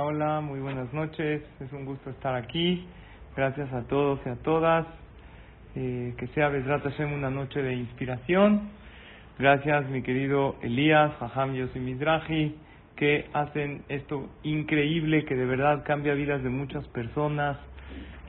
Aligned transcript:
Hola, 0.00 0.40
muy 0.40 0.58
buenas 0.58 0.92
noches. 0.92 1.42
Es 1.60 1.72
un 1.72 1.84
gusto 1.84 2.10
estar 2.10 2.34
aquí. 2.34 2.84
Gracias 3.36 3.72
a 3.72 3.82
todos 3.82 4.18
y 4.26 4.28
a 4.28 4.34
todas. 4.36 4.86
Eh, 5.76 6.14
que 6.18 6.26
sea 6.28 6.48
Besrat 6.48 6.82
Hashem 6.82 7.12
una 7.12 7.30
noche 7.30 7.62
de 7.62 7.74
inspiración. 7.74 8.70
Gracias, 9.38 9.88
mi 9.90 10.02
querido 10.02 10.56
Elías, 10.62 11.12
Jajam 11.20 11.54
Yossi 11.54 11.78
Mizrahi, 11.78 12.56
que 12.96 13.26
hacen 13.32 13.84
esto 13.88 14.28
increíble 14.42 15.24
que 15.24 15.36
de 15.36 15.44
verdad 15.44 15.84
cambia 15.84 16.14
vidas 16.14 16.42
de 16.42 16.50
muchas 16.50 16.86
personas. 16.88 17.56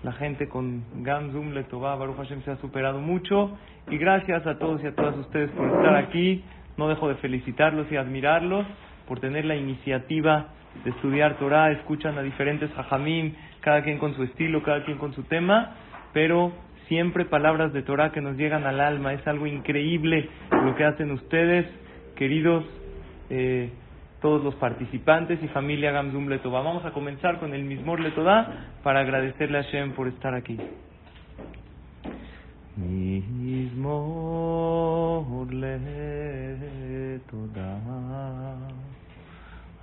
La 0.03 0.13
gente 0.13 0.47
con 0.47 0.83
Gamzum 1.03 1.53
Letová, 1.53 1.95
Baruch 1.95 2.17
Hashem 2.17 2.43
se 2.43 2.51
ha 2.51 2.57
superado 2.57 2.99
mucho. 2.99 3.57
Y 3.89 3.97
gracias 3.97 4.45
a 4.45 4.59
todos 4.59 4.83
y 4.83 4.87
a 4.87 4.95
todas 4.95 5.17
ustedes 5.17 5.49
por 5.51 5.67
estar 5.67 5.95
aquí. 5.95 6.43
No 6.77 6.87
dejo 6.89 7.09
de 7.09 7.15
felicitarlos 7.15 7.91
y 7.91 7.97
admirarlos 7.97 8.67
por 9.07 9.19
tener 9.19 9.45
la 9.45 9.55
iniciativa 9.55 10.49
de 10.83 10.91
estudiar 10.91 11.37
Torah, 11.37 11.71
escuchan 11.71 12.17
a 12.17 12.21
diferentes 12.21 12.69
hajamim, 12.77 13.33
cada 13.61 13.83
quien 13.83 13.97
con 13.97 14.13
su 14.15 14.23
estilo, 14.23 14.61
cada 14.63 14.83
quien 14.83 14.97
con 14.97 15.13
su 15.13 15.23
tema, 15.23 15.75
pero 16.13 16.51
siempre 16.87 17.25
palabras 17.25 17.73
de 17.73 17.81
Torah 17.81 18.11
que 18.11 18.21
nos 18.21 18.37
llegan 18.37 18.65
al 18.65 18.79
alma. 18.79 19.13
Es 19.13 19.27
algo 19.27 19.47
increíble 19.47 20.29
lo 20.51 20.75
que 20.75 20.85
hacen 20.85 21.11
ustedes, 21.11 21.65
queridos 22.15 22.63
eh, 23.29 23.71
todos 24.21 24.43
los 24.43 24.55
participantes 24.55 25.41
y 25.43 25.47
familia 25.49 25.91
Gamzum 25.91 26.27
Letová. 26.27 26.61
Vamos 26.61 26.85
a 26.85 26.91
comenzar 26.91 27.39
con 27.39 27.53
el 27.53 27.63
mismo 27.63 27.95
Letová 27.95 28.47
para 28.83 29.01
agradecerle 29.01 29.59
a 29.59 29.61
Shem 29.63 29.93
por 29.93 30.07
estar 30.07 30.33
aquí. 30.33 30.57
Mismor 32.77 33.93
Letová. 35.53 37.15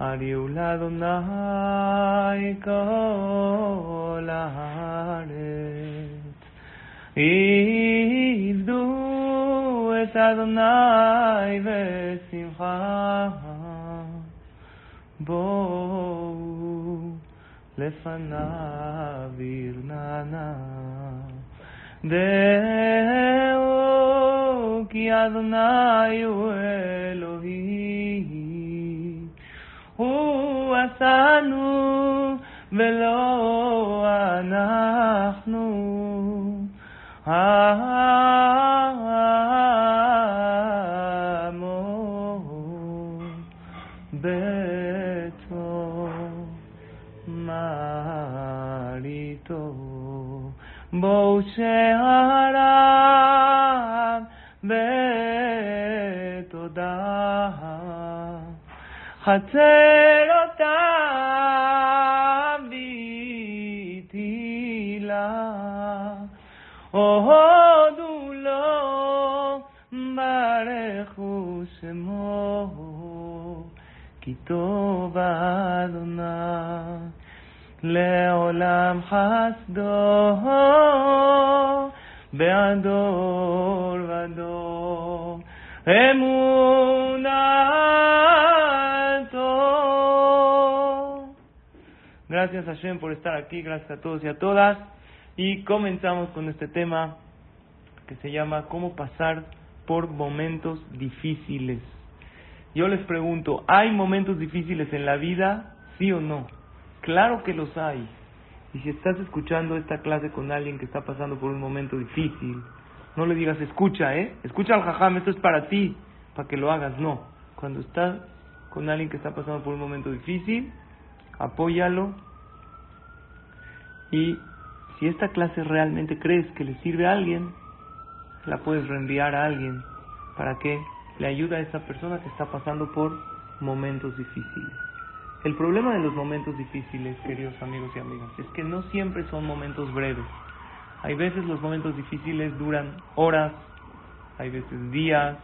הריעו 0.01 0.47
לאדוני 0.47 1.05
כל 2.63 4.27
הארץ. 4.31 5.27
עבדו 8.49 9.93
את 10.03 10.15
אדוני 10.15 11.59
בשמחה. 11.63 13.29
בואו 15.19 16.37
לפניו 17.77 19.31
ירננה. 19.39 20.53
דעו 22.05 22.17
כי 24.89 25.09
אדוני 25.13 26.23
הוא 26.23 26.51
אלוהים. 27.11 28.40
הוא 30.01 30.75
עשנו 30.75 32.37
ולא 32.71 34.05
אנחנו. 34.39 35.67
חצרותיו 59.22 59.40
בתהילה, 64.08 65.28
הודו 66.90 68.32
לו, 68.32 69.60
ברכו 69.92 71.62
שמו, 71.80 72.70
כי 74.20 74.34
טוב 74.44 75.18
אדוני, 75.18 76.22
לעולם 77.82 79.00
חסדו, 79.02 80.36
בעדור 82.32 83.98
ודור, 84.08 85.40
אמונתו. 85.86 87.01
Gracias 92.42 92.66
a 92.66 92.74
Shem 92.74 92.98
por 92.98 93.12
estar 93.12 93.36
aquí, 93.36 93.62
gracias 93.62 93.88
a 93.88 94.00
todos 94.00 94.24
y 94.24 94.26
a 94.26 94.36
todas. 94.36 94.76
Y 95.36 95.62
comenzamos 95.62 96.28
con 96.30 96.48
este 96.48 96.66
tema 96.66 97.18
que 98.08 98.16
se 98.16 98.32
llama 98.32 98.64
¿Cómo 98.64 98.96
pasar 98.96 99.44
por 99.86 100.08
momentos 100.08 100.84
difíciles? 100.90 101.78
Yo 102.74 102.88
les 102.88 102.98
pregunto, 103.06 103.62
¿hay 103.68 103.92
momentos 103.92 104.40
difíciles 104.40 104.92
en 104.92 105.06
la 105.06 105.14
vida? 105.18 105.76
¿Sí 105.98 106.10
o 106.10 106.20
no? 106.20 106.48
Claro 107.02 107.44
que 107.44 107.54
los 107.54 107.76
hay. 107.78 108.08
Y 108.74 108.80
si 108.80 108.88
estás 108.88 109.16
escuchando 109.20 109.76
esta 109.76 110.02
clase 110.02 110.32
con 110.32 110.50
alguien 110.50 110.80
que 110.80 110.86
está 110.86 111.04
pasando 111.04 111.38
por 111.38 111.52
un 111.52 111.60
momento 111.60 111.96
difícil, 111.96 112.60
no 113.14 113.24
le 113.24 113.36
digas, 113.36 113.60
escucha, 113.60 114.16
¿eh? 114.16 114.34
Escucha 114.42 114.74
al 114.74 114.82
jajam, 114.82 115.16
esto 115.16 115.30
es 115.30 115.36
para 115.36 115.68
ti, 115.68 115.96
para 116.34 116.48
que 116.48 116.56
lo 116.56 116.72
hagas. 116.72 116.98
No. 116.98 117.22
Cuando 117.54 117.78
estás 117.78 118.16
con 118.70 118.88
alguien 118.90 119.10
que 119.10 119.18
está 119.18 119.32
pasando 119.32 119.62
por 119.62 119.74
un 119.74 119.78
momento 119.78 120.10
difícil, 120.10 120.72
apóyalo. 121.38 122.31
Y 124.12 124.38
si 124.98 125.08
esta 125.08 125.28
clase 125.28 125.64
realmente 125.64 126.18
crees 126.18 126.46
que 126.52 126.64
le 126.64 126.74
sirve 126.82 127.06
a 127.06 127.12
alguien, 127.12 127.50
la 128.46 128.58
puedes 128.58 128.86
reenviar 128.86 129.34
a 129.34 129.46
alguien 129.46 129.82
para 130.36 130.58
que 130.58 130.80
le 131.18 131.26
ayude 131.26 131.56
a 131.56 131.60
esa 131.60 131.80
persona 131.80 132.20
que 132.20 132.28
está 132.28 132.46
pasando 132.46 132.92
por 132.92 133.12
momentos 133.60 134.16
difíciles. 134.16 134.70
El 135.44 135.56
problema 135.56 135.94
de 135.94 136.00
los 136.00 136.14
momentos 136.14 136.56
difíciles, 136.56 137.16
queridos 137.26 137.54
amigos 137.60 137.90
y 137.96 137.98
amigas, 137.98 138.28
es 138.38 138.46
que 138.54 138.62
no 138.62 138.82
siempre 138.90 139.24
son 139.28 139.44
momentos 139.44 139.92
breves. 139.92 140.24
Hay 141.02 141.14
veces 141.14 141.44
los 141.44 141.60
momentos 141.60 141.96
difíciles 141.96 142.56
duran 142.58 142.96
horas, 143.16 143.52
hay 144.38 144.50
veces 144.50 144.92
días, 144.92 145.36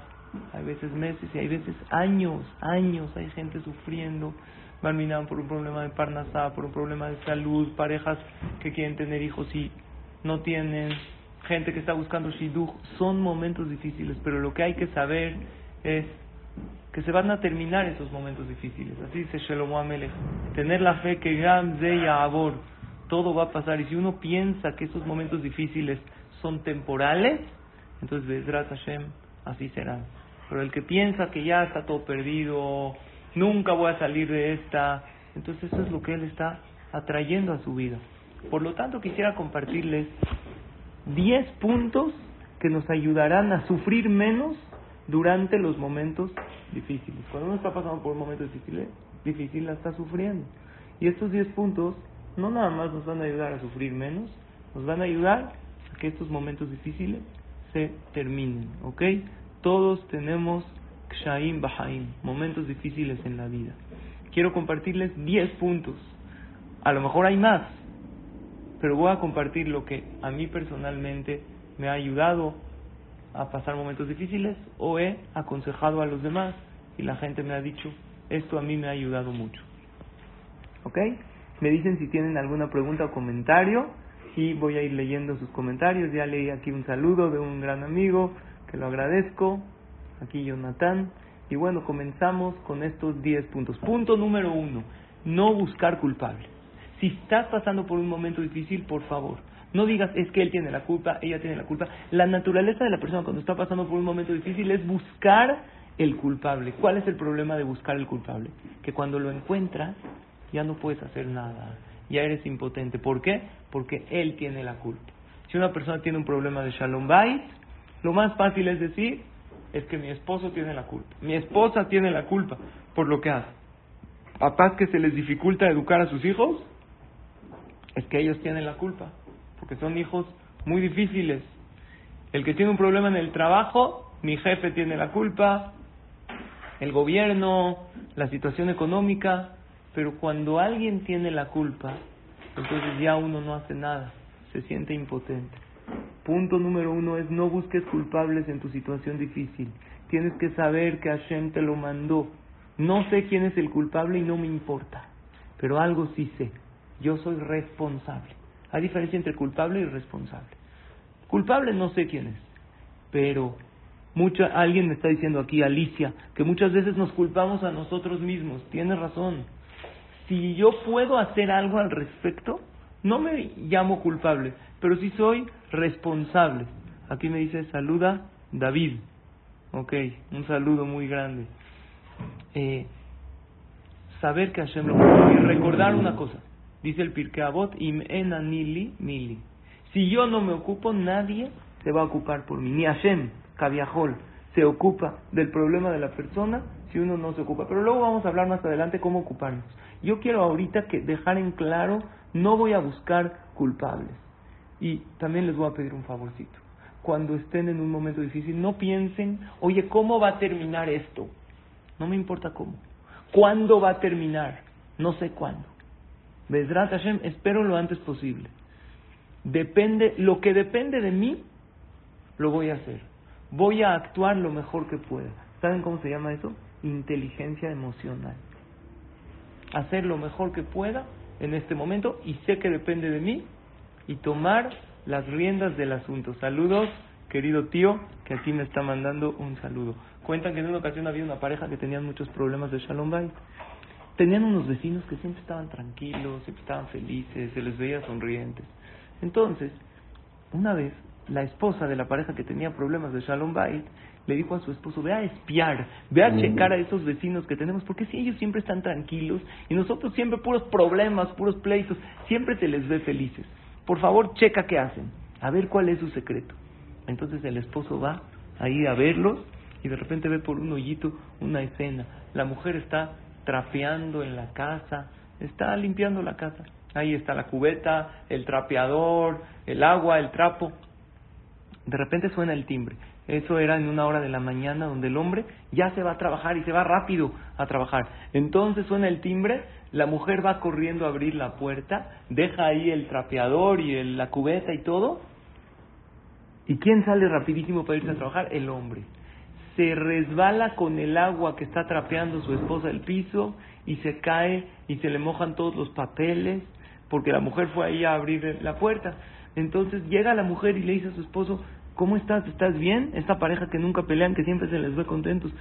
hay 0.52 0.64
veces 0.64 0.92
meses 0.92 1.28
y 1.34 1.38
hay 1.38 1.48
veces 1.48 1.74
años, 1.90 2.44
años. 2.60 3.10
Hay 3.16 3.28
gente 3.30 3.60
sufriendo, 3.62 4.34
van 4.82 5.26
por 5.26 5.40
un 5.40 5.48
problema 5.48 5.82
de 5.82 5.90
parnasá, 5.90 6.54
por 6.54 6.64
un 6.64 6.72
problema 6.72 7.08
de 7.08 7.16
salud, 7.24 7.74
parejas 7.76 8.18
que 8.60 8.72
quieren 8.72 8.96
tener 8.96 9.22
hijos 9.22 9.52
y 9.54 9.70
no 10.24 10.40
tienen, 10.40 10.90
gente 11.46 11.72
que 11.72 11.80
está 11.80 11.92
buscando 11.92 12.30
shidduch. 12.30 12.70
Son 12.98 13.20
momentos 13.20 13.68
difíciles, 13.68 14.16
pero 14.22 14.40
lo 14.40 14.54
que 14.54 14.62
hay 14.62 14.74
que 14.74 14.86
saber 14.88 15.36
es 15.82 16.04
que 16.92 17.02
se 17.02 17.12
van 17.12 17.30
a 17.30 17.40
terminar 17.40 17.86
esos 17.86 18.10
momentos 18.12 18.48
difíciles. 18.48 18.94
Así 19.08 19.20
dice 19.20 19.38
Shelomo 19.38 19.78
Amelech. 19.78 20.10
Tener 20.54 20.80
la 20.80 20.94
fe 20.96 21.18
que 21.18 21.36
Gam 21.36 21.78
Zeya 21.78 22.22
Abor, 22.22 22.54
todo 23.08 23.34
va 23.34 23.44
a 23.44 23.52
pasar. 23.52 23.80
Y 23.80 23.84
si 23.86 23.94
uno 23.94 24.20
piensa 24.20 24.74
que 24.76 24.86
esos 24.86 25.06
momentos 25.06 25.42
difíciles 25.42 25.98
son 26.40 26.62
temporales, 26.62 27.40
entonces 28.02 28.28
Bezrat 28.28 28.68
Hashem, 28.68 29.02
así 29.44 29.68
será. 29.70 30.00
Pero 30.48 30.62
el 30.62 30.72
que 30.72 30.82
piensa 30.82 31.30
que 31.30 31.44
ya 31.44 31.64
está 31.64 31.84
todo 31.84 32.04
perdido, 32.04 32.96
nunca 33.34 33.72
voy 33.72 33.92
a 33.92 33.98
salir 33.98 34.30
de 34.30 34.54
esta, 34.54 35.04
entonces 35.34 35.72
eso 35.72 35.82
es 35.82 35.90
lo 35.90 36.02
que 36.02 36.14
él 36.14 36.24
está 36.24 36.60
atrayendo 36.92 37.52
a 37.52 37.58
su 37.60 37.74
vida. 37.74 37.98
Por 38.50 38.62
lo 38.62 38.74
tanto, 38.74 39.00
quisiera 39.00 39.34
compartirles 39.34 40.06
10 41.06 41.50
puntos 41.60 42.12
que 42.60 42.68
nos 42.70 42.88
ayudarán 42.90 43.52
a 43.52 43.66
sufrir 43.66 44.08
menos 44.08 44.56
durante 45.06 45.58
los 45.58 45.78
momentos 45.78 46.30
difíciles. 46.72 47.20
Cuando 47.30 47.48
uno 47.48 47.56
está 47.56 47.72
pasando 47.72 48.02
por 48.02 48.12
un 48.12 48.18
momento 48.18 48.44
difícil, 48.44 48.88
difícil 49.24 49.66
la 49.66 49.72
está 49.72 49.92
sufriendo. 49.92 50.44
Y 51.00 51.08
estos 51.08 51.30
10 51.30 51.48
puntos 51.48 51.94
no 52.36 52.50
nada 52.50 52.70
más 52.70 52.92
nos 52.92 53.04
van 53.04 53.20
a 53.20 53.24
ayudar 53.24 53.52
a 53.52 53.60
sufrir 53.60 53.92
menos, 53.92 54.30
nos 54.74 54.84
van 54.86 55.00
a 55.00 55.04
ayudar 55.04 55.52
a 55.92 55.98
que 55.98 56.08
estos 56.08 56.28
momentos 56.30 56.70
difíciles 56.70 57.20
se 57.72 57.90
terminen, 58.12 58.68
¿ok? 58.82 59.02
Todos 59.62 60.06
tenemos 60.08 60.64
kshaim 61.08 61.60
bahaim, 61.60 62.06
momentos 62.22 62.66
difíciles 62.66 63.18
en 63.24 63.36
la 63.36 63.46
vida. 63.46 63.72
Quiero 64.32 64.52
compartirles 64.52 65.12
10 65.24 65.50
puntos 65.52 65.96
A 66.84 66.92
lo 66.92 67.00
mejor 67.00 67.26
hay 67.26 67.36
más, 67.36 67.62
pero 68.80 68.96
voy 68.96 69.10
a 69.10 69.18
compartir 69.18 69.68
lo 69.68 69.84
que 69.84 70.04
a 70.22 70.30
mí 70.30 70.46
personalmente 70.46 71.42
me 71.78 71.88
ha 71.88 71.92
ayudado 71.92 72.54
a 73.34 73.50
pasar 73.50 73.76
momentos 73.76 74.08
difíciles 74.08 74.56
o 74.78 74.98
he 74.98 75.18
aconsejado 75.34 76.02
a 76.02 76.06
los 76.06 76.22
demás 76.22 76.54
y 76.96 77.02
la 77.02 77.16
gente 77.16 77.42
me 77.42 77.54
ha 77.54 77.60
dicho, 77.60 77.92
esto 78.30 78.58
a 78.58 78.62
mí 78.62 78.76
me 78.76 78.88
ha 78.88 78.90
ayudado 78.90 79.32
mucho. 79.32 79.60
¿Ok? 80.84 80.98
Me 81.60 81.70
dicen 81.70 81.98
si 81.98 82.08
tienen 82.08 82.36
alguna 82.36 82.70
pregunta 82.70 83.04
o 83.04 83.10
comentario 83.10 83.86
y 84.36 84.54
voy 84.54 84.76
a 84.76 84.82
ir 84.82 84.92
leyendo 84.92 85.36
sus 85.36 85.48
comentarios. 85.50 86.12
Ya 86.12 86.26
leí 86.26 86.50
aquí 86.50 86.70
un 86.70 86.84
saludo 86.86 87.30
de 87.30 87.38
un 87.38 87.60
gran 87.60 87.82
amigo 87.82 88.32
que 88.70 88.76
lo 88.76 88.86
agradezco. 88.86 89.60
Aquí 90.22 90.44
Jonathan. 90.44 91.10
Y 91.50 91.56
bueno, 91.56 91.84
comenzamos 91.84 92.54
con 92.66 92.82
estos 92.82 93.22
10 93.22 93.46
puntos. 93.46 93.78
Punto 93.78 94.16
número 94.16 94.52
uno, 94.52 94.82
no 95.24 95.54
buscar 95.54 95.98
culpable. 96.00 96.46
Si 97.00 97.06
estás 97.06 97.46
pasando 97.46 97.86
por 97.86 97.98
un 97.98 98.08
momento 98.08 98.42
difícil, 98.42 98.82
por 98.82 99.02
favor, 99.02 99.38
no 99.72 99.86
digas 99.86 100.10
es 100.14 100.30
que 100.32 100.42
él 100.42 100.50
tiene 100.50 100.70
la 100.70 100.80
culpa, 100.80 101.18
ella 101.22 101.40
tiene 101.40 101.56
la 101.56 101.64
culpa. 101.64 101.86
La 102.10 102.26
naturaleza 102.26 102.84
de 102.84 102.90
la 102.90 102.98
persona 102.98 103.22
cuando 103.22 103.40
está 103.40 103.54
pasando 103.54 103.86
por 103.86 103.98
un 103.98 104.04
momento 104.04 104.32
difícil 104.32 104.70
es 104.70 104.86
buscar 104.86 105.64
el 105.98 106.16
culpable. 106.16 106.72
¿Cuál 106.72 106.98
es 106.98 107.06
el 107.06 107.16
problema 107.16 107.56
de 107.56 107.64
buscar 107.64 107.96
el 107.96 108.06
culpable? 108.06 108.50
Que 108.82 108.92
cuando 108.92 109.18
lo 109.18 109.30
encuentras 109.30 109.94
ya 110.52 110.64
no 110.64 110.74
puedes 110.74 111.02
hacer 111.02 111.26
nada, 111.26 111.76
ya 112.08 112.22
eres 112.22 112.44
impotente. 112.46 112.98
¿Por 112.98 113.20
qué? 113.20 113.42
Porque 113.70 114.06
él 114.10 114.36
tiene 114.36 114.64
la 114.64 114.74
culpa. 114.74 115.12
Si 115.50 115.56
una 115.56 115.72
persona 115.72 116.00
tiene 116.02 116.18
un 116.18 116.24
problema 116.24 116.62
de 116.62 116.70
Shalom 116.72 117.06
Bait, 117.06 117.42
lo 118.02 118.12
más 118.12 118.36
fácil 118.36 118.68
es 118.68 118.80
decir, 118.80 119.22
es 119.72 119.84
que 119.84 119.98
mi 119.98 120.08
esposo 120.08 120.50
tiene 120.50 120.74
la 120.74 120.84
culpa. 120.84 121.16
Mi 121.20 121.34
esposa 121.34 121.88
tiene 121.88 122.10
la 122.10 122.24
culpa 122.24 122.56
por 122.94 123.08
lo 123.08 123.20
que 123.20 123.30
hace. 123.30 123.48
Papás 124.38 124.72
que 124.76 124.86
se 124.86 124.98
les 124.98 125.14
dificulta 125.14 125.66
educar 125.66 126.00
a 126.00 126.06
sus 126.06 126.24
hijos, 126.24 126.62
es 127.94 128.04
que 128.06 128.20
ellos 128.20 128.40
tienen 128.40 128.64
la 128.64 128.74
culpa, 128.74 129.10
porque 129.58 129.76
son 129.76 129.98
hijos 129.98 130.26
muy 130.64 130.80
difíciles. 130.80 131.42
El 132.32 132.44
que 132.44 132.54
tiene 132.54 132.70
un 132.70 132.76
problema 132.76 133.08
en 133.08 133.16
el 133.16 133.32
trabajo, 133.32 134.12
mi 134.22 134.36
jefe 134.36 134.70
tiene 134.70 134.96
la 134.96 135.10
culpa, 135.10 135.72
el 136.80 136.92
gobierno, 136.92 137.78
la 138.14 138.28
situación 138.28 138.70
económica, 138.70 139.56
pero 139.94 140.18
cuando 140.18 140.60
alguien 140.60 141.04
tiene 141.04 141.30
la 141.30 141.46
culpa, 141.46 141.94
entonces 142.56 143.00
ya 143.00 143.16
uno 143.16 143.40
no 143.40 143.54
hace 143.54 143.74
nada, 143.74 144.12
se 144.52 144.62
siente 144.62 144.94
impotente. 144.94 145.56
Punto 146.24 146.58
número 146.58 146.92
uno 146.92 147.16
es 147.16 147.30
no 147.30 147.48
busques 147.48 147.82
culpables 147.84 148.48
en 148.48 148.60
tu 148.60 148.68
situación 148.68 149.18
difícil. 149.18 149.68
Tienes 150.10 150.32
que 150.34 150.50
saber 150.50 151.00
que 151.00 151.08
Hashem 151.08 151.52
te 151.52 151.62
lo 151.62 151.74
mandó. 151.74 152.28
No 152.76 153.08
sé 153.10 153.26
quién 153.26 153.44
es 153.44 153.56
el 153.56 153.70
culpable 153.70 154.18
y 154.18 154.22
no 154.22 154.36
me 154.36 154.46
importa, 154.46 155.04
pero 155.58 155.80
algo 155.80 156.08
sí 156.16 156.30
sé. 156.38 156.50
Yo 157.00 157.16
soy 157.18 157.36
responsable. 157.36 158.34
Hay 158.70 158.82
diferencia 158.82 159.16
entre 159.16 159.34
culpable 159.34 159.80
y 159.80 159.84
responsable. 159.84 160.48
Culpable 161.28 161.72
no 161.72 161.90
sé 161.90 162.06
quién 162.06 162.28
es, 162.28 162.38
pero 163.10 163.56
mucha, 164.14 164.46
alguien 164.46 164.88
me 164.88 164.94
está 164.94 165.08
diciendo 165.08 165.40
aquí, 165.40 165.62
Alicia, 165.62 166.12
que 166.34 166.44
muchas 166.44 166.72
veces 166.72 166.96
nos 166.96 167.12
culpamos 167.12 167.62
a 167.62 167.70
nosotros 167.70 168.20
mismos. 168.20 168.62
Tiene 168.70 168.96
razón. 168.96 169.44
Si 170.28 170.54
yo 170.54 170.70
puedo 170.84 171.18
hacer 171.18 171.50
algo 171.50 171.78
al 171.78 171.90
respecto, 171.90 172.60
no 173.08 173.18
me 173.18 173.50
llamo 173.56 174.00
culpable, 174.00 174.52
pero 174.80 174.96
sí 174.96 175.10
soy 175.16 175.46
responsable. 175.72 176.66
Aquí 177.08 177.28
me 177.28 177.38
dice, 177.38 177.64
saluda 177.70 178.26
David. 178.52 178.98
Ok, 179.72 179.92
un 180.32 180.46
saludo 180.46 180.84
muy 180.84 181.08
grande. 181.08 181.46
Eh, 182.54 182.86
saber 184.20 184.52
que 184.52 184.60
Hashem 184.60 184.86
lo 184.86 185.32
y 185.32 185.36
recordar 185.36 185.94
una 185.94 186.16
cosa. 186.16 186.38
Dice 186.82 187.02
el 187.02 187.12
Pirkei 187.12 187.42
Avot, 187.42 187.74
im 187.78 188.02
enanili 188.08 188.94
mili. 188.98 189.38
Si 189.92 190.08
yo 190.10 190.26
no 190.26 190.40
me 190.40 190.52
ocupo, 190.52 190.92
nadie 190.92 191.50
se 191.82 191.92
va 191.92 192.02
a 192.02 192.04
ocupar 192.04 192.44
por 192.44 192.60
mí. 192.60 192.70
Ni 192.70 192.84
Hashem, 192.84 193.30
Kaviahol, 193.56 194.16
se 194.54 194.64
ocupa 194.64 195.18
del 195.32 195.50
problema 195.50 195.90
de 195.90 195.98
la 195.98 196.10
persona 196.10 196.62
si 196.92 196.98
uno 196.98 197.16
no 197.16 197.32
se 197.34 197.42
ocupa. 197.42 197.66
Pero 197.68 197.82
luego 197.82 198.00
vamos 198.00 198.24
a 198.24 198.28
hablar 198.28 198.48
más 198.48 198.64
adelante 198.64 199.00
cómo 199.00 199.20
ocuparnos. 199.20 199.64
Yo 200.02 200.20
quiero 200.20 200.42
ahorita 200.42 200.86
que 200.86 201.00
dejar 201.00 201.38
en 201.38 201.52
claro, 201.52 202.02
no 202.32 202.56
voy 202.56 202.72
a 202.72 202.78
buscar 202.78 203.38
culpables. 203.54 204.14
Y 204.80 204.98
también 205.18 205.46
les 205.46 205.56
voy 205.56 205.68
a 205.68 205.74
pedir 205.74 205.92
un 205.92 206.04
favorcito. 206.04 206.58
Cuando 207.02 207.34
estén 207.34 207.68
en 207.68 207.80
un 207.80 207.90
momento 207.90 208.20
difícil, 208.20 208.60
no 208.60 208.76
piensen, 208.76 209.40
oye, 209.60 209.88
¿cómo 209.88 210.20
va 210.20 210.28
a 210.28 210.38
terminar 210.38 210.88
esto? 210.88 211.28
No 211.98 212.06
me 212.06 212.16
importa 212.16 212.50
cómo. 212.50 212.74
¿Cuándo 213.32 213.80
va 213.80 213.90
a 213.90 214.00
terminar? 214.00 214.60
No 214.98 215.12
sé 215.14 215.30
cuándo. 215.30 215.64
Besrat 216.48 216.90
Hashem, 216.90 217.20
espero 217.22 217.64
lo 217.64 217.76
antes 217.76 217.98
posible. 217.98 218.48
Depende, 219.44 220.14
lo 220.18 220.40
que 220.40 220.52
depende 220.52 221.00
de 221.00 221.10
mí, 221.10 221.42
lo 222.38 222.50
voy 222.50 222.70
a 222.70 222.74
hacer. 222.74 223.00
Voy 223.50 223.82
a 223.82 223.94
actuar 223.94 224.36
lo 224.36 224.50
mejor 224.50 224.88
que 224.88 224.98
pueda. 224.98 225.30
¿Saben 225.60 225.82
cómo 225.82 225.98
se 226.00 226.10
llama 226.10 226.32
eso? 226.32 226.52
Inteligencia 226.82 227.70
emocional. 227.70 228.36
Hacer 229.72 230.04
lo 230.04 230.16
mejor 230.16 230.52
que 230.52 230.62
pueda 230.62 231.06
en 231.40 231.54
este 231.54 231.74
momento 231.74 232.20
y 232.24 232.34
sé 232.46 232.58
que 232.58 232.70
depende 232.70 233.10
de 233.10 233.20
mí 233.20 233.44
y 234.06 234.16
tomar 234.16 234.70
las 235.06 235.26
riendas 235.26 235.76
del 235.76 235.92
asunto. 235.92 236.34
Saludos, 236.40 236.88
querido 237.28 237.66
tío, 237.66 238.00
que 238.24 238.34
aquí 238.34 238.52
me 238.52 238.62
está 238.62 238.82
mandando 238.82 239.34
un 239.38 239.56
saludo. 239.60 239.94
Cuentan 240.24 240.54
que 240.54 240.60
en 240.60 240.66
una 240.66 240.78
ocasión 240.78 241.06
había 241.06 241.24
una 241.24 241.40
pareja 241.40 241.68
que 241.68 241.76
tenían 241.76 242.04
muchos 242.04 242.28
problemas 242.30 242.70
de 242.70 242.78
Shalom 242.80 243.10
Bay. 243.10 243.30
Tenían 244.16 244.44
unos 244.44 244.66
vecinos 244.66 245.04
que 245.04 245.16
siempre 245.16 245.40
estaban 245.40 245.68
tranquilos, 245.68 246.42
siempre 246.44 246.62
estaban 246.62 246.88
felices, 246.88 247.52
se 247.54 247.62
les 247.62 247.78
veía 247.78 248.04
sonrientes. 248.04 248.64
Entonces, 249.22 249.72
una 250.52 250.74
vez, 250.74 250.92
la 251.28 251.42
esposa 251.42 251.86
de 251.86 251.96
la 251.96 252.08
pareja 252.08 252.34
que 252.34 252.44
tenía 252.44 252.74
problemas 252.74 253.12
de 253.12 253.20
Shalom 253.20 253.54
Bay 253.54 253.84
le 254.28 254.36
dijo 254.36 254.54
a 254.54 254.60
su 254.60 254.70
esposo, 254.70 255.02
ve 255.02 255.12
a 255.12 255.22
espiar, 255.22 255.86
ve 256.10 256.22
a 256.22 256.36
checar 256.36 256.70
a 256.70 256.76
esos 256.76 257.02
vecinos 257.02 257.46
que 257.46 257.56
tenemos, 257.56 257.82
porque 257.84 258.04
si 258.06 258.18
ellos 258.18 258.36
siempre 258.36 258.60
están 258.60 258.82
tranquilos 258.82 259.40
y 259.70 259.74
nosotros 259.74 260.12
siempre 260.12 260.38
puros 260.38 260.64
problemas, 260.64 261.28
puros 261.28 261.56
pleitos, 261.56 261.96
siempre 262.28 262.56
se 262.58 262.68
les 262.68 262.86
ve 262.86 263.00
felices. 263.00 263.46
Por 263.86 263.98
favor, 264.00 264.34
checa 264.34 264.66
qué 264.66 264.78
hacen, 264.78 265.10
a 265.40 265.50
ver 265.50 265.68
cuál 265.68 265.88
es 265.88 265.98
su 265.98 266.10
secreto. 266.10 266.54
Entonces 267.06 267.42
el 267.42 267.56
esposo 267.56 267.98
va 267.98 268.20
ahí 268.58 268.86
a 268.86 268.92
verlos 268.92 269.40
y 269.82 269.88
de 269.88 269.96
repente 269.96 270.28
ve 270.28 270.40
por 270.40 270.60
un 270.60 270.70
hoyito 270.72 271.18
una 271.40 271.62
escena. 271.62 272.04
La 272.34 272.44
mujer 272.44 272.76
está 272.76 273.12
trapeando 273.44 274.22
en 274.22 274.36
la 274.36 274.52
casa, 274.52 275.10
está 275.40 275.74
limpiando 275.74 276.20
la 276.20 276.36
casa. 276.36 276.64
Ahí 276.92 277.14
está 277.14 277.32
la 277.32 277.44
cubeta, 277.44 278.24
el 278.28 278.44
trapeador, 278.44 279.42
el 279.64 279.82
agua, 279.82 280.18
el 280.18 280.30
trapo. 280.32 280.72
De 281.86 281.96
repente 281.96 282.28
suena 282.30 282.52
el 282.52 282.66
timbre. 282.66 282.96
Eso 283.28 283.58
era 283.58 283.76
en 283.76 283.86
una 283.86 284.06
hora 284.06 284.20
de 284.20 284.30
la 284.30 284.40
mañana 284.40 284.86
donde 284.86 285.08
el 285.08 285.16
hombre 285.18 285.44
ya 285.70 285.94
se 285.94 286.02
va 286.02 286.12
a 286.12 286.18
trabajar 286.18 286.56
y 286.56 286.64
se 286.64 286.72
va 286.72 286.82
rápido 286.82 287.30
a 287.58 287.66
trabajar. 287.66 288.08
Entonces 288.32 288.86
suena 288.86 289.06
el 289.06 289.20
timbre, 289.20 289.64
la 289.92 290.06
mujer 290.06 290.44
va 290.44 290.60
corriendo 290.60 291.04
a 291.04 291.10
abrir 291.10 291.34
la 291.34 291.56
puerta, 291.56 292.10
deja 292.30 292.64
ahí 292.64 292.90
el 292.90 293.06
trapeador 293.06 293.80
y 293.80 294.02
la 294.02 294.30
cubeta 294.30 294.72
y 294.72 294.78
todo. 294.78 295.20
¿Y 296.66 296.78
quién 296.78 297.04
sale 297.04 297.28
rapidísimo 297.28 297.84
para 297.84 297.98
irse 297.98 298.10
a 298.10 298.14
trabajar? 298.14 298.48
El 298.50 298.70
hombre. 298.70 299.02
Se 299.76 299.94
resbala 299.94 300.74
con 300.74 300.98
el 300.98 301.16
agua 301.18 301.54
que 301.54 301.64
está 301.64 301.86
trapeando 301.86 302.40
su 302.42 302.54
esposa 302.54 302.88
el 302.88 303.00
piso 303.00 303.54
y 303.84 303.96
se 303.96 304.20
cae 304.20 304.66
y 304.88 304.96
se 304.96 305.10
le 305.10 305.18
mojan 305.18 305.54
todos 305.54 305.76
los 305.76 305.90
papeles 305.90 306.62
porque 307.10 307.32
la 307.32 307.40
mujer 307.40 307.68
fue 307.68 307.86
ahí 307.86 308.04
a 308.04 308.14
abrir 308.14 308.58
la 308.62 308.76
puerta. 308.76 309.16
Entonces 309.54 310.04
llega 310.08 310.34
la 310.34 310.42
mujer 310.42 310.76
y 310.76 310.82
le 310.82 310.92
dice 310.94 311.08
a 311.08 311.14
su 311.14 311.22
esposo, 311.22 311.62
¿cómo 311.98 312.16
estás? 312.16 312.46
¿Estás 312.46 312.78
bien? 312.78 313.10
Esta 313.14 313.40
pareja 313.40 313.68
que 313.68 313.78
nunca 313.78 314.04
pelean, 314.04 314.36
que 314.36 314.44
siempre 314.44 314.70
se 314.70 314.78
les 314.78 314.94
ve 314.94 315.04
contentos. 315.04 315.52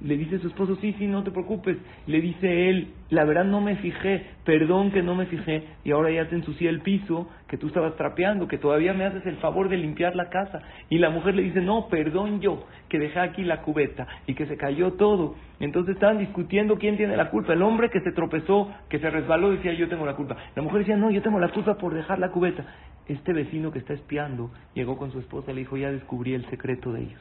Le 0.00 0.16
dice 0.18 0.38
su 0.40 0.48
esposo, 0.48 0.76
sí, 0.76 0.94
sí, 0.98 1.06
no 1.06 1.22
te 1.22 1.30
preocupes. 1.30 1.78
Le 2.06 2.20
dice 2.20 2.68
él, 2.68 2.88
la 3.08 3.24
verdad 3.24 3.44
no 3.44 3.62
me 3.62 3.76
fijé, 3.76 4.26
perdón 4.44 4.90
que 4.90 5.02
no 5.02 5.14
me 5.14 5.24
fijé, 5.24 5.64
y 5.84 5.92
ahora 5.92 6.10
ya 6.10 6.28
te 6.28 6.34
ensucié 6.34 6.68
el 6.68 6.82
piso, 6.82 7.30
que 7.48 7.56
tú 7.56 7.68
estabas 7.68 7.96
trapeando, 7.96 8.46
que 8.46 8.58
todavía 8.58 8.92
me 8.92 9.04
haces 9.04 9.24
el 9.24 9.36
favor 9.36 9.70
de 9.70 9.78
limpiar 9.78 10.14
la 10.14 10.28
casa. 10.28 10.60
Y 10.90 10.98
la 10.98 11.08
mujer 11.08 11.34
le 11.34 11.42
dice, 11.42 11.62
no, 11.62 11.88
perdón 11.88 12.40
yo, 12.40 12.66
que 12.90 12.98
dejé 12.98 13.20
aquí 13.20 13.42
la 13.42 13.62
cubeta 13.62 14.06
y 14.26 14.34
que 14.34 14.46
se 14.46 14.58
cayó 14.58 14.92
todo. 14.94 15.36
Entonces 15.60 15.94
estaban 15.94 16.18
discutiendo 16.18 16.76
quién 16.76 16.98
tiene 16.98 17.16
la 17.16 17.30
culpa. 17.30 17.54
El 17.54 17.62
hombre 17.62 17.88
que 17.88 18.00
se 18.00 18.12
tropezó, 18.12 18.70
que 18.90 18.98
se 18.98 19.08
resbaló, 19.08 19.50
decía, 19.50 19.72
yo 19.72 19.88
tengo 19.88 20.04
la 20.04 20.14
culpa. 20.14 20.36
La 20.54 20.62
mujer 20.62 20.80
decía, 20.80 20.96
no, 20.96 21.10
yo 21.10 21.22
tengo 21.22 21.40
la 21.40 21.48
culpa 21.48 21.78
por 21.78 21.94
dejar 21.94 22.18
la 22.18 22.30
cubeta. 22.30 22.66
Este 23.08 23.32
vecino 23.32 23.72
que 23.72 23.78
está 23.78 23.94
espiando 23.94 24.50
llegó 24.74 24.98
con 24.98 25.10
su 25.10 25.20
esposa 25.20 25.52
y 25.52 25.54
le 25.54 25.60
dijo, 25.60 25.78
ya 25.78 25.90
descubrí 25.90 26.34
el 26.34 26.44
secreto 26.50 26.92
de 26.92 27.02
ellos. 27.04 27.20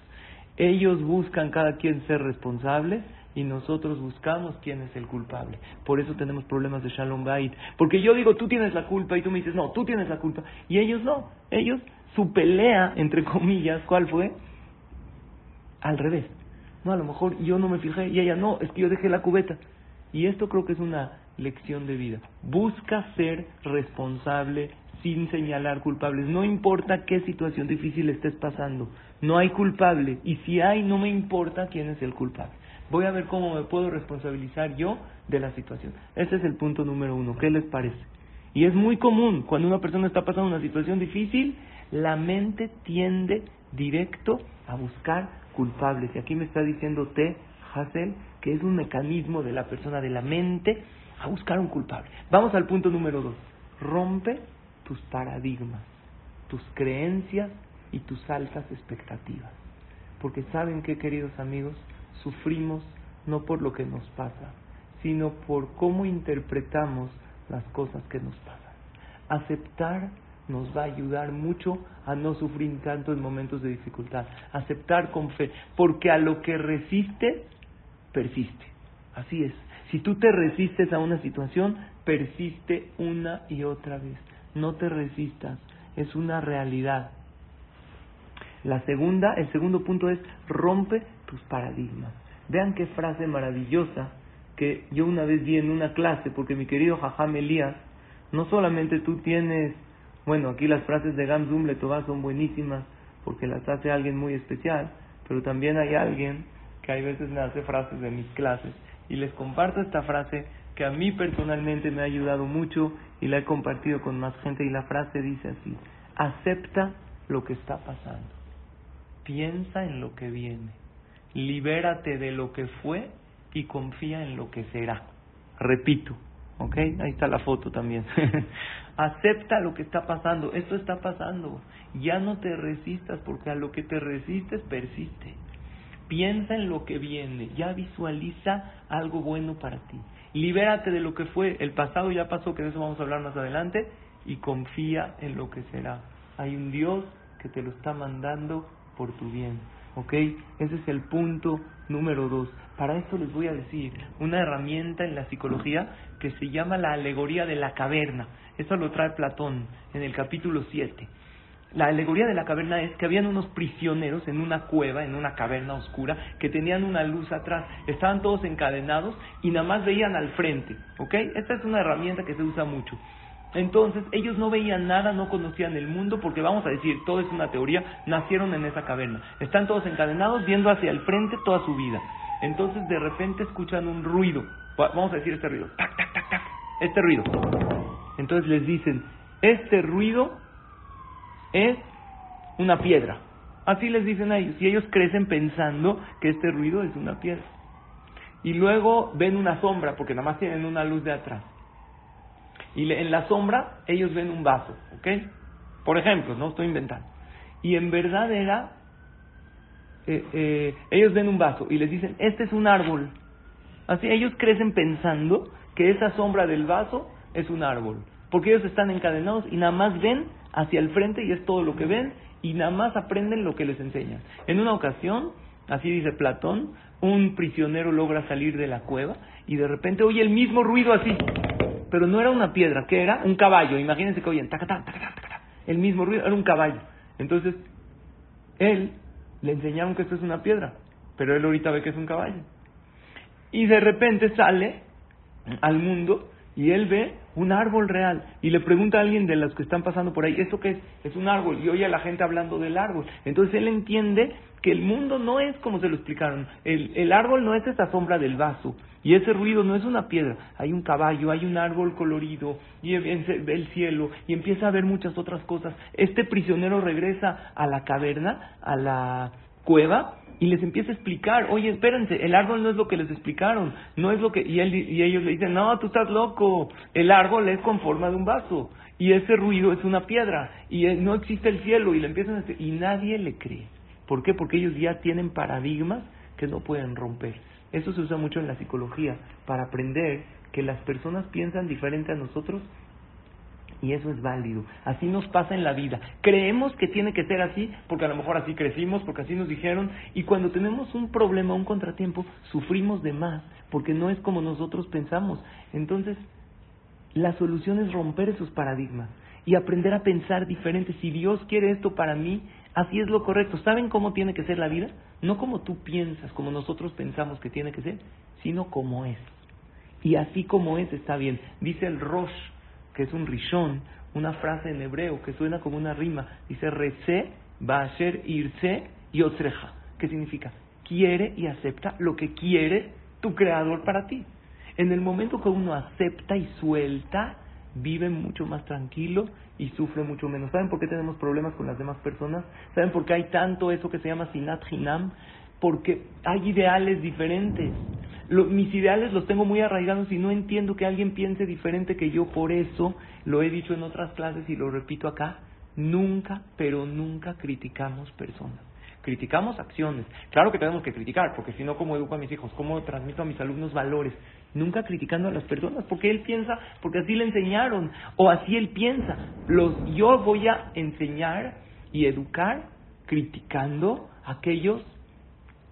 Ellos 0.58 1.04
buscan 1.04 1.50
cada 1.50 1.78
quien 1.78 2.06
ser 2.08 2.22
responsable 2.22 3.04
y 3.36 3.44
nosotros 3.44 4.00
buscamos 4.00 4.56
quién 4.64 4.82
es 4.82 4.96
el 4.96 5.08
culpable. 5.08 5.60
Por 5.86 6.00
eso 6.00 6.14
tenemos 6.14 6.46
problemas 6.46 6.82
de 6.84 6.90
Shalom 6.90 7.26
Bait. 7.26 7.54
Porque 7.78 8.02
yo 8.02 8.14
digo, 8.14 8.36
tú 8.36 8.48
tienes 8.48 8.74
la 8.74 8.86
culpa 8.88 9.18
y 9.18 9.22
tú 9.22 9.30
me 9.30 9.40
dices, 9.40 9.54
no, 9.54 9.72
tú 9.72 9.84
tienes 9.84 10.08
la 10.08 10.18
culpa. 10.18 10.44
Y 10.70 10.80
ellos 10.80 11.04
no. 11.04 11.30
Ellos, 11.52 11.82
su 12.16 12.32
pelea, 12.32 12.94
entre 12.96 13.24
comillas, 13.26 13.82
¿cuál 13.86 14.08
fue? 14.08 14.32
Al 15.82 15.98
revés. 15.98 16.26
No, 16.86 16.94
a 16.94 16.96
lo 16.96 17.04
mejor 17.04 17.38
yo 17.44 17.60
no 17.60 17.68
me 17.68 17.80
fijé 17.80 18.08
y 18.08 18.20
ella 18.20 18.36
no, 18.36 18.60
es 18.62 18.72
que 18.72 18.82
yo 18.82 18.90
dejé 18.90 19.10
la 19.10 19.22
cubeta. 19.22 19.58
Y 20.14 20.28
esto 20.28 20.48
creo 20.48 20.66
que 20.66 20.74
es 20.74 20.80
una 20.80 21.20
lección 21.38 21.88
de 21.88 21.98
vida. 21.98 22.20
Busca 22.42 23.14
ser 23.16 23.48
responsable 23.64 24.70
sin 25.04 25.30
señalar 25.30 25.82
culpables. 25.82 26.28
No 26.28 26.44
importa 26.46 27.06
qué 27.06 27.20
situación 27.22 27.68
difícil 27.68 28.10
estés 28.10 28.36
pasando. 28.36 28.88
No 29.22 29.38
hay 29.38 29.50
culpable. 29.50 30.20
Y 30.24 30.38
si 30.38 30.62
hay, 30.62 30.84
no 30.84 30.98
me 30.98 31.10
importa 31.10 31.68
quién 31.68 31.90
es 31.90 32.02
el 32.02 32.14
culpable. 32.14 32.54
Voy 32.92 33.06
a 33.06 33.12
ver 33.12 33.26
cómo 33.26 33.56
me 33.56 33.64
puedo 33.64 33.90
responsabilizar 33.90 34.76
yo 34.76 34.98
de 35.28 35.40
la 35.40 35.52
situación. 35.52 35.94
Ese 36.16 36.36
es 36.36 36.44
el 36.44 36.56
punto 36.56 36.86
número 36.86 37.16
uno. 37.16 37.36
¿Qué 37.38 37.50
les 37.50 37.64
parece? 37.66 37.98
Y 38.54 38.66
es 38.66 38.74
muy 38.74 38.98
común, 38.98 39.42
cuando 39.42 39.68
una 39.68 39.82
persona 39.82 40.08
está 40.08 40.24
pasando 40.24 40.48
una 40.48 40.62
situación 40.62 41.00
difícil, 41.00 41.56
la 41.92 42.16
mente 42.16 42.70
tiende 42.84 43.44
directo 43.74 44.40
a 44.68 44.76
buscar 44.76 45.28
culpables. 45.54 46.12
Y 46.16 46.20
aquí 46.20 46.36
me 46.36 46.46
está 46.46 46.62
diciendo 46.62 47.08
T. 47.08 47.36
Hassel 47.74 48.14
que 48.46 48.54
es 48.54 48.62
un 48.62 48.76
mecanismo 48.76 49.42
de 49.42 49.52
la 49.52 49.66
persona, 49.66 50.02
de 50.02 50.12
la 50.12 50.22
mente, 50.22 50.84
a 51.20 51.28
buscar 51.28 51.58
un 51.58 51.68
culpable. 51.68 52.10
Vamos 52.30 52.54
al 52.54 52.68
punto 52.68 52.92
número 52.92 53.22
dos. 53.22 53.36
Rompe 53.82 54.40
tus 54.84 55.00
paradigmas, 55.10 55.82
tus 56.48 56.62
creencias 56.76 57.50
y 57.92 58.00
tus 58.00 58.30
altas 58.30 58.65
expectativas. 58.72 59.51
Porque 60.22 60.44
saben 60.51 60.82
que, 60.82 60.98
queridos 60.98 61.38
amigos, 61.39 61.75
sufrimos 62.24 62.84
no 63.25 63.44
por 63.44 63.62
lo 63.62 63.74
que 63.74 63.86
nos 63.86 64.04
pasa, 64.18 64.54
sino 65.01 65.32
por 65.48 65.74
cómo 65.75 66.06
interpretamos 66.06 67.10
las 67.50 67.63
cosas 67.65 68.04
que 68.10 68.20
nos 68.20 68.36
pasan. 68.38 68.74
Aceptar 69.30 70.10
nos 70.48 70.75
va 70.75 70.82
a 70.82 70.86
ayudar 70.86 71.32
mucho 71.32 71.80
a 72.06 72.15
no 72.15 72.36
sufrir 72.36 72.80
tanto 72.84 73.12
en 73.12 73.22
momentos 73.22 73.62
de 73.62 73.70
dificultad. 73.70 74.25
Aceptar 74.51 75.12
con 75.12 75.32
fe, 75.32 75.51
porque 75.75 76.12
a 76.12 76.18
lo 76.18 76.42
que 76.42 76.58
resiste, 76.58 77.46
persiste. 78.12 78.65
Así 79.15 79.44
es. 79.44 79.54
Si 79.92 80.00
tú 80.00 80.15
te 80.15 80.32
resistes 80.32 80.92
a 80.94 81.00
una 81.00 81.22
situación, 81.22 81.77
persiste 82.04 82.92
una 82.98 83.44
y 83.50 83.63
otra 83.63 83.98
vez. 83.98 84.18
No 84.54 84.75
te 84.75 84.89
resistas, 84.89 85.58
es 85.96 86.15
una 86.15 86.42
realidad. 86.42 87.12
La 88.66 88.82
segunda, 88.82 89.36
el 89.36 89.52
segundo 89.52 89.84
punto 89.84 90.10
es 90.10 90.20
rompe 90.48 91.04
tus 91.28 91.40
paradigmas. 91.42 92.12
Vean 92.50 92.74
qué 92.74 92.88
frase 92.88 93.28
maravillosa 93.28 94.10
que 94.56 94.86
yo 94.92 95.06
una 95.06 95.24
vez 95.24 95.44
vi 95.46 95.58
en 95.58 95.70
una 95.70 95.94
clase, 95.94 96.32
porque 96.32 96.56
mi 96.56 96.66
querido 96.66 96.98
Jajam 96.98 97.36
Elías, 97.36 97.76
no 98.32 98.46
solamente 98.46 99.00
tú 99.02 99.18
tienes, 99.18 99.76
bueno, 100.26 100.50
aquí 100.50 100.68
las 100.68 100.84
frases 100.84 101.16
de 101.16 101.28
Gamzum 101.28 101.66
Letová 101.66 102.06
son 102.08 102.24
buenísimas, 102.24 102.84
porque 103.24 103.46
las 103.46 103.68
hace 103.70 103.92
alguien 103.92 104.18
muy 104.18 104.34
especial, 104.34 104.90
pero 105.28 105.44
también 105.44 105.78
hay 105.78 105.94
alguien 105.94 106.46
que 106.82 106.92
hay 106.92 107.04
veces 107.04 107.30
me 107.30 107.42
hace 107.42 107.62
frases 107.62 108.00
de 108.00 108.10
mis 108.10 108.28
clases, 108.32 108.72
y 109.10 109.16
les 109.16 109.32
comparto 109.34 109.82
esta 109.82 110.02
frase 110.04 110.48
que 110.74 110.86
a 110.86 110.90
mí 110.90 111.12
personalmente 111.12 111.92
me 111.92 112.02
ha 112.02 112.06
ayudado 112.06 112.46
mucho 112.46 112.94
y 113.22 113.28
la 113.28 113.38
he 113.38 113.44
compartido 113.44 114.02
con 114.02 114.20
más 114.20 114.36
gente, 114.42 114.66
y 114.66 114.72
la 114.72 114.84
frase 114.84 115.22
dice 115.22 115.50
así, 115.50 115.78
acepta 116.16 116.94
lo 117.28 117.44
que 117.44 117.54
está 117.54 117.78
pasando, 117.78 118.28
piensa 119.25 119.84
en 119.84 120.00
lo 120.00 120.15
que 120.15 120.29
viene, 120.29 120.72
libérate 121.34 122.17
de 122.17 122.32
lo 122.32 122.53
que 122.53 122.67
fue 122.82 123.10
y 123.53 123.65
confía 123.65 124.24
en 124.24 124.38
lo 124.38 124.50
que 124.51 124.63
será. 124.65 125.03
Repito, 125.60 126.15
¿ok? 126.60 126.77
Ahí 126.77 127.12
está 127.12 127.27
la 127.27 127.39
foto 127.39 127.72
también. 127.72 128.05
Acepta 128.98 129.60
lo 129.60 129.74
que 129.74 129.82
está 129.82 130.08
pasando, 130.08 130.53
esto 130.53 130.75
está 130.75 131.01
pasando. 131.01 131.62
Ya 131.96 132.20
no 132.20 132.38
te 132.38 132.55
resistas 132.55 133.20
porque 133.25 133.50
a 133.50 133.55
lo 133.55 133.72
que 133.72 133.84
te 133.84 134.00
resistes 134.00 134.62
persiste. 134.62 135.34
Piensa 136.08 136.55
en 136.55 136.70
lo 136.70 136.86
que 136.86 137.00
viene, 137.00 137.50
ya 137.58 137.74
visualiza 137.74 138.72
algo 138.89 139.22
bueno 139.22 139.55
para 139.55 139.79
ti. 139.88 140.00
Libérate 140.34 140.91
de 140.91 141.00
lo 141.00 141.15
que 141.15 141.25
fue, 141.25 141.58
el 141.60 141.72
pasado 141.72 142.12
ya 142.12 142.27
pasó, 142.27 142.53
que 142.53 142.62
de 142.62 142.70
eso 142.70 142.79
vamos 142.79 143.00
a 143.00 143.03
hablar 143.03 143.22
más 143.22 143.36
adelante, 143.36 143.88
y 144.25 144.36
confía 144.38 145.15
en 145.20 145.36
lo 145.36 145.50
que 145.50 145.63
será. 145.72 146.01
Hay 146.38 146.55
un 146.55 146.72
Dios 146.72 147.05
que 147.41 147.50
te 147.50 147.62
lo 147.62 147.72
está 147.72 147.94
mandando 147.94 148.67
por 148.98 149.12
tu 149.14 149.30
bien. 149.30 149.60
¿Ok? 149.96 150.14
Ese 150.14 150.75
es 150.75 150.88
el 150.88 151.02
punto 151.02 151.60
número 151.88 152.28
dos. 152.28 152.50
Para 152.78 152.98
esto 152.98 153.18
les 153.18 153.32
voy 153.32 153.48
a 153.48 153.54
decir 153.54 153.94
una 154.20 154.40
herramienta 154.40 155.06
en 155.06 155.16
la 155.16 155.25
psicología 155.30 155.96
que 156.20 156.32
se 156.32 156.50
llama 156.50 156.78
la 156.78 156.94
alegoría 156.94 157.46
de 157.46 157.56
la 157.56 157.74
caverna. 157.74 158.28
Eso 158.58 158.75
lo 158.75 158.92
trae 158.92 159.12
Platón 159.12 159.68
en 159.94 160.02
el 160.02 160.14
capítulo 160.14 160.66
7. 160.72 161.08
La 161.74 161.88
alegoría 161.88 162.25
de 162.25 162.34
la 162.34 162.46
caverna 162.46 162.82
es 162.82 162.96
que 162.96 163.06
habían 163.06 163.25
unos 163.25 163.48
prisioneros 163.48 164.25
en 164.30 164.40
una 164.40 164.62
cueva, 164.62 165.04
en 165.04 165.14
una 165.14 165.36
caverna 165.36 165.74
oscura, 165.74 166.16
que 166.40 166.50
tenían 166.50 166.86
una 166.86 167.04
luz 167.04 167.30
atrás. 167.34 167.66
Estaban 167.88 168.22
todos 168.22 168.46
encadenados 168.46 169.14
y 169.42 169.52
nada 169.52 169.68
más 169.68 169.86
veían 169.86 170.16
al 170.16 170.30
frente. 170.30 170.78
¿Ok? 171.00 171.14
Esta 171.14 171.56
es 171.56 171.66
una 171.66 171.82
herramienta 171.82 172.24
que 172.24 172.34
se 172.34 172.44
usa 172.44 172.64
mucho. 172.64 172.98
Entonces 173.56 174.04
ellos 174.12 174.38
no 174.38 174.50
veían 174.50 174.88
nada, 174.88 175.14
no 175.14 175.30
conocían 175.30 175.76
el 175.78 175.88
mundo, 175.88 176.20
porque 176.20 176.42
vamos 176.42 176.66
a 176.66 176.70
decir, 176.70 176.98
todo 177.06 177.22
es 177.22 177.32
una 177.32 177.52
teoría, 177.52 178.02
nacieron 178.06 178.54
en 178.54 178.66
esa 178.66 178.84
caverna. 178.84 179.22
Están 179.40 179.66
todos 179.66 179.86
encadenados 179.86 180.46
viendo 180.46 180.70
hacia 180.70 180.92
el 180.92 181.00
frente 181.02 181.38
toda 181.46 181.66
su 181.66 181.76
vida. 181.76 182.02
Entonces 182.42 182.88
de 182.90 183.00
repente 183.00 183.44
escuchan 183.44 183.88
un 183.88 184.04
ruido, 184.04 184.44
vamos 184.78 185.14
a 185.14 185.16
decir 185.16 185.34
este 185.34 185.48
ruido, 185.48 185.68
tac, 185.78 185.96
tac, 185.96 186.14
tac, 186.14 186.30
tac, 186.30 186.42
este 186.82 187.02
ruido. 187.02 187.24
Entonces 188.18 188.50
les 188.50 188.68
dicen, 188.68 189.04
este 189.42 189.82
ruido 189.82 190.38
es 191.54 191.78
una 192.58 192.78
piedra. 192.80 193.18
Así 193.66 193.90
les 193.90 194.06
dicen 194.06 194.32
a 194.32 194.38
ellos. 194.38 194.56
Y 194.60 194.68
ellos 194.68 194.84
crecen 194.92 195.28
pensando 195.28 196.00
que 196.20 196.30
este 196.30 196.52
ruido 196.52 196.84
es 196.84 196.96
una 196.96 197.20
piedra. 197.20 197.44
Y 198.44 198.54
luego 198.54 199.12
ven 199.16 199.38
una 199.38 199.60
sombra, 199.62 199.96
porque 199.96 200.14
nada 200.14 200.26
más 200.30 200.40
tienen 200.40 200.66
una 200.66 200.84
luz 200.84 201.04
de 201.04 201.14
atrás. 201.14 201.42
Y 202.75 202.91
en 202.91 203.12
la 203.12 203.27
sombra 203.27 203.79
ellos 203.88 204.13
ven 204.13 204.29
un 204.29 204.44
vaso, 204.44 204.75
¿ok? 204.98 205.08
Por 205.86 205.98
ejemplo, 205.98 206.36
no 206.36 206.50
estoy 206.50 206.67
inventando. 206.67 207.08
Y 207.62 207.75
en 207.75 207.89
verdad 207.89 208.32
era, 208.32 208.74
eh, 210.08 210.24
eh, 210.34 210.75
ellos 210.91 211.13
ven 211.13 211.29
un 211.29 211.38
vaso 211.38 211.67
y 211.70 211.77
les 211.77 211.89
dicen, 211.89 212.15
este 212.20 212.44
es 212.44 212.53
un 212.53 212.67
árbol. 212.67 213.10
Así 213.88 214.08
ellos 214.08 214.34
crecen 214.38 214.74
pensando 214.74 215.51
que 215.75 215.91
esa 215.91 216.12
sombra 216.15 216.48
del 216.48 216.65
vaso 216.65 217.10
es 217.34 217.50
un 217.50 217.63
árbol. 217.63 218.03
Porque 218.29 218.50
ellos 218.53 218.65
están 218.65 218.89
encadenados 218.91 219.46
y 219.51 219.58
nada 219.58 219.72
más 219.72 220.00
ven 220.01 220.25
hacia 220.51 220.79
el 220.79 220.89
frente 220.89 221.24
y 221.24 221.32
es 221.32 221.46
todo 221.46 221.63
lo 221.63 221.75
que 221.75 221.86
ven 221.86 222.13
y 222.41 222.53
nada 222.53 222.72
más 222.72 222.96
aprenden 222.98 223.44
lo 223.44 223.55
que 223.55 223.65
les 223.65 223.79
enseñan. 223.79 224.22
En 224.48 224.60
una 224.60 224.74
ocasión, 224.74 225.32
así 225.67 225.89
dice 225.89 226.12
Platón, 226.13 226.74
un 227.01 227.36
prisionero 227.36 227.91
logra 227.91 228.27
salir 228.27 228.58
de 228.58 228.67
la 228.67 228.82
cueva 228.82 229.17
y 229.48 229.55
de 229.55 229.67
repente 229.67 230.03
oye 230.03 230.22
el 230.22 230.29
mismo 230.29 230.63
ruido 230.63 230.94
así 230.94 231.15
pero 231.96 232.08
no 232.08 232.20
era 232.20 232.30
una 232.30 232.52
piedra, 232.52 232.88
¿qué 232.88 233.04
era? 233.04 233.22
Un 233.24 233.36
caballo. 233.36 233.80
Imagínense 233.80 234.22
que 234.22 234.30
oyen, 234.30 234.50
tacatá, 234.50 234.84
tacatá, 234.84 235.14
tacatá. 235.16 235.42
El 235.66 235.78
mismo 235.78 236.04
ruido, 236.04 236.25
era 236.25 236.36
un 236.36 236.44
caballo. 236.44 236.82
Entonces, 237.20 237.56
él 238.60 238.92
le 239.42 239.54
enseñaron 239.54 239.96
que 239.96 240.02
esto 240.02 240.16
es 240.16 240.22
una 240.22 240.44
piedra, 240.44 240.74
pero 241.16 241.38
él 241.38 241.46
ahorita 241.46 241.72
ve 241.72 241.82
que 241.82 241.92
es 241.92 241.96
un 241.96 242.06
caballo. 242.06 242.42
Y 243.54 243.66
de 243.66 243.80
repente 243.80 244.36
sale 244.36 244.82
al 245.62 245.78
mundo 245.78 246.30
y 246.58 246.72
él 246.72 246.88
ve 246.88 247.14
un 247.36 247.54
árbol 247.54 247.88
real 247.88 248.25
y 248.42 248.50
le 248.50 248.60
pregunta 248.60 248.98
a 248.98 249.02
alguien 249.02 249.25
de 249.25 249.38
los 249.38 249.56
que 249.56 249.64
están 249.64 249.82
pasando 249.82 250.12
por 250.12 250.25
ahí, 250.25 250.36
¿esto 250.38 250.60
qué 250.60 250.72
es? 250.72 250.78
Es 251.06 251.16
un 251.16 251.30
árbol 251.30 251.60
y 251.64 251.70
oye 251.70 251.86
a 251.86 251.90
la 251.90 252.00
gente 252.00 252.25
hablando 252.25 252.60
del 252.60 252.78
árbol. 252.78 253.06
Entonces 253.24 253.56
él 253.56 253.70
entiende 253.70 254.36
que 254.62 254.74
el 254.74 254.82
mundo 254.82 255.18
no 255.18 255.40
es 255.40 255.56
como 255.60 255.80
se 255.80 255.88
lo 255.88 255.96
explicaron, 255.96 256.46
el, 256.66 256.92
el 256.94 257.14
árbol 257.14 257.46
no 257.46 257.56
es 257.56 257.66
esa 257.66 257.90
sombra 257.90 258.18
del 258.18 258.36
vaso 258.36 258.75
y 259.06 259.14
ese 259.14 259.34
ruido 259.34 259.64
no 259.64 259.76
es 259.76 259.86
una 259.86 260.08
piedra, 260.08 260.36
hay 260.58 260.74
un 260.74 260.82
caballo, 260.82 261.30
hay 261.30 261.46
un 261.46 261.60
árbol 261.60 261.94
colorido 261.94 262.58
y 262.82 262.98
ve 262.98 263.54
el 263.54 263.68
cielo 263.68 264.10
y 264.28 264.34
empieza 264.34 264.68
a 264.68 264.72
ver 264.72 264.84
muchas 264.84 265.16
otras 265.16 265.44
cosas. 265.44 265.76
Este 265.94 266.24
prisionero 266.24 266.82
regresa 266.82 267.52
a 267.54 267.68
la 267.68 267.84
caverna, 267.84 268.56
a 268.64 268.76
la 268.76 269.32
cueva 269.64 270.16
y 270.40 270.48
les 270.48 270.64
empieza 270.64 270.90
a 270.90 270.96
explicar, 270.96 271.50
oye, 271.52 271.70
espérense, 271.70 272.16
el 272.16 272.34
árbol 272.34 272.64
no 272.64 272.72
es 272.72 272.76
lo 272.76 272.88
que 272.88 272.98
les 272.98 273.12
explicaron, 273.12 273.74
no 273.96 274.12
es 274.12 274.20
lo 274.20 274.32
que, 274.32 274.42
y, 274.42 274.60
él, 274.60 274.74
y 274.74 275.04
ellos 275.04 275.22
le 275.22 275.32
dicen, 275.34 275.54
no, 275.54 275.78
tú 275.78 275.86
estás 275.86 276.10
loco, 276.10 276.70
el 276.96 277.12
árbol 277.12 277.48
es 277.48 277.60
con 277.60 277.82
forma 277.82 278.10
de 278.10 278.16
un 278.16 278.26
vaso, 278.26 278.72
y 278.98 279.14
ese 279.14 279.36
ruido 279.36 279.72
es 279.72 279.84
una 279.84 280.08
piedra, 280.08 280.50
y 280.68 280.84
no 280.96 281.14
existe 281.14 281.48
el 281.48 281.60
cielo, 281.60 281.94
y 281.94 282.00
le 282.00 282.08
empiezan 282.08 282.38
a 282.38 282.42
decir, 282.42 282.58
y 282.60 282.72
nadie 282.72 283.20
le 283.20 283.38
cree. 283.38 283.68
¿Por 284.08 284.24
qué? 284.24 284.34
Porque 284.34 284.58
ellos 284.58 284.76
ya 284.76 285.00
tienen 285.00 285.30
paradigmas 285.30 286.04
que 286.38 286.48
no 286.48 286.60
pueden 286.60 286.96
romper. 286.96 287.36
Eso 287.72 287.94
se 287.94 288.02
usa 288.02 288.18
mucho 288.18 288.40
en 288.40 288.48
la 288.48 288.56
psicología, 288.56 289.18
para 289.46 289.64
aprender 289.64 290.24
que 290.52 290.64
las 290.64 290.80
personas 290.82 291.26
piensan 291.28 291.68
diferente 291.68 292.12
a 292.12 292.16
nosotros 292.16 292.62
y 293.82 293.94
eso 293.94 294.10
es 294.10 294.22
válido. 294.22 294.64
Así 294.86 295.06
nos 295.06 295.28
pasa 295.28 295.54
en 295.54 295.64
la 295.64 295.74
vida. 295.74 296.00
Creemos 296.22 296.74
que 296.78 296.88
tiene 296.88 297.14
que 297.14 297.26
ser 297.26 297.42
así 297.42 297.72
porque 297.88 298.06
a 298.06 298.08
lo 298.08 298.16
mejor 298.16 298.38
así 298.38 298.56
crecimos, 298.56 299.04
porque 299.04 299.24
así 299.24 299.36
nos 299.36 299.48
dijeron. 299.48 299.92
Y 300.14 300.24
cuando 300.24 300.52
tenemos 300.52 300.94
un 300.96 301.12
problema, 301.12 301.54
un 301.54 301.66
contratiempo, 301.66 302.26
sufrimos 302.52 303.04
de 303.04 303.14
más 303.14 303.44
porque 303.70 303.94
no 303.94 304.10
es 304.10 304.18
como 304.20 304.42
nosotros 304.42 304.88
pensamos. 304.88 305.44
Entonces, 305.74 306.18
la 307.14 307.34
solución 307.34 307.80
es 307.80 307.92
romper 307.92 308.30
esos 308.30 308.50
paradigmas 308.52 309.10
y 309.46 309.56
aprender 309.56 309.94
a 309.94 310.04
pensar 310.04 310.48
diferente. 310.48 310.96
Si 311.02 311.12
Dios 311.12 311.42
quiere 311.48 311.72
esto 311.72 311.96
para 311.96 312.16
mí, 312.16 312.42
así 312.74 313.00
es 313.00 313.08
lo 313.08 313.24
correcto. 313.24 313.58
¿Saben 313.60 313.90
cómo 313.90 314.14
tiene 314.14 314.34
que 314.34 314.46
ser 314.46 314.58
la 314.58 314.68
vida? 314.68 314.88
No 315.25 315.39
como 315.39 315.62
tú 315.62 315.79
piensas, 315.79 316.32
como 316.34 316.51
nosotros 316.51 316.91
pensamos 316.91 317.39
que 317.39 317.50
tiene 317.50 317.72
que 317.72 317.82
ser, 317.82 317.98
sino 318.44 318.70
como 318.70 319.05
es. 319.05 319.17
Y 320.03 320.17
así 320.17 320.44
como 320.44 320.77
es, 320.77 320.94
está 320.94 321.17
bien. 321.17 321.39
Dice 321.62 321.88
el 321.88 322.00
Rosh, 322.00 322.29
que 322.94 323.03
es 323.03 323.12
un 323.12 323.25
rishon, 323.25 323.82
una 324.13 324.34
frase 324.34 324.70
en 324.70 324.84
hebreo 324.84 325.24
que 325.24 325.34
suena 325.34 325.62
como 325.62 325.77
una 325.77 325.96
rima. 325.96 326.27
Dice, 326.48 326.70
Rece, 326.70 327.32
ser 327.98 328.22
Irse 328.27 328.84
y 329.12 329.24
Otreja. 329.24 329.74
¿Qué 329.98 330.08
significa? 330.10 330.51
Quiere 330.88 331.34
y 331.36 331.48
acepta 331.48 331.96
lo 331.98 332.15
que 332.15 332.36
quiere 332.36 332.91
tu 333.20 333.34
creador 333.34 333.84
para 333.84 334.05
ti. 334.05 334.24
En 334.77 334.91
el 334.91 335.01
momento 335.01 335.41
que 335.41 335.50
uno 335.50 335.74
acepta 335.74 336.38
y 336.38 336.46
suelta, 336.60 337.38
vive 337.75 338.10
mucho 338.10 338.46
más 338.46 338.65
tranquilo 338.65 339.27
y 339.58 339.70
sufre 339.70 340.03
mucho 340.03 340.27
menos. 340.27 340.51
¿Saben 340.51 340.70
por 340.70 340.79
qué 340.79 340.88
tenemos 340.88 341.17
problemas 341.17 341.53
con 341.53 341.67
las 341.67 341.77
demás 341.77 341.98
personas? 341.98 342.44
¿Saben 342.74 342.91
por 342.91 343.05
qué 343.05 343.13
hay 343.13 343.24
tanto 343.25 343.72
eso 343.72 343.89
que 343.89 344.00
se 344.00 344.08
llama 344.08 344.32
sinat 344.32 344.63
hinam? 344.72 345.12
Porque 345.60 346.08
hay 346.24 346.50
ideales 346.50 347.01
diferentes. 347.01 347.74
mis 348.29 348.74
ideales 348.74 349.13
los 349.13 349.27
tengo 349.27 349.46
muy 349.46 349.62
arraigados 349.62 350.12
y 350.12 350.17
no 350.17 350.32
entiendo 350.32 350.75
que 350.75 350.86
alguien 350.86 351.12
piense 351.12 351.46
diferente 351.46 351.96
que 351.96 352.10
yo. 352.10 352.25
Por 352.25 352.51
eso 352.51 352.96
lo 353.25 353.44
he 353.44 353.50
dicho 353.50 353.74
en 353.74 353.84
otras 353.84 354.13
clases 354.13 354.50
y 354.50 354.55
lo 354.55 354.72
repito 354.72 355.08
acá. 355.08 355.39
Nunca, 355.75 356.41
pero 356.55 356.86
nunca 356.86 357.36
criticamos 357.36 358.10
personas. 358.13 358.60
Criticamos 359.01 359.60
acciones. 359.60 360.05
Claro 360.32 360.51
que 360.51 360.58
tenemos 360.58 360.82
que 360.82 360.94
criticar, 360.94 361.36
porque 361.36 361.53
si 361.53 361.63
no, 361.63 361.77
¿cómo 361.77 361.96
educo 361.96 362.15
a 362.15 362.17
mis 362.17 362.32
hijos? 362.32 362.51
¿Cómo 362.53 362.82
transmito 362.84 363.22
a 363.22 363.25
mis 363.25 363.39
alumnos 363.39 363.72
valores? 363.74 364.13
Nunca 364.56 364.84
criticando 364.84 365.28
a 365.28 365.32
las 365.32 365.44
personas, 365.44 365.84
porque 365.84 366.10
él 366.10 366.22
piensa, 366.22 366.58
porque 366.82 367.00
así 367.00 367.14
le 367.14 367.26
enseñaron, 367.26 367.92
o 368.16 368.30
así 368.30 368.56
él 368.56 368.70
piensa. 368.70 369.18
Los, 369.48 369.86
yo 369.86 370.18
voy 370.20 370.48
a 370.48 370.72
enseñar 370.74 371.58
y 371.92 372.06
educar 372.06 372.64
criticando 373.06 374.10
aquellos, 374.26 374.82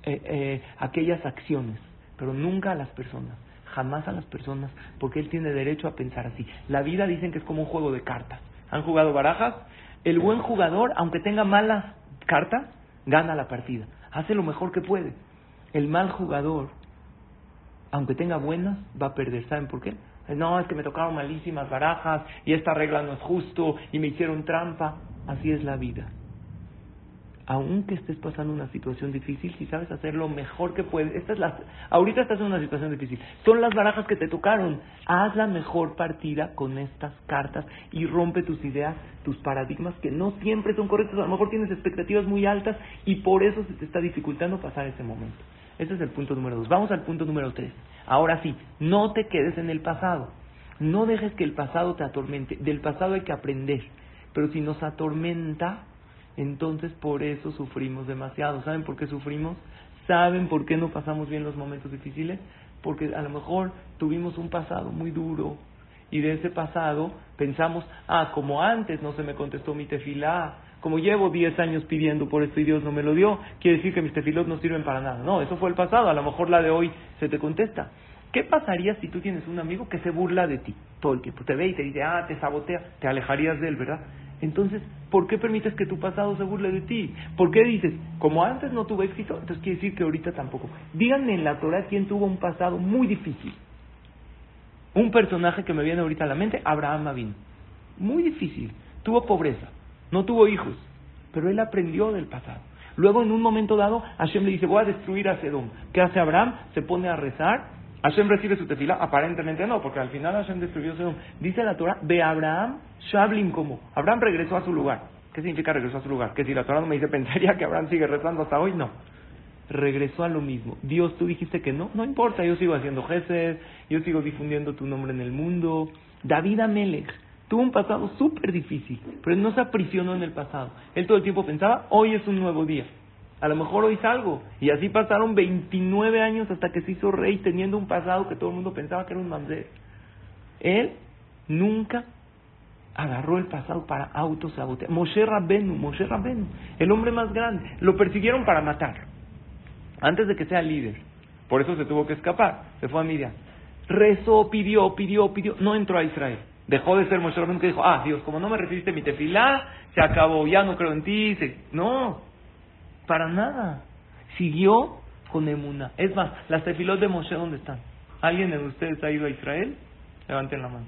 eh, 0.03 0.21
eh, 0.25 0.61
aquellas 0.77 1.25
acciones, 1.25 1.79
pero 2.17 2.33
nunca 2.33 2.73
a 2.73 2.75
las 2.75 2.89
personas, 2.89 3.37
jamás 3.65 4.07
a 4.07 4.11
las 4.11 4.25
personas, 4.25 4.69
porque 4.99 5.19
él 5.19 5.29
tiene 5.29 5.51
derecho 5.51 5.87
a 5.87 5.95
pensar 5.95 6.27
así. 6.27 6.45
La 6.67 6.81
vida 6.81 7.07
dicen 7.07 7.31
que 7.31 7.37
es 7.37 7.43
como 7.45 7.61
un 7.61 7.67
juego 7.69 7.91
de 7.91 8.01
cartas. 8.01 8.39
¿Han 8.69 8.83
jugado 8.83 9.13
barajas? 9.13 9.55
El 10.03 10.19
buen 10.19 10.39
jugador, 10.39 10.91
aunque 10.97 11.21
tenga 11.21 11.45
malas 11.45 11.95
cartas, 12.25 12.65
gana 13.05 13.33
la 13.33 13.47
partida, 13.47 13.87
hace 14.11 14.35
lo 14.35 14.43
mejor 14.43 14.71
que 14.73 14.81
puede. 14.81 15.13
El 15.71 15.87
mal 15.87 16.11
jugador, 16.11 16.69
aunque 17.93 18.15
tenga 18.15 18.37
buenas, 18.37 18.77
va 18.99 19.07
a 19.07 19.13
perder. 19.13 19.47
¿Saben 19.47 19.67
por 19.67 19.79
qué? 19.79 19.93
No, 20.35 20.59
es 20.59 20.67
que 20.67 20.73
me 20.73 20.83
tocaron 20.83 21.13
malísimas 21.13 21.69
barajas 21.69 22.23
y 22.43 22.53
esta 22.53 22.73
regla 22.73 23.03
no 23.03 23.13
es 23.13 23.19
justo 23.19 23.75
y 23.91 23.99
me 23.99 24.07
hicieron 24.07 24.43
trampa. 24.45 24.97
Así 25.27 25.51
es 25.51 25.63
la 25.63 25.77
vida 25.77 26.07
aunque 27.45 27.95
estés 27.95 28.17
pasando 28.17 28.53
una 28.53 28.69
situación 28.69 29.11
difícil, 29.11 29.53
si 29.57 29.65
sabes 29.65 29.91
hacer 29.91 30.15
lo 30.15 30.29
mejor 30.29 30.73
que 30.73 30.83
puedes, 30.83 31.13
esta 31.13 31.33
es 31.33 31.39
la, 31.39 31.59
ahorita 31.89 32.21
estás 32.21 32.39
en 32.39 32.45
una 32.45 32.59
situación 32.59 32.91
difícil, 32.91 33.19
son 33.43 33.59
las 33.59 33.73
barajas 33.73 34.07
que 34.07 34.15
te 34.15 34.27
tocaron, 34.27 34.79
haz 35.05 35.35
la 35.35 35.47
mejor 35.47 35.95
partida 35.95 36.55
con 36.55 36.77
estas 36.77 37.13
cartas 37.27 37.65
y 37.91 38.05
rompe 38.05 38.43
tus 38.43 38.63
ideas, 38.63 38.95
tus 39.25 39.35
paradigmas 39.37 39.93
que 39.95 40.09
no 40.09 40.31
siempre 40.41 40.73
son 40.75 40.87
correctos, 40.87 41.19
a 41.19 41.23
lo 41.23 41.27
mejor 41.27 41.49
tienes 41.49 41.69
expectativas 41.71 42.25
muy 42.25 42.45
altas 42.45 42.77
y 43.05 43.15
por 43.15 43.43
eso 43.43 43.63
se 43.65 43.73
te 43.73 43.85
está 43.85 43.99
dificultando 43.99 44.59
pasar 44.59 44.87
ese 44.87 45.03
momento. 45.03 45.37
Ese 45.77 45.95
es 45.95 46.01
el 46.01 46.09
punto 46.09 46.35
número 46.35 46.57
dos. 46.57 46.67
Vamos 46.69 46.91
al 46.91 47.01
punto 47.01 47.25
número 47.25 47.53
tres. 47.53 47.71
Ahora 48.05 48.41
sí, 48.41 48.55
no 48.79 49.13
te 49.13 49.27
quedes 49.27 49.57
en 49.57 49.69
el 49.69 49.81
pasado. 49.81 50.29
No 50.79 51.05
dejes 51.05 51.33
que 51.33 51.43
el 51.43 51.53
pasado 51.53 51.95
te 51.95 52.03
atormente. 52.03 52.57
Del 52.57 52.81
pasado 52.81 53.13
hay 53.13 53.21
que 53.21 53.31
aprender. 53.31 53.83
Pero 54.33 54.49
si 54.49 54.61
nos 54.61 54.81
atormenta, 54.81 55.83
entonces 56.37 56.91
por 56.93 57.23
eso 57.23 57.51
sufrimos 57.51 58.07
demasiado. 58.07 58.61
¿Saben 58.63 58.83
por 58.83 58.95
qué 58.97 59.07
sufrimos? 59.07 59.57
¿Saben 60.07 60.47
por 60.47 60.65
qué 60.65 60.77
no 60.77 60.89
pasamos 60.89 61.29
bien 61.29 61.43
los 61.43 61.55
momentos 61.55 61.91
difíciles? 61.91 62.39
Porque 62.81 63.15
a 63.15 63.21
lo 63.21 63.29
mejor 63.29 63.71
tuvimos 63.97 64.37
un 64.37 64.49
pasado 64.49 64.91
muy 64.91 65.11
duro 65.11 65.57
y 66.11 66.19
de 66.19 66.33
ese 66.33 66.49
pasado 66.49 67.11
pensamos, 67.37 67.85
ah, 68.07 68.31
como 68.35 68.61
antes 68.61 69.01
no 69.01 69.13
se 69.13 69.23
me 69.23 69.33
contestó 69.33 69.73
mi 69.73 69.85
tefilá, 69.85 70.57
como 70.83 70.99
llevo 70.99 71.29
10 71.29 71.57
años 71.59 71.85
pidiendo 71.85 72.27
por 72.27 72.43
esto 72.43 72.59
y 72.59 72.65
Dios 72.65 72.83
no 72.83 72.91
me 72.91 73.03
lo 73.03 73.13
dio, 73.13 73.39
quiere 73.61 73.77
decir 73.77 73.93
que 73.93 74.01
mis 74.01 74.11
tefilot 74.11 74.49
no 74.49 74.57
sirven 74.57 74.83
para 74.83 74.99
nada. 74.99 75.23
No, 75.23 75.41
eso 75.41 75.55
fue 75.55 75.69
el 75.69 75.75
pasado, 75.75 76.09
a 76.09 76.13
lo 76.13 76.21
mejor 76.21 76.49
la 76.49 76.61
de 76.61 76.71
hoy 76.71 76.91
se 77.21 77.29
te 77.29 77.39
contesta. 77.39 77.89
¿Qué 78.33 78.43
pasaría 78.43 78.95
si 78.95 79.07
tú 79.07 79.21
tienes 79.21 79.47
un 79.47 79.59
amigo 79.59 79.87
que 79.87 79.99
se 79.99 80.09
burla 80.09 80.45
de 80.45 80.57
ti 80.57 80.75
todo 80.99 81.13
el 81.13 81.21
tiempo? 81.21 81.45
Te 81.45 81.55
ve 81.55 81.67
y 81.67 81.73
te 81.73 81.83
dice, 81.83 82.03
ah, 82.03 82.25
te 82.27 82.37
sabotea, 82.37 82.81
te 82.99 83.07
alejarías 83.07 83.61
de 83.61 83.69
él, 83.69 83.77
¿verdad? 83.77 84.01
Entonces, 84.41 84.81
¿por 85.09 85.25
qué 85.27 85.37
permites 85.37 85.73
que 85.75 85.85
tu 85.85 85.99
pasado 85.99 86.35
se 86.35 86.43
burle 86.43 86.69
de 86.69 86.81
ti? 86.81 87.15
¿Por 87.37 87.49
qué 87.49 87.63
dices, 87.63 87.93
como 88.19 88.43
antes 88.43 88.73
no 88.73 88.85
tuve 88.85 89.05
éxito, 89.05 89.35
entonces 89.35 89.63
quiere 89.63 89.75
decir 89.75 89.95
que 89.95 90.03
ahorita 90.03 90.33
tampoco? 90.33 90.69
Díganme 90.91 91.33
en 91.33 91.45
la 91.45 91.61
Torah 91.61 91.85
quién 91.87 92.09
tuvo 92.09 92.25
un 92.25 92.35
pasado 92.35 92.77
muy 92.77 93.07
difícil. 93.07 93.53
Un 94.95 95.11
personaje 95.11 95.63
que 95.63 95.73
me 95.73 95.83
viene 95.83 96.01
ahorita 96.01 96.25
a 96.25 96.27
la 96.27 96.35
mente, 96.35 96.61
Abraham 96.65 97.07
Avin. 97.07 97.35
Muy 97.97 98.21
difícil. 98.21 98.73
Tuvo 99.03 99.25
pobreza, 99.25 99.69
no 100.13 100.23
tuvo 100.23 100.47
hijos, 100.47 100.75
pero 101.33 101.49
él 101.49 101.59
aprendió 101.59 102.11
del 102.13 102.27
pasado. 102.27 102.61
Luego, 102.95 103.23
en 103.23 103.31
un 103.31 103.41
momento 103.41 103.75
dado, 103.75 104.03
Hashem 104.17 104.43
le 104.43 104.51
dice, 104.51 104.65
voy 104.65 104.83
a 104.83 104.85
destruir 104.85 105.27
a 105.27 105.41
Sedom. 105.41 105.69
¿Qué 105.91 105.99
hace 105.99 106.19
Abraham? 106.19 106.53
Se 106.73 106.83
pone 106.83 107.09
a 107.09 107.15
rezar 107.15 107.83
Hashem 108.03 108.27
recibe 108.27 108.57
su 108.57 108.67
tefila, 108.67 108.95
aparentemente 108.95 109.65
no, 109.65 109.81
porque 109.81 109.99
al 110.01 110.09
final 110.09 110.33
Hashem 110.33 110.59
destruyó 110.59 110.93
Sedom. 110.97 111.15
Dice 111.39 111.63
la 111.63 111.77
Torah, 111.77 111.99
ve 112.01 112.21
Abraham, 112.21 112.79
Shablim 113.09 113.51
como. 113.51 113.79
Abraham 113.95 114.19
regresó 114.19 114.57
a 114.57 114.65
su 114.65 114.73
lugar. 114.73 115.03
¿Qué 115.33 115.41
significa 115.41 115.71
regresó 115.71 115.99
a 115.99 116.01
su 116.01 116.09
lugar? 116.09 116.33
Que 116.33 116.43
si 116.43 116.53
la 116.53 116.65
Torah 116.65 116.81
no 116.81 116.87
me 116.87 116.95
dice, 116.95 117.07
pensaría 117.11 117.57
que 117.57 117.63
Abraham 117.63 117.87
sigue 117.89 118.05
rezando 118.05 118.43
hasta 118.43 118.59
hoy, 118.59 118.73
no. 118.73 118.89
Regresó 119.69 120.25
a 120.25 120.27
lo 120.27 120.41
mismo. 120.41 120.77
Dios, 120.81 121.17
tú 121.17 121.27
dijiste 121.27 121.61
que 121.61 121.71
no, 121.71 121.91
no 121.93 122.03
importa, 122.03 122.43
yo 122.43 122.57
sigo 122.57 122.75
haciendo 122.75 123.03
jeces, 123.03 123.57
yo 123.89 124.01
sigo 124.01 124.21
difundiendo 124.21 124.73
tu 124.73 124.85
nombre 124.85 125.13
en 125.13 125.21
el 125.21 125.31
mundo. 125.31 125.89
David 126.23 126.59
Amelech 126.59 127.09
tuvo 127.53 127.61
un 127.61 127.71
pasado 127.71 128.09
súper 128.17 128.51
difícil, 128.51 128.99
pero 129.21 129.35
él 129.35 129.43
no 129.43 129.53
se 129.53 129.61
aprisionó 129.61 130.15
en 130.15 130.23
el 130.23 130.31
pasado. 130.31 130.71
Él 130.95 131.05
todo 131.05 131.17
el 131.17 131.23
tiempo 131.23 131.45
pensaba, 131.45 131.85
hoy 131.91 132.15
es 132.15 132.27
un 132.27 132.39
nuevo 132.39 132.65
día. 132.65 132.83
A 133.41 133.47
lo 133.47 133.55
mejor 133.55 133.83
hoy 133.83 133.95
salgo. 133.97 134.41
Y 134.59 134.71
así 134.71 134.89
pasaron 134.89 135.35
29 135.35 136.19
años 136.19 136.49
hasta 136.49 136.71
que 136.71 136.81
se 136.81 136.93
hizo 136.93 137.11
rey 137.11 137.37
teniendo 137.43 137.77
un 137.77 137.87
pasado 137.87 138.27
que 138.27 138.35
todo 138.35 138.49
el 138.49 138.55
mundo 138.55 138.73
pensaba 138.73 139.05
que 139.05 139.13
era 139.13 139.21
un 139.21 139.29
mamzer. 139.29 139.67
Él 140.61 140.93
nunca 141.47 142.05
agarró 142.95 143.37
el 143.37 143.45
pasado 143.45 143.85
para 143.85 144.05
autosabotear. 144.05 144.89
Moshe 144.89 145.23
Rabbenu, 145.23 145.75
Moshe 145.75 146.07
Rabbenu, 146.07 146.47
el 146.79 146.91
hombre 146.91 147.11
más 147.11 147.31
grande. 147.33 147.77
Lo 147.81 147.95
persiguieron 147.95 148.45
para 148.45 148.61
matar. 148.61 148.95
Antes 150.01 150.27
de 150.27 150.35
que 150.35 150.45
sea 150.45 150.63
líder. 150.63 150.95
Por 151.47 151.61
eso 151.61 151.75
se 151.75 151.85
tuvo 151.85 152.07
que 152.07 152.13
escapar. 152.13 152.63
Se 152.79 152.87
fue 152.87 153.01
a 153.01 153.03
Miriam. 153.03 153.33
Rezó, 153.87 154.49
pidió, 154.49 154.95
pidió, 154.95 155.31
pidió. 155.35 155.55
No 155.59 155.75
entró 155.75 155.99
a 155.99 156.03
Israel. 156.03 156.39
Dejó 156.67 156.97
de 156.97 157.07
ser 157.09 157.19
Moshe 157.19 157.39
Rabbenu 157.39 157.59
que 157.59 157.67
dijo, 157.67 157.83
ah, 157.83 158.03
Dios, 158.05 158.21
como 158.23 158.39
no 158.39 158.49
me 158.49 158.57
recibiste 158.57 158.91
mi 158.91 159.01
tefilá, 159.01 159.67
se 159.93 160.01
acabó, 160.01 160.47
ya 160.47 160.63
no 160.63 160.77
creo 160.77 160.93
en 160.93 161.03
ti. 161.03 161.37
No, 161.71 162.21
para 163.05 163.27
nada. 163.27 163.83
Siguió 164.37 164.97
con 165.31 165.47
Emuna. 165.47 165.91
Es 165.97 166.15
más, 166.15 166.31
las 166.49 166.63
tefilot 166.63 166.99
de 166.99 167.07
Moshe, 167.07 167.35
¿dónde 167.35 167.57
están? 167.57 167.79
¿Alguien 168.21 168.51
de 168.51 168.59
ustedes 168.59 169.03
ha 169.03 169.11
ido 169.11 169.25
a 169.25 169.29
Israel? 169.29 169.75
Levanten 170.27 170.61
la 170.61 170.69
mano. 170.69 170.85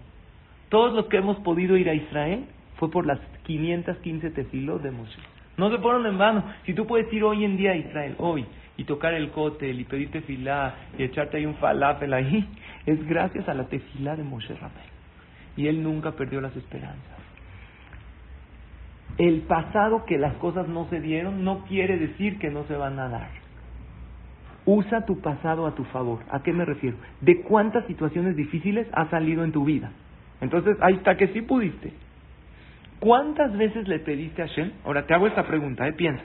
Todos 0.69 0.93
los 0.93 1.07
que 1.07 1.17
hemos 1.17 1.37
podido 1.37 1.75
ir 1.75 1.89
a 1.89 1.93
Israel 1.93 2.45
fue 2.77 2.89
por 2.89 3.05
las 3.05 3.19
515 3.43 4.31
tefilot 4.31 4.81
de 4.81 4.91
Moshe. 4.91 5.19
No 5.57 5.69
se 5.69 5.77
fueron 5.77 6.05
en 6.05 6.17
vano. 6.17 6.43
Si 6.65 6.73
tú 6.73 6.85
puedes 6.85 7.11
ir 7.13 7.23
hoy 7.23 7.45
en 7.45 7.57
día 7.57 7.71
a 7.71 7.75
Israel, 7.75 8.15
hoy, 8.17 8.45
y 8.77 8.83
tocar 8.83 9.13
el 9.13 9.31
cótel, 9.31 9.79
y 9.79 9.83
pedir 9.85 10.11
tefilá, 10.11 10.75
y 10.97 11.03
echarte 11.03 11.37
ahí 11.37 11.45
un 11.45 11.55
falafel 11.55 12.13
ahí, 12.13 12.47
es 12.85 13.05
gracias 13.07 13.47
a 13.47 13.53
la 13.53 13.65
tefilá 13.65 14.15
de 14.15 14.23
Moshe 14.23 14.53
Rabel. 14.53 14.94
Y 15.55 15.67
él 15.67 15.83
nunca 15.83 16.11
perdió 16.13 16.41
las 16.41 16.55
esperanzas. 16.55 17.15
El 19.17 19.41
pasado 19.41 20.05
que 20.05 20.17
las 20.17 20.35
cosas 20.37 20.67
no 20.67 20.89
se 20.89 20.99
dieron 20.99 21.43
no 21.43 21.63
quiere 21.65 21.97
decir 21.97 22.37
que 22.37 22.49
no 22.49 22.65
se 22.65 22.75
van 22.75 22.99
a 22.99 23.07
dar. 23.07 23.29
Usa 24.65 25.05
tu 25.05 25.21
pasado 25.21 25.67
a 25.67 25.75
tu 25.75 25.83
favor. 25.85 26.19
¿A 26.29 26.41
qué 26.41 26.51
me 26.51 26.65
refiero? 26.65 26.97
¿De 27.21 27.41
cuántas 27.43 27.85
situaciones 27.85 28.35
difíciles 28.35 28.87
has 28.91 29.09
salido 29.09 29.43
en 29.43 29.51
tu 29.51 29.63
vida? 29.63 29.91
Entonces, 30.41 30.75
ahí 30.81 30.95
está 30.95 31.15
que 31.15 31.29
sí 31.29 31.41
pudiste. 31.41 31.93
¿Cuántas 32.99 33.55
veces 33.57 33.87
le 33.87 33.99
pediste 33.99 34.41
a 34.41 34.47
Hashem? 34.47 34.71
Ahora 34.83 35.05
te 35.05 35.13
hago 35.13 35.27
esta 35.27 35.45
pregunta, 35.45 35.87
¿eh? 35.87 35.93
piensa. 35.93 36.23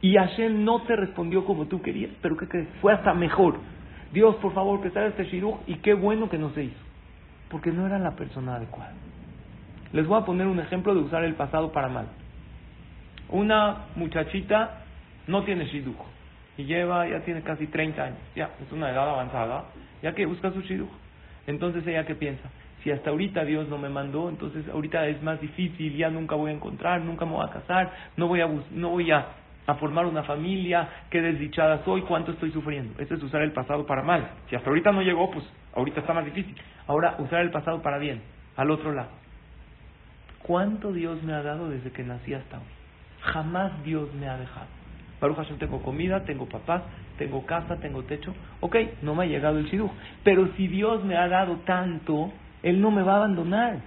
Y 0.00 0.16
Hashem 0.16 0.64
no 0.64 0.82
te 0.82 0.96
respondió 0.96 1.44
como 1.44 1.66
tú 1.66 1.80
querías, 1.80 2.10
pero 2.20 2.36
¿qué 2.36 2.48
crees? 2.48 2.68
Fue 2.82 2.92
hasta 2.92 3.14
mejor. 3.14 3.58
Dios, 4.12 4.34
por 4.36 4.52
favor, 4.52 4.82
que 4.82 4.90
salga 4.90 5.08
este 5.08 5.24
shiruj 5.24 5.60
y 5.66 5.76
qué 5.76 5.94
bueno 5.94 6.28
que 6.28 6.38
no 6.38 6.50
se 6.50 6.64
hizo. 6.64 6.83
Porque 7.54 7.70
no 7.70 7.86
era 7.86 8.00
la 8.00 8.16
persona 8.16 8.56
adecuada. 8.56 8.90
Les 9.92 10.04
voy 10.08 10.20
a 10.20 10.24
poner 10.24 10.48
un 10.48 10.58
ejemplo 10.58 10.92
de 10.92 11.02
usar 11.02 11.22
el 11.22 11.34
pasado 11.34 11.70
para 11.70 11.86
mal. 11.86 12.06
Una 13.28 13.84
muchachita 13.94 14.80
no 15.28 15.44
tiene 15.44 15.66
shidduch 15.66 15.94
y 16.56 16.64
lleva, 16.64 17.06
ya 17.06 17.20
tiene 17.20 17.42
casi 17.42 17.68
30 17.68 18.02
años, 18.02 18.18
ya 18.34 18.50
es 18.60 18.72
una 18.72 18.90
edad 18.90 19.08
avanzada, 19.08 19.66
ya 20.02 20.12
que 20.16 20.26
busca 20.26 20.50
su 20.50 20.62
shidduch. 20.62 20.90
Entonces 21.46 21.86
ella 21.86 22.04
qué 22.04 22.16
piensa, 22.16 22.42
si 22.82 22.90
hasta 22.90 23.10
ahorita 23.10 23.44
Dios 23.44 23.68
no 23.68 23.78
me 23.78 23.88
mandó, 23.88 24.28
entonces 24.28 24.68
ahorita 24.68 25.06
es 25.06 25.22
más 25.22 25.40
difícil, 25.40 25.96
ya 25.96 26.10
nunca 26.10 26.34
voy 26.34 26.50
a 26.50 26.54
encontrar, 26.54 27.02
nunca 27.02 27.24
me 27.24 27.34
voy 27.34 27.46
a 27.46 27.52
casar, 27.52 27.92
no 28.16 28.26
voy 28.26 28.40
a, 28.40 28.48
no 28.72 28.88
voy 28.88 29.12
a 29.12 29.28
formar 29.78 30.06
una 30.06 30.24
familia, 30.24 30.88
qué 31.08 31.22
desdichada 31.22 31.84
soy, 31.84 32.02
cuánto 32.02 32.32
estoy 32.32 32.50
sufriendo. 32.50 33.00
Eso 33.00 33.14
es 33.14 33.22
usar 33.22 33.42
el 33.42 33.52
pasado 33.52 33.86
para 33.86 34.02
mal. 34.02 34.28
Si 34.50 34.56
hasta 34.56 34.68
ahorita 34.68 34.90
no 34.90 35.02
llegó, 35.02 35.30
pues 35.30 35.44
Ahorita 35.74 36.00
está 36.00 36.12
más 36.12 36.24
difícil. 36.24 36.54
Ahora, 36.86 37.16
usar 37.18 37.40
el 37.40 37.50
pasado 37.50 37.82
para 37.82 37.98
bien, 37.98 38.22
al 38.56 38.70
otro 38.70 38.92
lado. 38.92 39.10
¿Cuánto 40.42 40.92
Dios 40.92 41.22
me 41.22 41.32
ha 41.32 41.42
dado 41.42 41.70
desde 41.70 41.90
que 41.90 42.02
nací 42.02 42.34
hasta 42.34 42.58
hoy? 42.58 42.64
Jamás 43.22 43.82
Dios 43.82 44.12
me 44.14 44.28
ha 44.28 44.36
dejado. 44.36 44.66
Baruch 45.20 45.38
Hashem, 45.38 45.56
tengo 45.58 45.80
comida, 45.80 46.24
tengo 46.24 46.46
papás, 46.46 46.82
tengo 47.16 47.46
casa, 47.46 47.76
tengo 47.76 48.02
techo. 48.02 48.34
Ok, 48.60 48.76
no 49.00 49.14
me 49.14 49.24
ha 49.24 49.26
llegado 49.26 49.58
el 49.58 49.66
shidduch. 49.66 49.90
Pero 50.22 50.48
si 50.56 50.68
Dios 50.68 51.02
me 51.04 51.16
ha 51.16 51.28
dado 51.28 51.56
tanto, 51.64 52.30
Él 52.62 52.80
no 52.80 52.90
me 52.90 53.02
va 53.02 53.14
a 53.14 53.16
abandonar. 53.16 53.78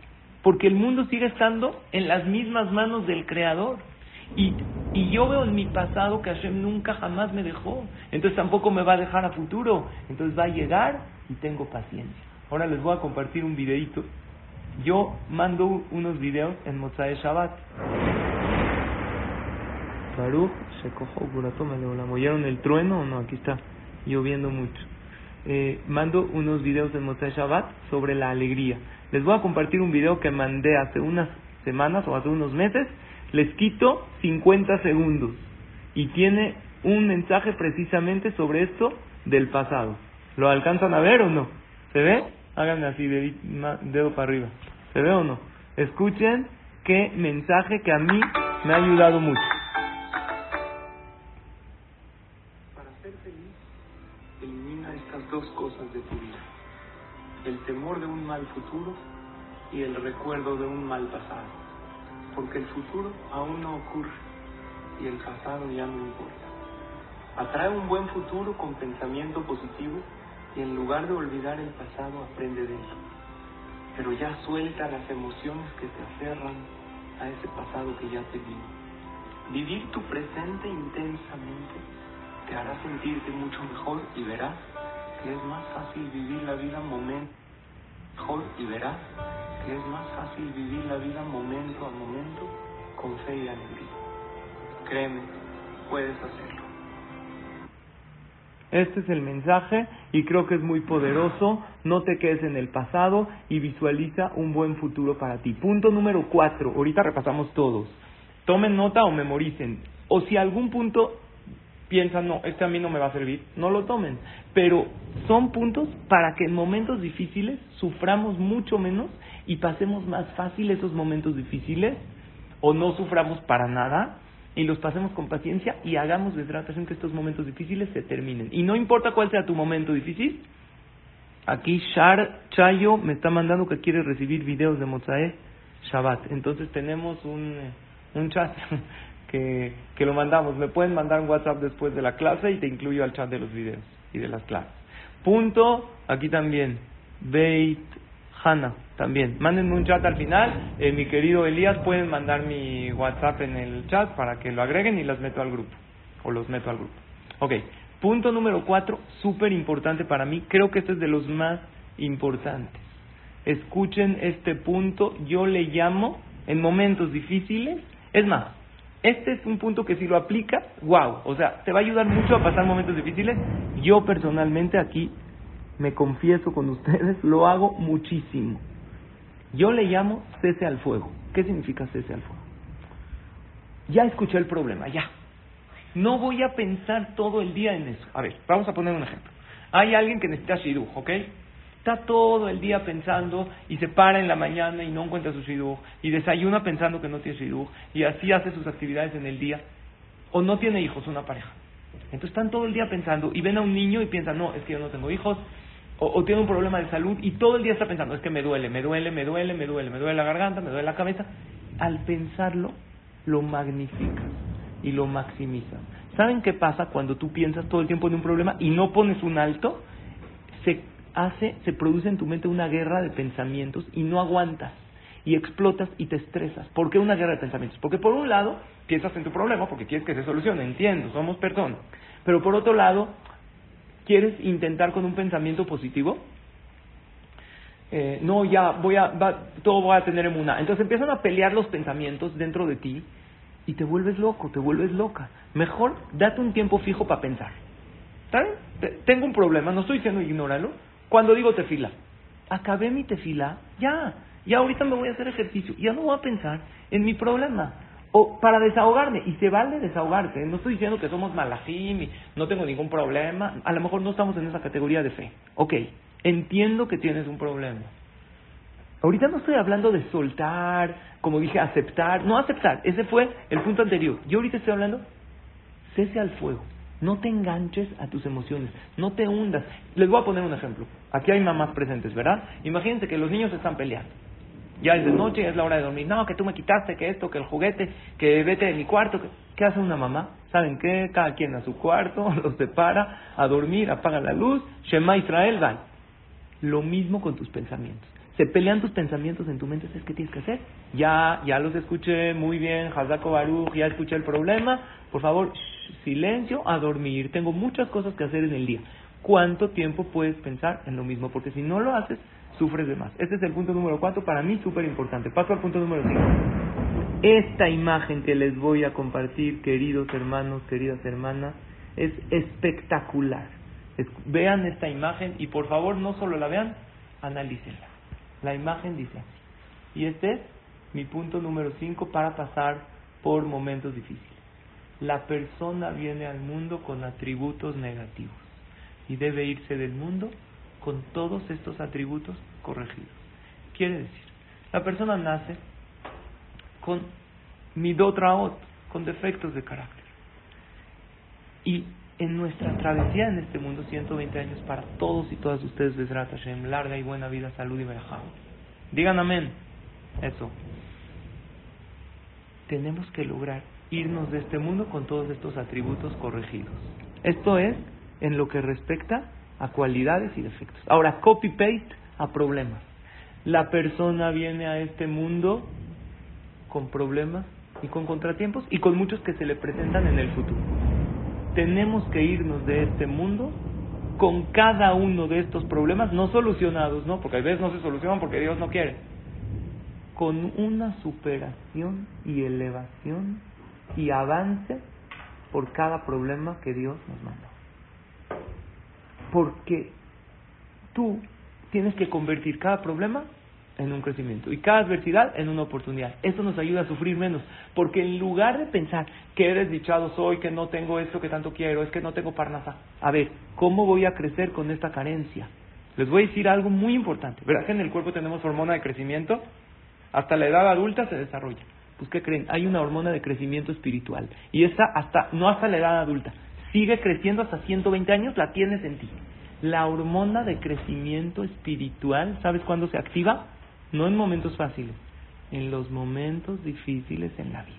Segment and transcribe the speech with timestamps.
[0.42, 3.78] Porque el mundo sigue estando en las mismas manos del Creador.
[4.36, 4.54] Y,
[4.94, 7.84] y yo veo en mi pasado que Hashem nunca jamás me dejó.
[8.12, 9.88] Entonces tampoco me va a dejar a futuro.
[10.10, 12.24] Entonces va a llegar y tengo paciencia.
[12.50, 14.04] Ahora les voy a compartir un videito.
[14.84, 17.52] Yo mando unos videos en Mozae Shabbat.
[20.18, 23.20] Baruch se cojo ¿me mollaron el trueno o no?
[23.20, 23.58] Aquí está
[24.06, 24.82] lloviendo mucho.
[25.46, 28.78] Eh, mando unos videos en Mozae Shabbat sobre la alegría.
[29.12, 31.30] Les voy a compartir un video que mandé hace unas
[31.64, 32.88] semanas o hace unos meses.
[33.34, 35.32] Les quito 50 segundos
[35.96, 38.94] y tiene un mensaje precisamente sobre esto
[39.26, 39.98] del pasado.
[40.38, 41.48] ¿Lo alcanzan a ver o no?
[41.92, 42.24] ¿Se ve?
[42.56, 44.48] Háganme así, dedo para arriba.
[44.94, 45.40] ¿Se ve o no?
[45.76, 46.48] Escuchen
[46.84, 48.20] qué mensaje que a mí
[48.64, 49.42] me ha ayudado mucho.
[52.76, 53.54] Para ser feliz,
[54.42, 56.38] elimina estas dos cosas de tu vida.
[57.46, 58.94] El temor de un mal futuro
[59.74, 61.67] y el recuerdo de un mal pasado.
[62.38, 64.14] Porque el futuro aún no ocurre
[65.02, 66.46] y el pasado ya no importa.
[67.36, 69.98] Atrae un buen futuro con pensamiento positivo
[70.56, 72.90] y en lugar de olvidar el pasado aprende de él.
[73.98, 76.54] Pero ya suelta las emociones que te aferran
[77.20, 78.68] a ese pasado que ya te vino.
[79.52, 81.74] Vivir tu presente intensamente
[82.48, 84.56] te hará sentirte mucho mejor y verás
[85.24, 87.47] que es más fácil vivir la vida momento
[88.18, 88.98] mejor y verás
[89.66, 92.48] que es más fácil vivir la vida momento a momento
[92.96, 93.88] con fe y alegría.
[94.90, 95.22] Créeme,
[95.90, 96.62] puedes hacerlo.
[98.72, 101.64] Este es el mensaje y creo que es muy poderoso.
[101.84, 105.54] No te quedes en el pasado y visualiza un buen futuro para ti.
[105.54, 106.74] Punto número cuatro.
[106.76, 107.88] Ahorita repasamos todos.
[108.46, 109.80] Tomen nota o memoricen.
[110.10, 111.20] O si algún punto
[111.88, 114.18] piensan, no, este a mí no me va a servir, no lo tomen.
[114.54, 114.88] Pero
[115.28, 119.08] son puntos para que en momentos difíciles suframos mucho menos
[119.46, 121.96] y pasemos más fácil esos momentos difíciles
[122.62, 124.20] o no suframos para nada
[124.56, 128.50] y los pasemos con paciencia y hagamos de tratación que estos momentos difíciles se terminen.
[128.52, 130.42] Y no importa cuál sea tu momento difícil,
[131.46, 135.36] aquí Shar Chayo me está mandando que quiere recibir videos de Mozae
[135.92, 136.32] Shabbat.
[136.32, 137.56] Entonces tenemos un,
[138.16, 138.52] un chat
[139.28, 140.56] que, que lo mandamos.
[140.56, 143.40] Me pueden mandar un WhatsApp después de la clase y te incluyo al chat de
[143.40, 143.80] los videos
[144.14, 144.72] y de las clases.
[145.24, 146.80] Punto, aquí también,
[147.22, 147.80] Beit
[148.44, 149.38] Hanna también.
[149.40, 150.74] Mándenme un chat al final.
[150.80, 154.98] Eh, mi querido Elías, pueden mandar mi WhatsApp en el chat para que lo agreguen
[154.98, 155.76] y las meto al grupo.
[156.24, 156.94] O los meto al grupo.
[157.40, 157.54] Ok.
[158.02, 160.44] Punto número cuatro, súper importante para mí.
[160.48, 161.60] Creo que este es de los más
[161.98, 162.80] importantes.
[163.44, 165.16] Escuchen este punto.
[165.26, 167.80] Yo le llamo en momentos difíciles.
[168.14, 168.57] Es más,
[169.10, 171.20] este es un punto que si lo aplica, wow.
[171.26, 173.38] O sea, te va a ayudar mucho a pasar momentos difíciles.
[173.82, 175.12] Yo personalmente aquí
[175.80, 178.60] me confieso con ustedes, lo hago muchísimo.
[179.54, 181.12] Yo le llamo cese al fuego.
[181.34, 182.42] ¿Qué significa cese al fuego?
[183.90, 185.10] Ya escuché el problema, ya.
[185.96, 188.06] No voy a pensar todo el día en eso.
[188.14, 189.32] A ver, vamos a poner un ejemplo.
[189.72, 191.10] Hay alguien que necesita shidduch, ¿ok?
[191.88, 195.40] Está todo el día pensando y se para en la mañana y no encuentra su
[195.40, 199.40] shidduch y desayuna pensando que no tiene shidduch y así hace sus actividades en el
[199.40, 199.62] día.
[200.34, 201.48] O no tiene hijos, una pareja.
[202.12, 204.64] Entonces están todo el día pensando y ven a un niño y piensan, no, es
[204.64, 205.38] que yo no tengo hijos,
[206.00, 208.42] o, tiene un problema de salud y todo el día está pensando, es que me
[208.42, 211.26] duele, me duele, me duele, me duele, me duele la garganta, me duele la cabeza,
[211.80, 212.74] al pensarlo
[213.26, 214.26] lo magnificas
[214.84, 215.80] y lo maximizas.
[216.18, 219.24] ¿Saben qué pasa cuando tú piensas todo el tiempo en un problema y no pones
[219.24, 219.82] un alto?
[220.66, 224.72] Se hace, se produce en tu mente una guerra de pensamientos y no aguantas
[225.26, 226.68] y explotas y te estresas.
[226.70, 227.78] ¿Por qué una guerra de pensamientos?
[227.80, 231.38] Porque por un lado piensas en tu problema porque quieres que se solucione, entiendo, somos
[231.38, 231.80] personas.
[232.24, 233.10] Pero por otro lado,
[234.08, 236.18] ¿Quieres intentar con un pensamiento positivo?
[237.92, 239.12] Eh, no, ya voy a,
[239.64, 240.62] todo voy a tener en una.
[240.62, 243.04] Entonces empiezan a pelear los pensamientos dentro de ti
[243.66, 245.30] y te vuelves loco, te vuelves loca.
[245.54, 247.52] Mejor date un tiempo fijo para pensar.
[249.06, 250.72] Tengo un problema, no estoy diciendo ignóralo.
[251.10, 251.92] Cuando digo tefila,
[252.50, 254.14] acabé mi tefila, ya,
[254.46, 256.60] ya ahorita me voy a hacer ejercicio, ya no voy a pensar
[256.92, 257.74] en mi problema
[258.12, 262.48] o para desahogarme, y se vale desahogarse, no estoy diciendo que somos malajim y no
[262.48, 265.74] tengo ningún problema, a lo mejor no estamos en esa categoría de fe, ok,
[266.24, 267.82] entiendo que tienes un problema.
[269.02, 273.84] Ahorita no estoy hablando de soltar, como dije, aceptar, no aceptar, ese fue el punto
[273.84, 274.20] anterior.
[274.28, 275.02] Yo ahorita estoy hablando,
[275.96, 276.64] cese al fuego,
[277.02, 279.64] no te enganches a tus emociones, no te hundas.
[279.96, 280.86] Les voy a poner un ejemplo.
[281.12, 282.44] Aquí hay mamás presentes, ¿verdad?
[282.64, 284.10] Imagínense que los niños están peleando.
[284.82, 286.08] Ya es de noche, ya es la hora de dormir.
[286.08, 289.20] No, que tú me quitaste, que esto, que el juguete, que vete de mi cuarto.
[289.56, 290.30] ¿Qué hace una mamá?
[290.52, 291.10] ¿Saben qué?
[291.14, 294.62] Cada quien a su cuarto, los separa, a dormir, apaga la luz.
[294.84, 295.80] Shema Israel, van.
[296.62, 298.08] Lo mismo con tus pensamientos.
[298.38, 300.60] Se pelean tus pensamientos en tu mente, ¿sabes qué tienes que hacer?
[300.94, 304.80] Ya, ya los escuché muy bien, Hazako Baruch, ya escuché el problema.
[305.12, 305.54] Por favor,
[306.04, 307.32] silencio, a dormir.
[307.32, 308.82] Tengo muchas cosas que hacer en el día.
[309.22, 311.30] ¿Cuánto tiempo puedes pensar en lo mismo?
[311.30, 312.18] Porque si no lo haces,
[312.58, 313.12] sufres de más.
[313.18, 315.30] Este es el punto número cuatro, para mí súper importante.
[315.30, 316.22] Paso al punto número cinco.
[317.22, 321.54] Esta imagen que les voy a compartir, queridos hermanos, queridas hermanas,
[321.96, 323.48] es espectacular.
[324.26, 326.76] vean esta imagen y por favor no solo la vean,
[327.22, 327.88] analícenla.
[328.44, 330.00] La imagen dice así.
[330.00, 330.40] Y este es
[330.94, 332.78] mi punto número cinco para pasar
[333.24, 334.22] por momentos difíciles.
[335.00, 338.47] La persona viene al mundo con atributos negativos
[339.10, 340.30] y debe irse del mundo
[340.80, 343.10] con todos estos atributos corregidos.
[343.76, 344.28] Quiere decir,
[344.72, 345.56] la persona nace
[346.82, 347.02] con
[347.76, 348.58] midotraot,
[348.92, 350.04] con defectos de carácter.
[351.64, 351.84] Y
[352.20, 356.66] en nuestra travesía en este mundo, 120 años para todos y todas ustedes, Besrat Hashem,
[356.66, 358.20] larga y buena vida, salud y verajá.
[358.92, 359.52] Digan amén.
[360.22, 360.50] Eso.
[362.68, 366.74] Tenemos que lograr irnos de este mundo con todos estos atributos corregidos.
[367.24, 367.76] Esto es
[368.22, 369.24] en lo que respecta
[369.60, 370.82] a cualidades y defectos.
[370.88, 372.82] Ahora, copy-paste a problemas.
[373.46, 375.68] La persona viene a este mundo
[376.70, 377.46] con problemas
[377.82, 380.60] y con contratiempos y con muchos que se le presentan en el futuro.
[381.56, 383.52] Tenemos que irnos de este mundo
[384.18, 387.22] con cada uno de estos problemas no solucionados, ¿no?
[387.22, 388.96] Porque a veces no se solucionan porque Dios no quiere.
[390.16, 393.40] Con una superación y elevación
[393.96, 394.80] y avance
[395.52, 397.47] por cada problema que Dios nos manda
[399.38, 399.92] porque
[400.94, 401.20] tú
[401.70, 403.26] tienes que convertir cada problema
[403.78, 406.16] en un crecimiento y cada adversidad en una oportunidad.
[406.24, 407.44] Eso nos ayuda a sufrir menos,
[407.76, 411.54] porque en lugar de pensar que eres dichado soy, que no tengo esto que tanto
[411.54, 412.78] quiero, es que no tengo parnasa.
[413.00, 415.48] A ver, ¿cómo voy a crecer con esta carencia?
[415.98, 417.44] Les voy a decir algo muy importante.
[417.46, 419.40] ¿Verdad que en el cuerpo tenemos hormona de crecimiento?
[420.14, 421.62] Hasta la edad adulta se desarrolla.
[422.00, 422.48] Pues ¿qué creen?
[422.50, 426.34] Hay una hormona de crecimiento espiritual y esa hasta no hasta la edad adulta,
[426.72, 429.10] sigue creciendo hasta 120 años, la tienes en ti.
[429.62, 433.48] La hormona de crecimiento espiritual, ¿sabes cuándo se activa?
[433.92, 434.94] No en momentos fáciles,
[435.52, 437.76] en los momentos difíciles en la vida.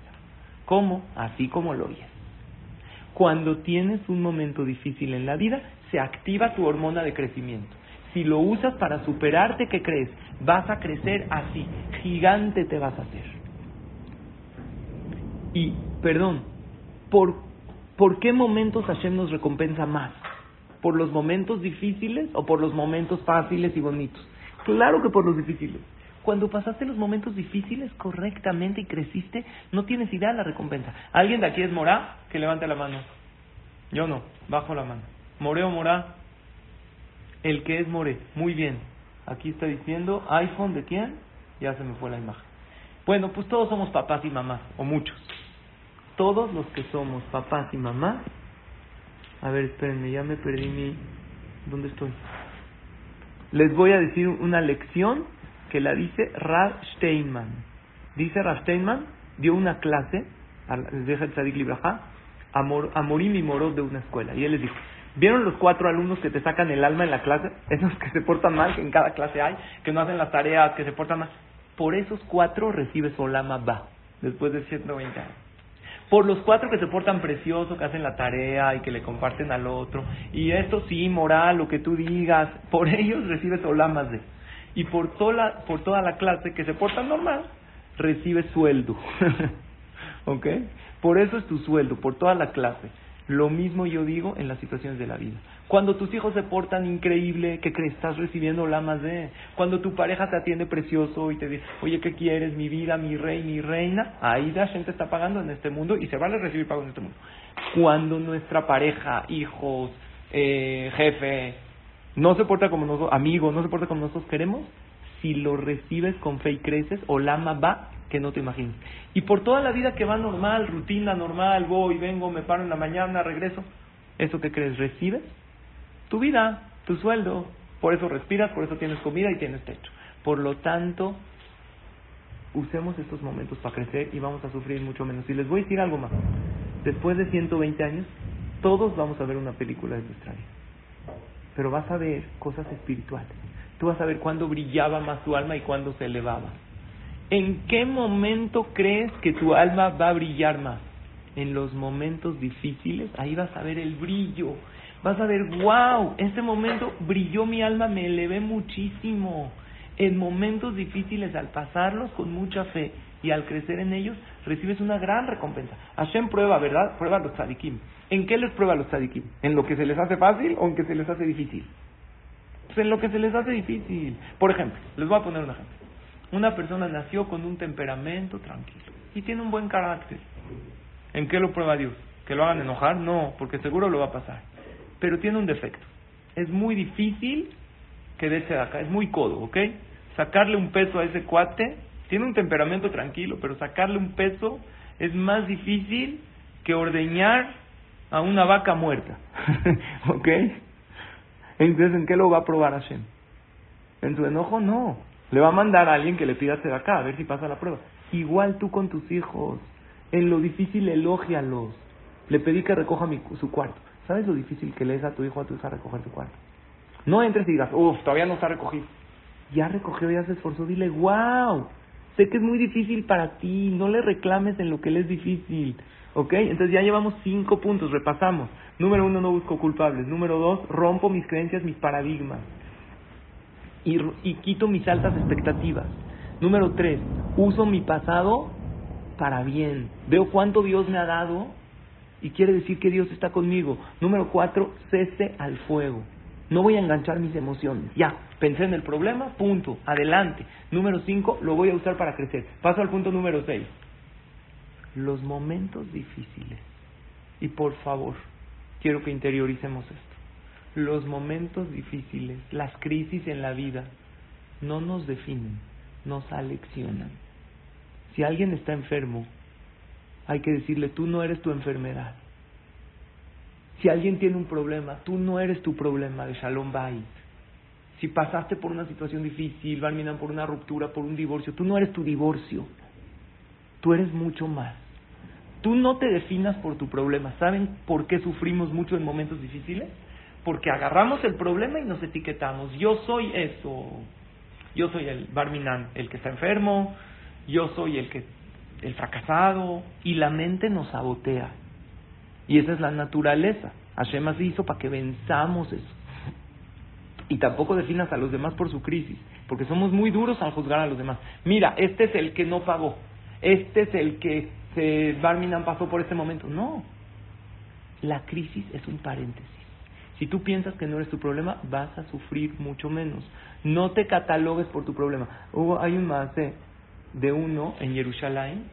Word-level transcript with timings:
¿Cómo? 0.64 1.02
Así 1.14 1.48
como 1.48 1.74
lo 1.74 1.86
oyes. 1.86 2.06
Cuando 3.14 3.58
tienes 3.58 4.00
un 4.08 4.22
momento 4.22 4.64
difícil 4.64 5.14
en 5.14 5.26
la 5.26 5.36
vida, 5.36 5.60
se 5.90 5.98
activa 5.98 6.54
tu 6.54 6.66
hormona 6.66 7.02
de 7.02 7.14
crecimiento. 7.14 7.74
Si 8.12 8.24
lo 8.24 8.38
usas 8.38 8.74
para 8.74 9.04
superarte, 9.04 9.68
¿qué 9.68 9.82
crees? 9.82 10.10
Vas 10.40 10.68
a 10.70 10.78
crecer 10.78 11.26
así, 11.30 11.66
gigante 12.02 12.64
te 12.64 12.78
vas 12.78 12.98
a 12.98 13.02
hacer. 13.02 13.24
Y, 15.52 15.74
perdón, 16.00 16.42
¿por 17.10 17.47
¿por 17.98 18.20
qué 18.20 18.32
momentos 18.32 18.86
Hashem 18.86 19.16
nos 19.16 19.30
recompensa 19.30 19.84
más? 19.84 20.12
¿Por 20.80 20.96
los 20.96 21.10
momentos 21.10 21.60
difíciles 21.60 22.30
o 22.32 22.46
por 22.46 22.60
los 22.60 22.72
momentos 22.72 23.20
fáciles 23.26 23.76
y 23.76 23.80
bonitos? 23.80 24.26
Claro 24.64 25.02
que 25.02 25.10
por 25.10 25.26
los 25.26 25.36
difíciles. 25.36 25.82
Cuando 26.22 26.48
pasaste 26.48 26.86
los 26.86 26.96
momentos 26.96 27.34
difíciles 27.34 27.92
correctamente 27.94 28.82
y 28.82 28.84
creciste, 28.84 29.44
no 29.72 29.84
tienes 29.84 30.12
idea 30.12 30.30
de 30.30 30.36
la 30.36 30.44
recompensa. 30.44 30.94
¿Alguien 31.12 31.40
de 31.40 31.48
aquí 31.48 31.62
es 31.62 31.72
morá? 31.72 32.18
Que 32.30 32.38
levante 32.38 32.66
la 32.68 32.76
mano. 32.76 32.98
Yo 33.90 34.06
no, 34.06 34.22
bajo 34.48 34.74
la 34.74 34.84
mano. 34.84 35.02
¿Moré 35.40 35.64
o 35.64 35.70
morá? 35.70 36.14
El 37.42 37.64
que 37.64 37.80
es 37.80 37.88
moré. 37.88 38.18
Muy 38.36 38.54
bien. 38.54 38.78
Aquí 39.26 39.50
está 39.50 39.66
diciendo 39.66 40.24
iPhone 40.30 40.74
de 40.74 40.84
quién? 40.84 41.16
Ya 41.60 41.74
se 41.74 41.82
me 41.82 41.94
fue 41.94 42.10
la 42.10 42.18
imagen. 42.18 42.44
Bueno, 43.06 43.32
pues 43.32 43.48
todos 43.48 43.68
somos 43.68 43.88
papás 43.90 44.24
y 44.24 44.30
mamás, 44.30 44.60
o 44.76 44.84
muchos 44.84 45.16
todos 46.18 46.52
los 46.52 46.66
que 46.66 46.82
somos 46.90 47.22
papás 47.30 47.72
y 47.72 47.78
mamás, 47.78 48.16
a 49.40 49.50
ver, 49.50 49.66
espérenme, 49.66 50.10
ya 50.10 50.22
me 50.24 50.36
perdí 50.36 50.68
mi... 50.68 50.96
¿Dónde 51.66 51.88
estoy? 51.88 52.10
Les 53.52 53.72
voy 53.74 53.92
a 53.92 54.00
decir 54.00 54.26
una 54.26 54.60
lección 54.60 55.24
que 55.70 55.80
la 55.80 55.94
dice 55.94 56.30
Rav 56.34 56.72
Steinman. 56.96 57.48
Dice 58.16 58.42
Rav 58.42 58.62
Steinman, 58.62 59.06
dio 59.38 59.54
una 59.54 59.78
clase, 59.78 60.26
deja 61.06 61.24
el 61.24 61.32
Tzadik 61.32 61.54
Libraja, 61.54 62.00
a, 62.52 62.62
Morim 62.62 63.36
y 63.36 63.42
Morov 63.42 63.76
de 63.76 63.82
una 63.82 64.00
escuela. 64.00 64.34
Y 64.34 64.44
él 64.44 64.52
les 64.52 64.62
dijo, 64.62 64.74
¿vieron 65.14 65.44
los 65.44 65.54
cuatro 65.54 65.88
alumnos 65.88 66.18
que 66.18 66.30
te 66.30 66.40
sacan 66.40 66.70
el 66.72 66.82
alma 66.82 67.04
en 67.04 67.12
la 67.12 67.22
clase? 67.22 67.52
Esos 67.70 67.92
que 67.98 68.10
se 68.10 68.22
portan 68.22 68.56
mal, 68.56 68.74
que 68.74 68.80
en 68.80 68.90
cada 68.90 69.14
clase 69.14 69.40
hay, 69.40 69.56
que 69.84 69.92
no 69.92 70.00
hacen 70.00 70.18
las 70.18 70.32
tareas, 70.32 70.72
que 70.72 70.84
se 70.84 70.92
portan 70.92 71.20
mal. 71.20 71.30
Por 71.76 71.94
esos 71.94 72.18
cuatro 72.24 72.72
recibes 72.72 73.16
Olama 73.20 73.58
Ba, 73.58 73.84
después 74.20 74.52
de 74.52 74.64
120 74.64 75.20
años 75.20 75.47
por 76.10 76.24
los 76.24 76.38
cuatro 76.38 76.70
que 76.70 76.78
se 76.78 76.86
portan 76.86 77.20
precioso, 77.20 77.76
que 77.76 77.84
hacen 77.84 78.02
la 78.02 78.16
tarea 78.16 78.74
y 78.74 78.80
que 78.80 78.90
le 78.90 79.02
comparten 79.02 79.52
al 79.52 79.66
otro. 79.66 80.04
Y 80.32 80.52
esto 80.52 80.82
sí, 80.88 81.08
moral, 81.08 81.58
lo 81.58 81.68
que 81.68 81.78
tú 81.78 81.96
digas, 81.96 82.48
por 82.70 82.88
ellos 82.94 83.26
recibes 83.26 83.64
olamas 83.64 84.10
de. 84.10 84.20
Y 84.74 84.84
por 84.84 85.16
toda 85.16 85.64
por 85.66 85.80
toda 85.80 86.02
la 86.02 86.16
clase 86.16 86.54
que 86.54 86.64
se 86.64 86.74
portan 86.74 87.08
normal, 87.08 87.42
recibes 87.96 88.46
sueldo. 88.52 88.96
¿Ok? 90.24 90.46
Por 91.00 91.18
eso 91.18 91.38
es 91.38 91.46
tu 91.46 91.58
sueldo, 91.58 91.96
por 91.96 92.16
toda 92.16 92.34
la 92.34 92.52
clase. 92.52 92.88
Lo 93.28 93.50
mismo 93.50 93.86
yo 93.86 94.04
digo 94.04 94.34
en 94.38 94.48
las 94.48 94.58
situaciones 94.58 94.98
de 94.98 95.06
la 95.06 95.16
vida. 95.16 95.36
Cuando 95.68 95.96
tus 95.96 96.12
hijos 96.14 96.32
se 96.32 96.42
portan 96.42 96.86
increíble, 96.86 97.60
¿qué 97.60 97.74
crees? 97.74 97.92
Estás 97.92 98.16
recibiendo 98.16 98.66
la 98.66 98.80
más 98.80 99.02
de. 99.02 99.28
Cuando 99.54 99.80
tu 99.80 99.94
pareja 99.94 100.30
te 100.30 100.36
atiende 100.36 100.64
precioso 100.64 101.30
y 101.30 101.36
te 101.36 101.46
dice, 101.46 101.62
oye, 101.82 102.00
¿qué 102.00 102.14
quieres? 102.14 102.54
Mi 102.54 102.70
vida, 102.70 102.96
mi 102.96 103.18
rey, 103.18 103.42
mi 103.42 103.60
reina. 103.60 104.14
Ahí 104.22 104.50
la 104.52 104.68
gente 104.68 104.90
está 104.90 105.10
pagando 105.10 105.42
en 105.42 105.50
este 105.50 105.68
mundo 105.68 105.98
y 105.98 106.06
se 106.06 106.16
vale 106.16 106.38
recibir 106.38 106.66
pago 106.66 106.82
en 106.82 106.88
este 106.88 107.02
mundo. 107.02 107.16
Cuando 107.74 108.18
nuestra 108.18 108.66
pareja, 108.66 109.24
hijos, 109.28 109.90
eh, 110.32 110.90
jefe, 110.96 111.54
no 112.16 112.34
se 112.34 112.46
porta 112.46 112.70
como 112.70 112.86
nosotros, 112.86 113.12
amigos, 113.12 113.54
no 113.54 113.62
se 113.62 113.68
porta 113.68 113.86
como 113.86 114.00
nosotros 114.00 114.24
queremos, 114.30 114.62
si 115.20 115.34
lo 115.34 115.58
recibes 115.58 116.14
con 116.16 116.40
fe 116.40 116.52
y 116.52 116.58
creces, 116.58 116.98
o 117.08 117.18
lama 117.18 117.52
va 117.52 117.90
que 118.08 118.20
no 118.20 118.32
te 118.32 118.40
imaginas. 118.40 118.74
Y 119.12 119.20
por 119.20 119.44
toda 119.44 119.60
la 119.60 119.72
vida 119.72 119.94
que 119.94 120.06
va 120.06 120.16
normal, 120.16 120.66
rutina 120.68 121.14
normal, 121.14 121.66
voy, 121.66 121.98
vengo, 121.98 122.30
me 122.30 122.40
paro 122.40 122.62
en 122.62 122.70
la 122.70 122.76
mañana, 122.76 123.22
regreso, 123.22 123.62
¿eso 124.16 124.40
que 124.40 124.50
crees? 124.50 124.78
¿Recibes? 124.78 125.20
Tu 126.08 126.18
vida, 126.18 126.68
tu 126.86 126.96
sueldo. 126.96 127.46
Por 127.80 127.94
eso 127.94 128.08
respiras, 128.08 128.50
por 128.52 128.64
eso 128.64 128.76
tienes 128.76 128.98
comida 129.00 129.30
y 129.30 129.36
tienes 129.38 129.64
techo. 129.64 129.90
Por 130.24 130.38
lo 130.38 130.56
tanto, 130.56 131.14
usemos 132.54 132.98
estos 132.98 133.22
momentos 133.22 133.58
para 133.58 133.74
crecer 133.74 134.10
y 134.12 134.18
vamos 134.18 134.44
a 134.44 134.50
sufrir 134.50 134.80
mucho 134.80 135.04
menos. 135.04 135.28
Y 135.28 135.34
les 135.34 135.48
voy 135.48 135.60
a 135.60 135.62
decir 135.64 135.80
algo 135.80 135.98
más. 135.98 136.10
Después 136.84 137.16
de 137.16 137.30
120 137.30 137.84
años, 137.84 138.06
todos 138.62 138.96
vamos 138.96 139.20
a 139.20 139.24
ver 139.24 139.36
una 139.36 139.52
película 139.52 139.96
de 139.96 140.02
nuestra 140.02 140.32
vida. 140.32 140.44
pero 141.54 141.70
vas 141.70 141.90
a 141.90 141.96
ver 141.96 142.22
cosas 142.38 142.66
espirituales. 142.72 143.28
Tú 143.78 143.86
vas 143.86 144.00
a 144.00 144.04
ver 144.04 144.18
cuándo 144.18 144.48
brillaba 144.48 145.00
más 145.00 145.24
tu 145.24 145.36
alma 145.36 145.56
y 145.56 145.60
cuándo 145.60 145.94
se 145.98 146.06
elevaba. 146.06 146.50
¿En 147.30 147.66
qué 147.68 147.84
momento 147.84 148.68
crees 148.72 149.12
que 149.22 149.32
tu 149.32 149.54
alma 149.54 149.90
va 149.90 150.10
a 150.10 150.12
brillar 150.12 150.58
más? 150.58 150.80
En 151.36 151.54
los 151.54 151.74
momentos 151.74 152.40
difíciles, 152.40 153.10
ahí 153.18 153.34
vas 153.34 153.54
a 153.56 153.62
ver 153.62 153.78
el 153.78 153.96
brillo. 153.96 154.54
Vas 155.02 155.20
a 155.20 155.26
ver, 155.26 155.44
wow, 155.44 156.14
ese 156.18 156.42
momento 156.42 156.92
brilló 157.00 157.46
mi 157.46 157.62
alma, 157.62 157.86
me 157.86 158.06
elevé 158.06 158.40
muchísimo. 158.40 159.52
En 159.96 160.16
momentos 160.16 160.74
difíciles, 160.74 161.34
al 161.34 161.48
pasarlos 161.48 162.10
con 162.12 162.32
mucha 162.32 162.64
fe 162.66 162.92
y 163.22 163.30
al 163.30 163.44
crecer 163.44 163.80
en 163.80 163.92
ellos, 163.92 164.16
recibes 164.46 164.80
una 164.80 164.98
gran 164.98 165.26
recompensa. 165.26 165.76
Hashem 165.96 166.28
prueba, 166.28 166.58
¿verdad? 166.58 166.96
Prueba 166.98 167.16
a 167.16 167.20
los 167.20 167.34
tzadikim. 167.34 167.78
¿En 168.10 168.26
qué 168.26 168.38
les 168.38 168.52
prueba 168.52 168.72
a 168.72 168.76
los 168.76 168.86
tzadikim? 168.88 169.24
¿En 169.42 169.54
lo 169.54 169.66
que 169.66 169.76
se 169.76 169.86
les 169.86 169.98
hace 169.98 170.16
fácil 170.16 170.56
o 170.58 170.66
en 170.66 170.74
que 170.74 170.84
se 170.84 170.94
les 170.94 171.08
hace 171.08 171.24
difícil? 171.24 171.64
Pues 172.66 172.78
en 172.78 172.90
lo 172.90 173.00
que 173.00 173.08
se 173.08 173.18
les 173.18 173.34
hace 173.34 173.50
difícil. 173.50 174.16
Por 174.38 174.50
ejemplo, 174.50 174.78
les 174.96 175.08
voy 175.08 175.18
a 175.18 175.24
poner 175.24 175.42
un 175.44 175.50
ejemplo. 175.50 175.76
Una 176.32 176.54
persona 176.54 176.88
nació 176.88 177.28
con 177.28 177.44
un 177.44 177.56
temperamento 177.56 178.38
tranquilo 178.40 178.92
y 179.14 179.22
tiene 179.22 179.42
un 179.42 179.50
buen 179.50 179.68
carácter. 179.68 180.18
¿En 181.12 181.28
qué 181.28 181.40
lo 181.40 181.52
prueba 181.52 181.76
Dios? 181.76 181.92
¿Que 182.26 182.34
lo 182.34 182.44
hagan 182.44 182.60
enojar? 182.60 182.96
No, 182.96 183.34
porque 183.38 183.58
seguro 183.58 183.88
lo 183.88 184.00
va 184.00 184.06
a 184.06 184.12
pasar. 184.12 184.42
Pero 185.00 185.18
tiene 185.18 185.38
un 185.38 185.46
defecto. 185.46 185.86
Es 186.34 186.48
muy 186.48 186.74
difícil 186.74 187.50
que 188.18 188.28
de 188.28 188.58
acá, 188.58 188.80
es 188.80 188.90
muy 188.90 189.08
codo, 189.08 189.38
¿ok? 189.40 189.56
Sacarle 190.16 190.56
un 190.56 190.70
peso 190.70 190.98
a 190.98 191.04
ese 191.04 191.22
cuate, 191.22 191.76
tiene 192.08 192.24
un 192.24 192.34
temperamento 192.34 192.90
tranquilo, 192.90 193.38
pero 193.40 193.56
sacarle 193.56 193.98
un 193.98 194.12
peso 194.12 194.58
es 194.98 195.14
más 195.14 195.46
difícil 195.46 196.20
que 196.64 196.74
ordeñar 196.74 197.54
a 198.10 198.20
una 198.20 198.44
vaca 198.44 198.74
muerta, 198.74 199.18
¿ok? 200.08 200.28
Entonces, 201.58 201.94
¿en 201.94 202.06
qué 202.06 202.16
lo 202.16 202.30
va 202.30 202.38
a 202.38 202.44
probar 202.44 202.72
Hashem? 202.72 203.02
En 204.02 204.16
su 204.16 204.26
enojo, 204.26 204.60
no. 204.60 204.98
Le 205.30 205.40
va 205.40 205.48
a 205.48 205.52
mandar 205.52 205.88
a 205.88 205.94
alguien 205.94 206.16
que 206.16 206.24
le 206.24 206.34
pida 206.34 206.54
acá, 206.54 206.98
a 206.98 207.02
ver 207.02 207.16
si 207.16 207.24
pasa 207.24 207.48
la 207.48 207.56
prueba. 207.56 207.78
Igual 208.12 208.58
tú 208.58 208.70
con 208.70 208.88
tus 208.88 209.10
hijos. 209.10 209.60
En 210.10 210.30
lo 210.30 210.38
difícil, 210.40 210.88
elógialos. 210.88 211.74
Le 212.28 212.40
pedí 212.40 212.62
que 212.62 212.74
recoja 212.74 213.06
mi, 213.06 213.20
su 213.38 213.50
cuarto. 213.50 213.78
¿Sabes 214.08 214.26
lo 214.26 214.34
difícil 214.34 214.74
que 214.74 214.84
le 214.84 214.96
es 214.96 215.04
a 215.04 215.14
tu 215.14 215.22
hijo 215.22 215.38
o 215.38 215.42
a 215.42 215.46
tu 215.46 215.54
hija 215.54 215.68
recoger 215.68 216.02
tu 216.02 216.10
cuarto? 216.10 216.34
No 217.06 217.22
entres 217.22 217.46
y 217.46 217.52
digas, 217.52 217.70
uff, 217.72 217.98
todavía 218.00 218.26
no 218.26 218.34
está 218.34 218.48
recogido. 218.48 218.84
Ya 219.54 219.68
recogió, 219.68 220.10
ya 220.10 220.24
se 220.24 220.32
esforzó. 220.32 220.66
Dile, 220.66 220.88
wow, 220.88 221.68
sé 222.16 222.28
que 222.28 222.38
es 222.38 222.42
muy 222.42 222.58
difícil 222.58 223.04
para 223.04 223.38
ti. 223.38 223.70
No 223.72 223.88
le 223.88 224.02
reclames 224.02 224.58
en 224.58 224.70
lo 224.70 224.80
que 224.80 224.90
le 224.90 225.00
es 225.00 225.08
difícil. 225.08 225.76
¿Ok? 226.14 226.32
Entonces 226.32 226.72
ya 226.72 226.82
llevamos 226.82 227.14
cinco 227.22 227.60
puntos, 227.60 227.92
repasamos. 227.92 228.48
Número 228.80 229.06
uno, 229.06 229.20
no 229.20 229.30
busco 229.30 229.58
culpables. 229.58 230.08
Número 230.08 230.38
dos, 230.38 230.66
rompo 230.68 231.08
mis 231.08 231.26
creencias, 231.28 231.62
mis 231.62 231.76
paradigmas 231.76 232.40
y, 234.22 234.34
quito 234.34 234.68
mis 234.68 234.86
altas 234.88 235.16
expectativas. 235.16 235.86
Número 236.40 236.72
tres, 236.72 237.00
uso 237.36 237.66
mi 237.66 237.80
pasado 237.80 238.50
para 239.16 239.42
bien. 239.42 239.90
Veo 240.06 240.30
cuánto 240.30 240.62
Dios 240.62 240.88
me 240.88 240.98
ha 240.98 241.04
dado 241.04 241.48
y 242.22 242.30
quiere 242.30 242.52
decir 242.52 242.78
que 242.78 242.90
Dios 242.90 243.10
está 243.10 243.30
conmigo. 243.30 243.78
Número 244.00 244.28
cuatro, 244.30 244.74
cese 244.90 245.34
al 245.38 245.56
fuego. 245.58 246.02
No 246.50 246.62
voy 246.62 246.76
a 246.76 246.80
enganchar 246.80 247.20
mis 247.20 247.34
emociones. 247.36 247.90
Ya, 247.94 248.14
pensé 248.38 248.64
en 248.64 248.74
el 248.74 248.82
problema, 248.82 249.36
punto, 249.36 249.78
adelante. 249.84 250.44
Número 250.70 251.00
cinco, 251.00 251.38
lo 251.42 251.54
voy 251.54 251.70
a 251.70 251.74
usar 251.74 251.96
para 251.96 252.16
crecer. 252.16 252.46
Paso 252.62 252.80
al 252.80 252.88
punto 252.88 253.12
número 253.12 253.44
seis. 253.44 253.66
Los 254.94 255.22
momentos 255.22 255.92
difíciles. 255.92 256.58
Y 257.40 257.48
por 257.48 257.74
favor, 257.84 258.14
quiero 258.80 259.02
que 259.04 259.10
interioricemos 259.10 259.84
esto 259.84 260.08
los 260.78 261.06
momentos 261.06 261.70
difíciles, 261.72 262.38
las 262.50 262.72
crisis 262.78 263.26
en 263.26 263.42
la 263.42 263.52
vida, 263.52 263.84
no 264.60 264.80
nos 264.80 265.06
definen, 265.06 265.58
nos 266.04 266.30
aleccionan. 266.32 267.10
Si 268.14 268.22
alguien 268.22 268.52
está 268.52 268.72
enfermo, 268.72 269.26
hay 270.28 270.40
que 270.40 270.52
decirle, 270.52 270.90
tú 270.90 271.08
no 271.08 271.24
eres 271.24 271.42
tu 271.42 271.50
enfermedad. 271.50 272.14
Si 273.82 273.88
alguien 273.88 274.20
tiene 274.20 274.36
un 274.36 274.44
problema, 274.44 275.00
tú 275.04 275.18
no 275.18 275.40
eres 275.40 275.60
tu 275.62 275.74
problema 275.74 276.26
de 276.26 276.34
Shalom 276.34 276.70
Bay. 276.70 277.02
Si 278.00 278.06
pasaste 278.06 278.54
por 278.54 278.70
una 278.70 278.86
situación 278.86 279.24
difícil, 279.24 279.80
Barminan 279.80 280.18
por 280.18 280.30
una 280.30 280.46
ruptura, 280.46 280.92
por 280.92 281.04
un 281.04 281.16
divorcio, 281.16 281.52
tú 281.54 281.64
no 281.64 281.76
eres 281.76 281.92
tu 281.92 282.04
divorcio. 282.04 282.64
Tú 283.80 283.92
eres 283.92 284.12
mucho 284.12 284.46
más. 284.46 284.74
Tú 285.62 285.74
no 285.74 285.96
te 285.96 286.06
definas 286.06 286.54
por 286.58 286.76
tu 286.76 286.88
problema. 286.88 287.34
¿Saben 287.40 287.78
por 287.86 288.06
qué 288.06 288.20
sufrimos 288.20 288.72
mucho 288.72 288.96
en 288.96 289.02
momentos 289.02 289.40
difíciles? 289.42 289.88
porque 290.48 290.70
agarramos 290.70 291.22
el 291.24 291.34
problema 291.34 291.78
y 291.78 291.84
nos 291.84 292.02
etiquetamos. 292.02 292.72
Yo 292.78 293.02
soy 293.04 293.32
eso. 293.34 293.84
Yo 294.74 294.88
soy 294.88 295.06
el 295.06 295.26
Barminan, 295.32 295.88
el 295.94 296.08
que 296.08 296.16
está 296.16 296.30
enfermo. 296.30 296.96
Yo 297.46 297.68
soy 297.76 297.98
el 297.98 298.08
que 298.08 298.24
el 298.82 298.94
fracasado. 298.94 299.82
Y 300.04 300.14
la 300.14 300.30
mente 300.30 300.70
nos 300.70 300.88
sabotea. 300.88 301.50
Y 302.46 302.58
esa 302.58 302.72
es 302.72 302.80
la 302.80 302.90
naturaleza. 302.90 303.72
Hashem 303.96 304.26
así 304.28 304.46
hizo 304.46 304.64
para 304.64 304.78
que 304.78 304.88
venzamos 304.88 305.72
eso. 305.72 305.98
Y 307.28 307.36
tampoco 307.38 307.76
definas 307.76 308.10
a 308.12 308.16
los 308.16 308.32
demás 308.32 308.54
por 308.54 308.70
su 308.70 308.80
crisis, 308.80 309.18
porque 309.48 309.66
somos 309.66 309.92
muy 309.92 310.10
duros 310.10 310.40
al 310.40 310.52
juzgar 310.52 310.78
a 310.78 310.86
los 310.86 310.96
demás. 310.96 311.18
Mira, 311.44 311.74
este 311.76 312.04
es 312.04 312.14
el 312.14 312.32
que 312.32 312.46
no 312.46 312.60
pagó. 312.60 312.96
Este 313.42 313.82
es 313.82 313.94
el 313.94 314.18
que 314.18 314.48
se 314.74 315.16
Barminan 315.20 315.64
pasó 315.64 315.88
por 315.88 316.00
este 316.00 316.14
momento. 316.14 316.46
No. 316.48 316.82
La 318.00 318.20
crisis 318.24 318.64
es 318.72 318.86
un 318.86 318.98
paréntesis. 318.98 319.46
Si 320.18 320.26
tú 320.26 320.42
piensas 320.42 320.74
que 320.74 320.86
no 320.86 320.96
eres 320.96 321.10
tu 321.10 321.18
problema, 321.18 321.58
vas 321.70 321.96
a 321.98 322.04
sufrir 322.04 322.54
mucho 322.58 322.88
menos. 322.88 323.22
No 323.62 323.90
te 323.90 324.06
catalogues 324.06 324.66
por 324.68 324.84
tu 324.84 324.94
problema. 324.94 325.28
Hubo, 325.52 325.80
hay 325.80 325.96
un 325.96 326.06
más 326.06 326.30
de 327.20 327.32
uno 327.32 327.74
en 327.80 327.94
Jerusalén, 327.94 328.64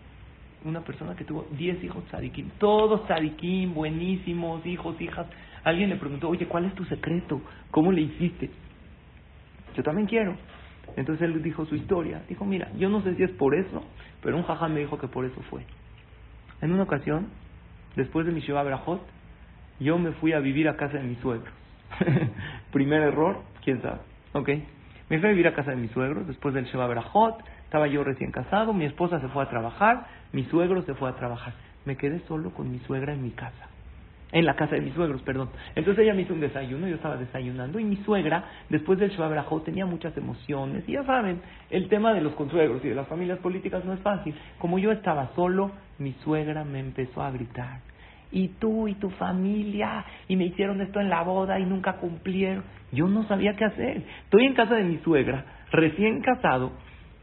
una 0.63 0.81
persona 0.81 1.15
que 1.15 1.23
tuvo 1.23 1.47
10 1.51 1.83
hijos 1.83 2.03
tzadikim, 2.05 2.49
todos 2.57 3.05
tzadikim, 3.05 3.73
buenísimos, 3.73 4.65
hijos, 4.65 4.99
hijas. 4.99 5.27
Alguien 5.63 5.89
le 5.89 5.95
preguntó, 5.95 6.29
oye, 6.29 6.47
¿cuál 6.47 6.65
es 6.65 6.75
tu 6.75 6.85
secreto? 6.85 7.41
¿Cómo 7.71 7.91
le 7.91 8.01
hiciste? 8.01 8.49
Yo 9.75 9.83
también 9.83 10.07
quiero. 10.07 10.35
Entonces 10.95 11.27
él 11.27 11.41
dijo 11.41 11.65
su 11.65 11.75
historia. 11.75 12.21
Dijo, 12.29 12.45
mira, 12.45 12.71
yo 12.77 12.89
no 12.89 13.01
sé 13.01 13.15
si 13.15 13.23
es 13.23 13.31
por 13.31 13.55
eso, 13.55 13.83
pero 14.21 14.37
un 14.37 14.43
jajá 14.43 14.67
me 14.67 14.79
dijo 14.81 14.97
que 14.97 15.07
por 15.07 15.25
eso 15.25 15.41
fue. 15.49 15.63
En 16.61 16.71
una 16.71 16.83
ocasión, 16.83 17.27
después 17.95 18.25
de 18.25 18.31
mi 18.31 18.41
Shiva 18.41 18.63
Brajot, 18.63 19.01
yo 19.79 19.97
me 19.97 20.11
fui 20.13 20.33
a 20.33 20.39
vivir 20.39 20.69
a 20.69 20.77
casa 20.77 20.97
de 20.97 21.03
mis 21.03 21.17
suegros. 21.19 21.53
Primer 22.71 23.01
error, 23.01 23.41
quién 23.63 23.81
sabe. 23.81 23.99
Ok. 24.33 24.49
Me 25.09 25.19
fui 25.19 25.27
a 25.27 25.31
vivir 25.31 25.47
a 25.47 25.53
casa 25.53 25.71
de 25.71 25.77
mis 25.77 25.91
suegros 25.91 26.25
después 26.27 26.53
del 26.53 26.65
Sheba 26.65 26.87
Berajot. 26.87 27.43
Estaba 27.75 27.87
yo 27.87 28.05
recién 28.05 28.31
casado, 28.31 28.71
mi 28.71 28.85
esposa 28.85 29.19
se 29.19 29.27
fue 29.27 29.43
a 29.43 29.49
trabajar, 29.49 30.07
mi 30.31 30.45
suegro 30.45 30.81
se 30.83 30.93
fue 30.93 31.09
a 31.09 31.15
trabajar. 31.17 31.53
Me 31.83 31.97
quedé 31.97 32.21
solo 32.25 32.51
con 32.51 32.71
mi 32.71 32.79
suegra 32.79 33.11
en 33.11 33.21
mi 33.21 33.31
casa. 33.31 33.67
En 34.31 34.45
la 34.45 34.55
casa 34.55 34.75
de 34.75 34.81
mis 34.81 34.93
suegros, 34.93 35.21
perdón. 35.23 35.49
Entonces 35.75 36.05
ella 36.05 36.13
me 36.13 36.21
hizo 36.21 36.33
un 36.33 36.39
desayuno, 36.39 36.87
yo 36.87 36.95
estaba 36.95 37.17
desayunando 37.17 37.77
y 37.77 37.83
mi 37.83 37.97
suegra, 37.97 38.45
después 38.69 38.97
del 38.97 39.09
Sheba 39.09 39.27
Berajot, 39.27 39.65
tenía 39.65 39.85
muchas 39.85 40.15
emociones. 40.15 40.87
Y 40.87 40.93
ya 40.93 41.03
saben, 41.03 41.41
el 41.69 41.89
tema 41.89 42.13
de 42.13 42.21
los 42.21 42.33
consuegros 42.35 42.79
y 42.85 42.87
de 42.87 42.95
las 42.95 43.09
familias 43.09 43.39
políticas 43.39 43.83
no 43.83 43.91
es 43.91 43.99
fácil. 43.99 44.33
Como 44.57 44.79
yo 44.79 44.93
estaba 44.93 45.31
solo, 45.35 45.71
mi 45.99 46.13
suegra 46.23 46.63
me 46.63 46.79
empezó 46.79 47.23
a 47.23 47.31
gritar 47.31 47.81
y 48.31 48.47
tú 48.59 48.87
y 48.87 48.95
tu 48.95 49.09
familia, 49.11 50.05
y 50.27 50.35
me 50.35 50.45
hicieron 50.45 50.81
esto 50.81 50.99
en 50.99 51.09
la 51.09 51.23
boda 51.23 51.59
y 51.59 51.65
nunca 51.65 51.97
cumplieron. 51.97 52.63
Yo 52.91 53.07
no 53.07 53.27
sabía 53.27 53.55
qué 53.55 53.65
hacer. 53.65 54.03
Estoy 54.23 54.45
en 54.45 54.53
casa 54.53 54.75
de 54.75 54.83
mi 54.83 54.97
suegra, 54.99 55.45
recién 55.71 56.21
casado, 56.21 56.71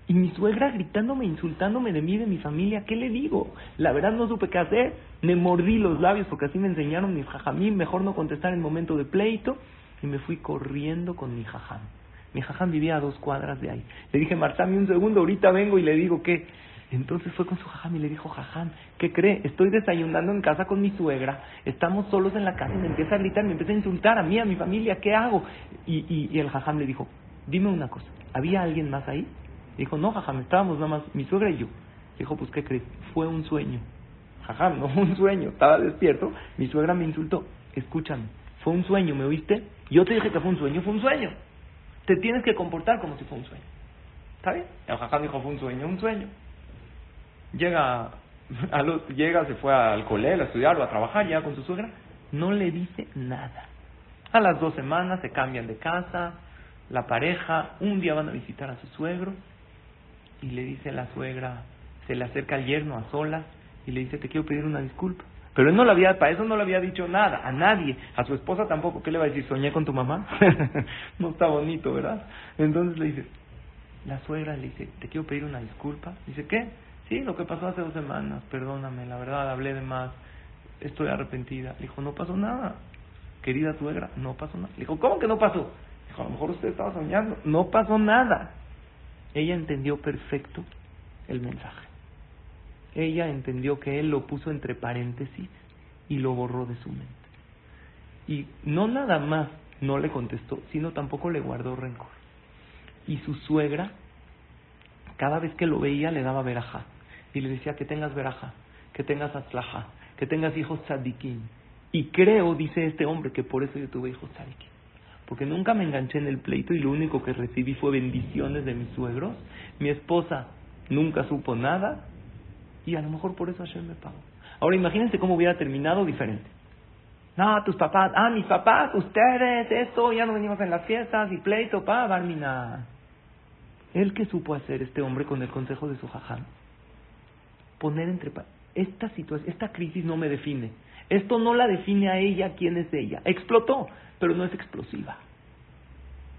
y 0.09 0.15
mi 0.15 0.31
suegra 0.31 0.71
gritándome, 0.71 1.25
insultándome 1.25 1.93
de 1.93 2.03
mí, 2.03 2.19
de 2.19 2.27
mi 2.27 2.39
familia, 2.39 2.85
¿qué 2.85 2.97
le 2.97 3.09
digo? 3.09 3.55
La 3.79 3.93
verdad 3.93 4.13
no 4.13 4.29
supe 4.29 4.49
qué 4.49 4.59
hacer, 4.59 4.95
me 5.23 5.37
mordí 5.37 5.79
los 5.79 6.01
labios 6.01 6.27
porque 6.29 6.47
así 6.47 6.59
me 6.59 6.69
enseñaron 6.69 7.15
mis 7.15 7.27
jajamí, 7.27 7.71
mejor 7.71 8.03
no 8.03 8.15
contestar 8.15 8.53
en 8.53 8.61
momento 8.61 8.97
de 8.97 9.05
pleito, 9.05 9.57
y 10.03 10.07
me 10.07 10.19
fui 10.19 10.39
corriendo 10.39 11.15
con 11.15 11.37
mi 11.37 11.45
jajam. 11.45 11.81
Mi 12.35 12.41
jajam 12.41 12.71
vivía 12.71 12.97
a 12.97 13.01
dos 13.01 13.15
cuadras 13.17 13.61
de 13.61 13.71
ahí. 13.71 13.85
Le 14.13 14.21
dije, 14.21 14.35
Martami, 14.35 14.77
un 14.77 14.89
segundo, 14.89 15.21
ahorita 15.21 15.53
vengo 15.53 15.79
y 15.79 15.83
le 15.83 15.95
digo 15.95 16.23
que 16.23 16.47
entonces 16.91 17.33
fue 17.33 17.47
con 17.47 17.57
su 17.59 17.67
jajam 17.67 17.97
y 17.97 18.01
le 18.01 18.09
dijo, 18.09 18.29
jajam, 18.29 18.71
¿qué 18.99 19.13
cree? 19.13 19.41
Estoy 19.45 19.71
desayunando 19.71 20.31
en 20.33 20.43
casa 20.43 20.67
con 20.67 20.81
mi 20.81 20.91
suegra, 20.91 21.43
estamos 21.65 22.07
solos 22.11 22.35
en 22.35 22.45
la 22.45 22.55
casa 22.55 22.75
y 22.75 22.79
me 22.79 22.89
empieza 22.89 23.15
a 23.15 23.19
gritar, 23.19 23.45
me 23.45 23.53
empieza 23.53 23.73
a 23.73 23.77
insultar 23.77 24.19
a 24.19 24.23
mí, 24.23 24.39
a 24.39 24.45
mi 24.45 24.57
familia, 24.57 25.01
¿qué 25.01 25.15
hago? 25.15 25.43
Y, 25.87 26.29
y, 26.31 26.39
el 26.39 26.51
jajam 26.51 26.79
le 26.79 26.87
dijo, 26.87 27.09
dime 27.47 27.71
una 27.71 27.89
cosa, 27.89 28.07
¿había 28.35 28.63
alguien 28.63 28.91
más 28.91 29.09
ahí? 29.09 29.27
Dijo, 29.77 29.97
no, 29.97 30.13
jajam, 30.13 30.41
estábamos 30.41 30.77
nada 30.79 30.89
más 30.89 31.15
mi 31.15 31.25
suegra 31.25 31.51
y 31.51 31.59
yo. 31.59 31.67
Dijo, 32.19 32.37
pues, 32.37 32.51
¿qué 32.51 32.63
crees? 32.63 32.83
Fue 33.15 33.27
un 33.27 33.45
sueño. 33.45 33.81
Jajam, 34.47 34.81
no 34.81 34.89
fue 34.89 35.03
un 35.05 35.17
sueño, 35.17 35.51
estaba 35.51 35.79
despierto, 35.79 36.33
mi 36.59 36.69
suegra 36.69 36.95
me 36.95 37.05
insultó, 37.05 37.45
escúchame, 37.75 38.25
fue 38.63 38.73
un 38.73 38.85
sueño, 38.85 39.15
¿me 39.15 39.25
oíste? 39.25 39.63
Yo 39.91 40.05
te 40.05 40.15
dije 40.15 40.31
que 40.31 40.41
fue 40.41 40.51
un 40.51 40.59
sueño, 40.59 40.83
fue 40.83 40.93
un 40.93 41.01
sueño. 41.01 41.31
Te 42.07 42.17
tienes 42.17 42.43
que 42.43 42.55
comportar 42.55 43.01
como 43.01 43.17
si 43.17 43.25
fue 43.25 43.39
un 43.39 43.45
sueño. 43.45 43.65
¿Está 44.39 44.53
bien? 44.53 44.67
El 44.87 44.97
jajam 44.97 45.23
dijo, 45.23 45.41
fue 45.41 45.53
un 45.53 45.61
sueño, 45.61 45.87
un 45.87 46.01
sueño. 46.01 46.27
Llega, 47.53 48.11
a 48.73 48.83
llega, 49.15 49.47
se 49.47 49.55
fue 49.57 49.73
al 49.73 50.05
colegio 50.05 50.43
a 50.43 50.47
estudiar 50.47 50.77
o 50.77 50.83
a 50.83 50.91
trabajar, 50.91 51.29
ya 51.29 51.43
con 51.43 51.55
su 51.55 51.63
suegra, 51.63 51.91
no 52.33 52.51
le 52.51 52.71
dice 52.71 53.07
nada. 53.15 53.67
A 54.33 54.41
las 54.41 54.59
dos 54.61 54.75
semanas 54.75 55.21
se 55.21 55.31
cambian 55.31 55.67
de 55.67 55.77
casa, 55.77 56.35
la 56.89 57.07
pareja, 57.07 57.73
un 57.81 58.01
día 58.01 58.15
van 58.15 58.29
a 58.29 58.33
visitar 58.33 58.71
a 58.71 58.77
su 58.77 58.87
suegro 58.89 59.33
y 60.43 60.51
le 60.51 60.65
dice 60.65 60.93
la 60.93 61.07
suegra, 61.15 61.63
se 62.07 62.15
le 62.15 62.25
acerca 62.25 62.57
al 62.57 62.67
yerno 62.67 62.99
a 62.99 63.11
solas 63.11 63.45
y 63.87 63.93
le 63.93 64.01
dice, 64.01 64.19
te 64.19 64.29
quiero 64.29 64.47
pedir 64.47 64.65
una 64.65 64.81
disculpa. 64.81 65.25
Pero 65.55 65.69
él 65.69 65.77
no 65.77 65.85
le 65.85 65.91
había, 65.91 66.19
para 66.19 66.33
eso 66.33 66.45
no 66.45 66.57
le 66.57 66.63
había 66.63 66.81
dicho 66.81 67.07
nada, 67.09 67.43
a 67.45 67.53
nadie, 67.53 67.97
a 68.17 68.25
su 68.25 68.35
esposa 68.35 68.67
tampoco. 68.67 69.03
¿Qué 69.03 69.11
le 69.11 69.19
va 69.19 69.25
a 69.25 69.29
decir? 69.29 69.45
¿Soñé 69.49 69.71
con 69.71 69.85
tu 69.85 69.93
mamá? 69.93 70.27
no 71.19 71.31
está 71.31 71.47
bonito, 71.47 71.93
¿verdad? 71.93 72.27
Entonces 72.57 72.99
le 72.99 73.07
dice, 73.07 73.27
la 74.07 74.19
suegra 74.21 74.57
le 74.57 74.63
dice, 74.63 74.89
te 75.01 75.09
quiero 75.09 75.27
pedir 75.27 75.45
una 75.45 75.61
disculpa. 75.61 76.15
Dice, 76.27 76.47
¿qué? 76.47 76.71
Sí, 77.09 77.21
lo 77.21 77.37
que 77.37 77.45
pasó 77.45 77.67
hace 77.67 77.83
dos 77.83 77.93
semanas, 77.93 78.43
perdóname, 78.51 79.05
la 79.05 79.19
verdad, 79.19 79.51
hablé 79.51 79.75
de 79.75 79.83
más, 79.83 80.11
estoy 80.81 81.09
arrepentida. 81.09 81.75
Le 81.75 81.83
dijo, 81.83 82.01
no 82.01 82.13
pasó 82.13 82.35
nada, 82.35 82.77
querida 83.43 83.75
suegra, 83.79 84.09
no 84.17 84.35
pasó 84.35 84.57
nada. 84.57 84.71
Le 84.75 84.81
dijo, 84.81 84.99
¿cómo 84.99 85.19
que 85.19 85.29
no 85.29 85.39
pasó? 85.39 85.71
Dijo, 86.09 86.23
a 86.23 86.25
lo 86.25 86.31
mejor 86.31 86.51
usted 86.53 86.69
estaba 86.69 86.95
soñando, 86.95 87.37
no 87.45 87.67
pasó 87.71 87.99
nada. 87.99 88.53
Ella 89.35 89.55
entendió 89.55 90.01
perfecto 90.01 90.65
el 91.29 91.41
mensaje. 91.41 91.89
Ella 92.95 93.29
entendió 93.29 93.81
que 93.81 93.99
él 93.99 94.11
lo 94.11 94.27
puso 94.27 94.51
entre 94.51 94.75
paréntesis 94.75 95.49
y 96.09 96.19
lo 96.19 96.35
borró 96.35 96.67
de 96.67 96.77
su 96.77 96.91
mente. 96.91 97.07
Y 98.29 98.47
no 98.65 98.87
nada 98.89 99.19
más 99.19 99.49
no 99.81 99.99
le 99.99 100.11
contestó, 100.11 100.61
sino 100.71 100.93
tampoco 100.93 101.31
le 101.31 101.41
guardó 101.41 101.75
rencor. 101.75 102.09
Y 103.07 103.19
su 103.19 103.35
suegra, 103.35 103.93
cada 105.17 105.39
vez 105.39 105.55
que 105.55 105.67
lo 105.67 105.81
veía, 105.81 106.11
le 106.11 106.23
daba 106.23 106.43
veraja. 106.43 106.85
Y 107.35 107.41
le 107.41 107.49
decía 107.49 107.77
que 107.77 107.85
tengas 107.85 108.15
veraja, 108.15 108.53
que 108.93 109.03
tengas 109.03 109.35
atzlaja, 109.35 109.89
que 110.19 110.27
tengas 110.27 110.57
hijos 110.57 110.83
tzadikim. 110.85 111.41
Y 111.91 112.05
creo, 112.07 112.55
dice 112.55 112.87
este 112.87 113.07
hombre, 113.07 113.33
que 113.33 113.43
por 113.43 113.65
eso 113.65 113.79
yo 113.79 113.89
tuve 113.89 114.11
hijos 114.11 114.31
tzadikim. 114.33 114.72
Porque 115.33 115.47
nunca 115.47 115.73
me 115.73 115.83
enganché 115.83 116.19
en 116.19 116.27
el 116.27 116.41
pleito 116.41 116.75
y 116.75 116.79
lo 116.79 116.91
único 116.91 117.23
que 117.23 117.33
recibí 117.33 117.73
fue 117.73 117.91
bendiciones 117.91 118.67
de 118.67 118.75
mis 118.75 118.91
suegros. 118.91 119.33
Mi 119.79 119.89
esposa 119.89 120.49
nunca 120.91 121.25
supo 121.25 121.57
nada 121.57 122.05
y 122.85 122.97
a 122.97 123.01
lo 123.01 123.09
mejor 123.09 123.35
por 123.35 123.49
eso 123.49 123.63
ayer 123.63 123.83
me 123.83 123.95
pagó. 123.95 124.19
Ahora 124.61 124.77
imagínense 124.77 125.19
cómo 125.19 125.35
hubiera 125.35 125.57
terminado 125.57 126.05
diferente. 126.05 126.45
No, 127.39 127.65
tus 127.65 127.77
papás, 127.77 128.13
ah, 128.15 128.29
mis 128.29 128.45
papás, 128.45 128.95
ustedes, 128.95 129.73
esto, 129.73 130.13
ya 130.13 130.27
no 130.27 130.35
venimos 130.35 130.61
en 130.61 130.69
las 130.69 130.85
fiestas 130.85 131.33
y 131.33 131.39
pleito, 131.39 131.83
pa, 131.83 132.07
Barmina. 132.07 132.85
Él 133.95 134.13
que 134.13 134.27
supo 134.27 134.55
hacer 134.55 134.83
este 134.83 135.01
hombre 135.01 135.25
con 135.25 135.41
el 135.41 135.49
consejo 135.49 135.89
de 135.89 135.97
su 135.97 136.09
jaján. 136.09 136.45
Poner 137.79 138.07
entre 138.11 138.31
esta 138.75 139.09
situación, 139.15 139.49
esta 139.49 139.73
crisis 139.73 140.05
no 140.05 140.19
me 140.19 140.29
define. 140.29 140.73
Esto 141.09 141.39
no 141.39 141.55
la 141.55 141.67
define 141.69 142.11
a 142.11 142.19
ella 142.19 142.55
quién 142.55 142.77
es 142.77 142.93
ella. 142.93 143.23
Explotó, 143.25 143.89
pero 144.23 144.37
no 144.37 144.45
es 144.45 144.55
explosiva. 144.55 145.17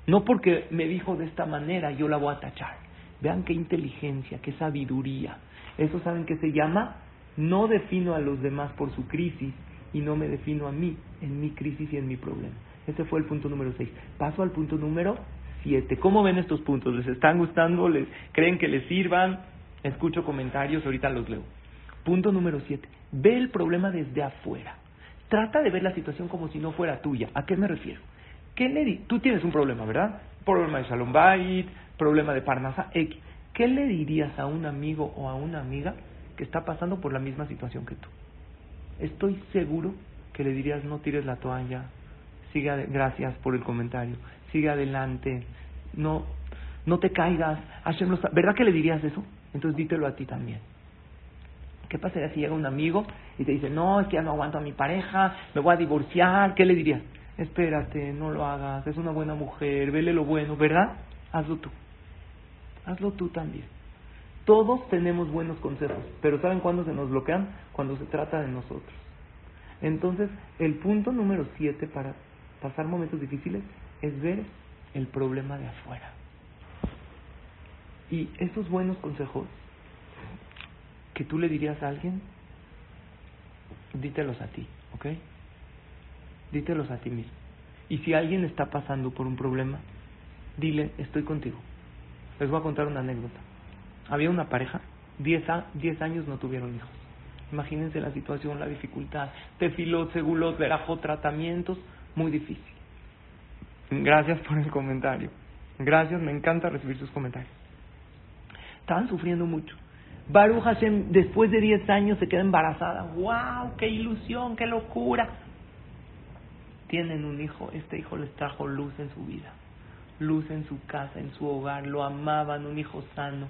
No 0.07 0.23
porque 0.23 0.67
me 0.71 0.85
dijo 0.85 1.17
de 1.17 1.25
esta 1.25 1.45
manera 1.45 1.91
yo 1.91 2.07
la 2.07 2.15
voy 2.15 2.33
a 2.33 2.39
tachar. 2.39 2.77
Vean 3.19 3.43
qué 3.43 3.51
inteligencia, 3.51 4.39
qué 4.41 4.53
sabiduría. 4.53 5.35
Eso 5.77 5.99
saben 5.99 6.23
que 6.23 6.37
se 6.37 6.53
llama 6.53 6.95
no 7.35 7.67
defino 7.67 8.15
a 8.15 8.19
los 8.19 8.41
demás 8.41 8.71
por 8.77 8.95
su 8.95 9.05
crisis 9.09 9.53
y 9.91 9.99
no 9.99 10.15
me 10.15 10.29
defino 10.29 10.69
a 10.69 10.71
mí 10.71 10.95
en 11.19 11.41
mi 11.41 11.49
crisis 11.49 11.91
y 11.91 11.97
en 11.97 12.07
mi 12.07 12.15
problema. 12.15 12.55
Ese 12.87 13.03
fue 13.03 13.19
el 13.19 13.25
punto 13.25 13.49
número 13.49 13.73
6. 13.75 13.89
Paso 14.17 14.43
al 14.43 14.51
punto 14.51 14.77
número 14.77 15.17
7. 15.63 15.97
¿Cómo 15.97 16.23
ven 16.23 16.37
estos 16.37 16.61
puntos? 16.61 16.95
¿Les 16.95 17.07
están 17.07 17.37
gustando? 17.37 17.89
¿Les 17.89 18.07
creen 18.31 18.59
que 18.59 18.69
les 18.69 18.87
sirvan? 18.87 19.41
Escucho 19.83 20.23
comentarios, 20.23 20.85
ahorita 20.85 21.09
los 21.09 21.27
leo. 21.27 21.43
Punto 22.05 22.31
número 22.31 22.61
7. 22.65 22.87
Ve 23.11 23.35
el 23.35 23.49
problema 23.49 23.91
desde 23.91 24.23
afuera. 24.23 24.77
Trata 25.33 25.63
de 25.63 25.71
ver 25.71 25.81
la 25.81 25.95
situación 25.95 26.27
como 26.27 26.47
si 26.49 26.59
no 26.59 26.73
fuera 26.73 27.01
tuya. 27.01 27.27
¿A 27.33 27.43
qué 27.47 27.57
me 27.57 27.67
refiero? 27.67 27.99
¿Qué 28.53 28.69
le 28.69 28.85
di 28.85 28.97
Tú 29.07 29.17
tienes 29.19 29.43
un 29.43 29.51
problema, 29.51 29.83
¿verdad? 29.83 30.21
Problema 30.45 30.77
de 30.77 30.83
Shalom 30.83 31.11
Bait, 31.11 31.67
problema 31.97 32.35
de 32.35 32.43
Parnasa 32.43 32.91
X. 32.93 33.17
¿Qué 33.51 33.67
le 33.67 33.87
dirías 33.87 34.37
a 34.37 34.45
un 34.45 34.67
amigo 34.67 35.11
o 35.17 35.27
a 35.27 35.33
una 35.33 35.59
amiga 35.59 35.95
que 36.37 36.43
está 36.43 36.63
pasando 36.65 37.01
por 37.01 37.13
la 37.13 37.17
misma 37.17 37.47
situación 37.47 37.83
que 37.83 37.95
tú? 37.95 38.07
Estoy 38.99 39.41
seguro 39.53 39.95
que 40.33 40.43
le 40.43 40.51
dirías 40.51 40.83
no 40.83 40.99
tires 40.99 41.25
la 41.25 41.37
toalla, 41.37 41.85
sigue 42.51 42.85
gracias 42.91 43.33
por 43.37 43.55
el 43.55 43.63
comentario, 43.63 44.17
sigue 44.51 44.69
adelante, 44.69 45.47
no 45.93 46.27
no 46.85 46.99
te 46.99 47.11
caigas, 47.11 47.57
¿verdad 48.33 48.53
que 48.53 48.65
le 48.65 48.71
dirías 48.71 49.03
eso? 49.03 49.23
Entonces 49.51 49.77
dítelo 49.77 50.05
a 50.05 50.15
ti 50.15 50.27
también. 50.27 50.59
¿Qué 51.93 51.99
pasaría 51.99 52.33
si 52.33 52.39
llega 52.39 52.55
un 52.55 52.65
amigo 52.65 53.05
y 53.37 53.45
te 53.45 53.51
dice, 53.51 53.69
no, 53.69 54.01
es 54.01 54.07
que 54.07 54.15
ya 54.15 54.23
no 54.23 54.31
aguanto 54.31 54.57
a 54.57 54.61
mi 54.61 54.71
pareja, 54.71 55.35
me 55.53 55.61
voy 55.61 55.75
a 55.75 55.77
divorciar? 55.77 56.55
¿Qué 56.55 56.65
le 56.65 56.73
dirías? 56.73 57.03
Espérate, 57.37 58.11
no 58.13 58.31
lo 58.31 58.47
hagas, 58.47 58.87
es 58.87 58.97
una 58.97 59.11
buena 59.11 59.35
mujer, 59.35 59.91
vele 59.91 60.11
lo 60.11 60.25
bueno, 60.25 60.57
¿verdad? 60.57 60.93
Hazlo 61.31 61.57
tú 61.57 61.69
hazlo 62.87 63.11
tú 63.11 63.29
también. 63.29 63.65
Todos 64.43 64.89
tenemos 64.89 65.31
buenos 65.31 65.59
consejos, 65.59 66.03
pero 66.19 66.41
¿saben 66.41 66.61
cuándo 66.61 66.83
se 66.83 66.93
nos 66.93 67.11
bloquean? 67.11 67.49
Cuando 67.73 67.95
se 67.97 68.05
trata 68.05 68.41
de 68.41 68.47
nosotros. 68.47 68.91
Entonces, 69.83 70.31
el 70.57 70.79
punto 70.79 71.11
número 71.11 71.45
siete 71.57 71.85
para 71.85 72.15
pasar 72.59 72.87
momentos 72.87 73.21
difíciles 73.21 73.61
es 74.01 74.19
ver 74.19 74.39
el 74.95 75.05
problema 75.05 75.59
de 75.59 75.67
afuera. 75.67 76.11
Y 78.09 78.31
esos 78.39 78.67
buenos 78.67 78.97
consejos 78.97 79.45
que 81.13 81.23
tú 81.23 81.37
le 81.39 81.49
dirías 81.49 81.81
a 81.83 81.89
alguien, 81.89 82.21
dítelos 83.93 84.39
a 84.41 84.47
ti, 84.47 84.67
¿ok? 84.95 85.07
Dítelos 86.51 86.89
a 86.91 86.97
ti 86.97 87.09
mismo. 87.09 87.31
Y 87.89 87.99
si 87.99 88.13
alguien 88.13 88.43
está 88.45 88.67
pasando 88.67 89.11
por 89.11 89.27
un 89.27 89.35
problema, 89.35 89.79
dile, 90.57 90.91
estoy 90.97 91.23
contigo. 91.23 91.59
Les 92.39 92.49
voy 92.49 92.59
a 92.59 92.63
contar 92.63 92.87
una 92.87 93.01
anécdota. 93.01 93.39
Había 94.09 94.29
una 94.29 94.49
pareja, 94.49 94.81
10 95.19 95.49
años 96.01 96.27
no 96.27 96.37
tuvieron 96.37 96.75
hijos. 96.75 96.89
Imagínense 97.51 98.01
la 98.01 98.11
situación, 98.11 98.59
la 98.59 98.65
dificultad. 98.65 99.29
Tefilot, 99.59 100.11
segulot, 100.13 100.57
verajot, 100.57 101.01
tratamientos, 101.01 101.77
muy 102.15 102.31
difícil. 102.31 102.63
Gracias 103.91 104.39
por 104.39 104.57
el 104.57 104.71
comentario. 104.71 105.29
Gracias, 105.77 106.19
me 106.19 106.31
encanta 106.31 106.69
recibir 106.69 106.97
sus 106.97 107.11
comentarios. 107.11 107.51
Estaban 108.81 109.07
sufriendo 109.07 109.45
mucho. 109.45 109.75
Baruch 110.29 110.63
Hashem, 110.63 111.11
después 111.11 111.51
de 111.51 111.59
10 111.59 111.89
años, 111.89 112.17
se 112.19 112.27
queda 112.27 112.41
embarazada. 112.41 113.03
¡Wow! 113.15 113.75
¡Qué 113.77 113.87
ilusión! 113.87 114.55
¡Qué 114.55 114.65
locura! 114.65 115.29
Tienen 116.87 117.25
un 117.25 117.41
hijo. 117.41 117.69
Este 117.73 117.99
hijo 117.99 118.17
les 118.17 118.33
trajo 118.35 118.67
luz 118.67 118.93
en 118.99 119.09
su 119.09 119.25
vida 119.25 119.51
luz 120.19 120.49
en 120.49 120.65
su 120.67 120.83
casa, 120.85 121.19
en 121.19 121.31
su 121.33 121.47
hogar, 121.47 121.85
lo 121.87 122.03
amaban, 122.03 122.65
un 122.65 122.77
hijo 122.77 123.03
sano. 123.15 123.47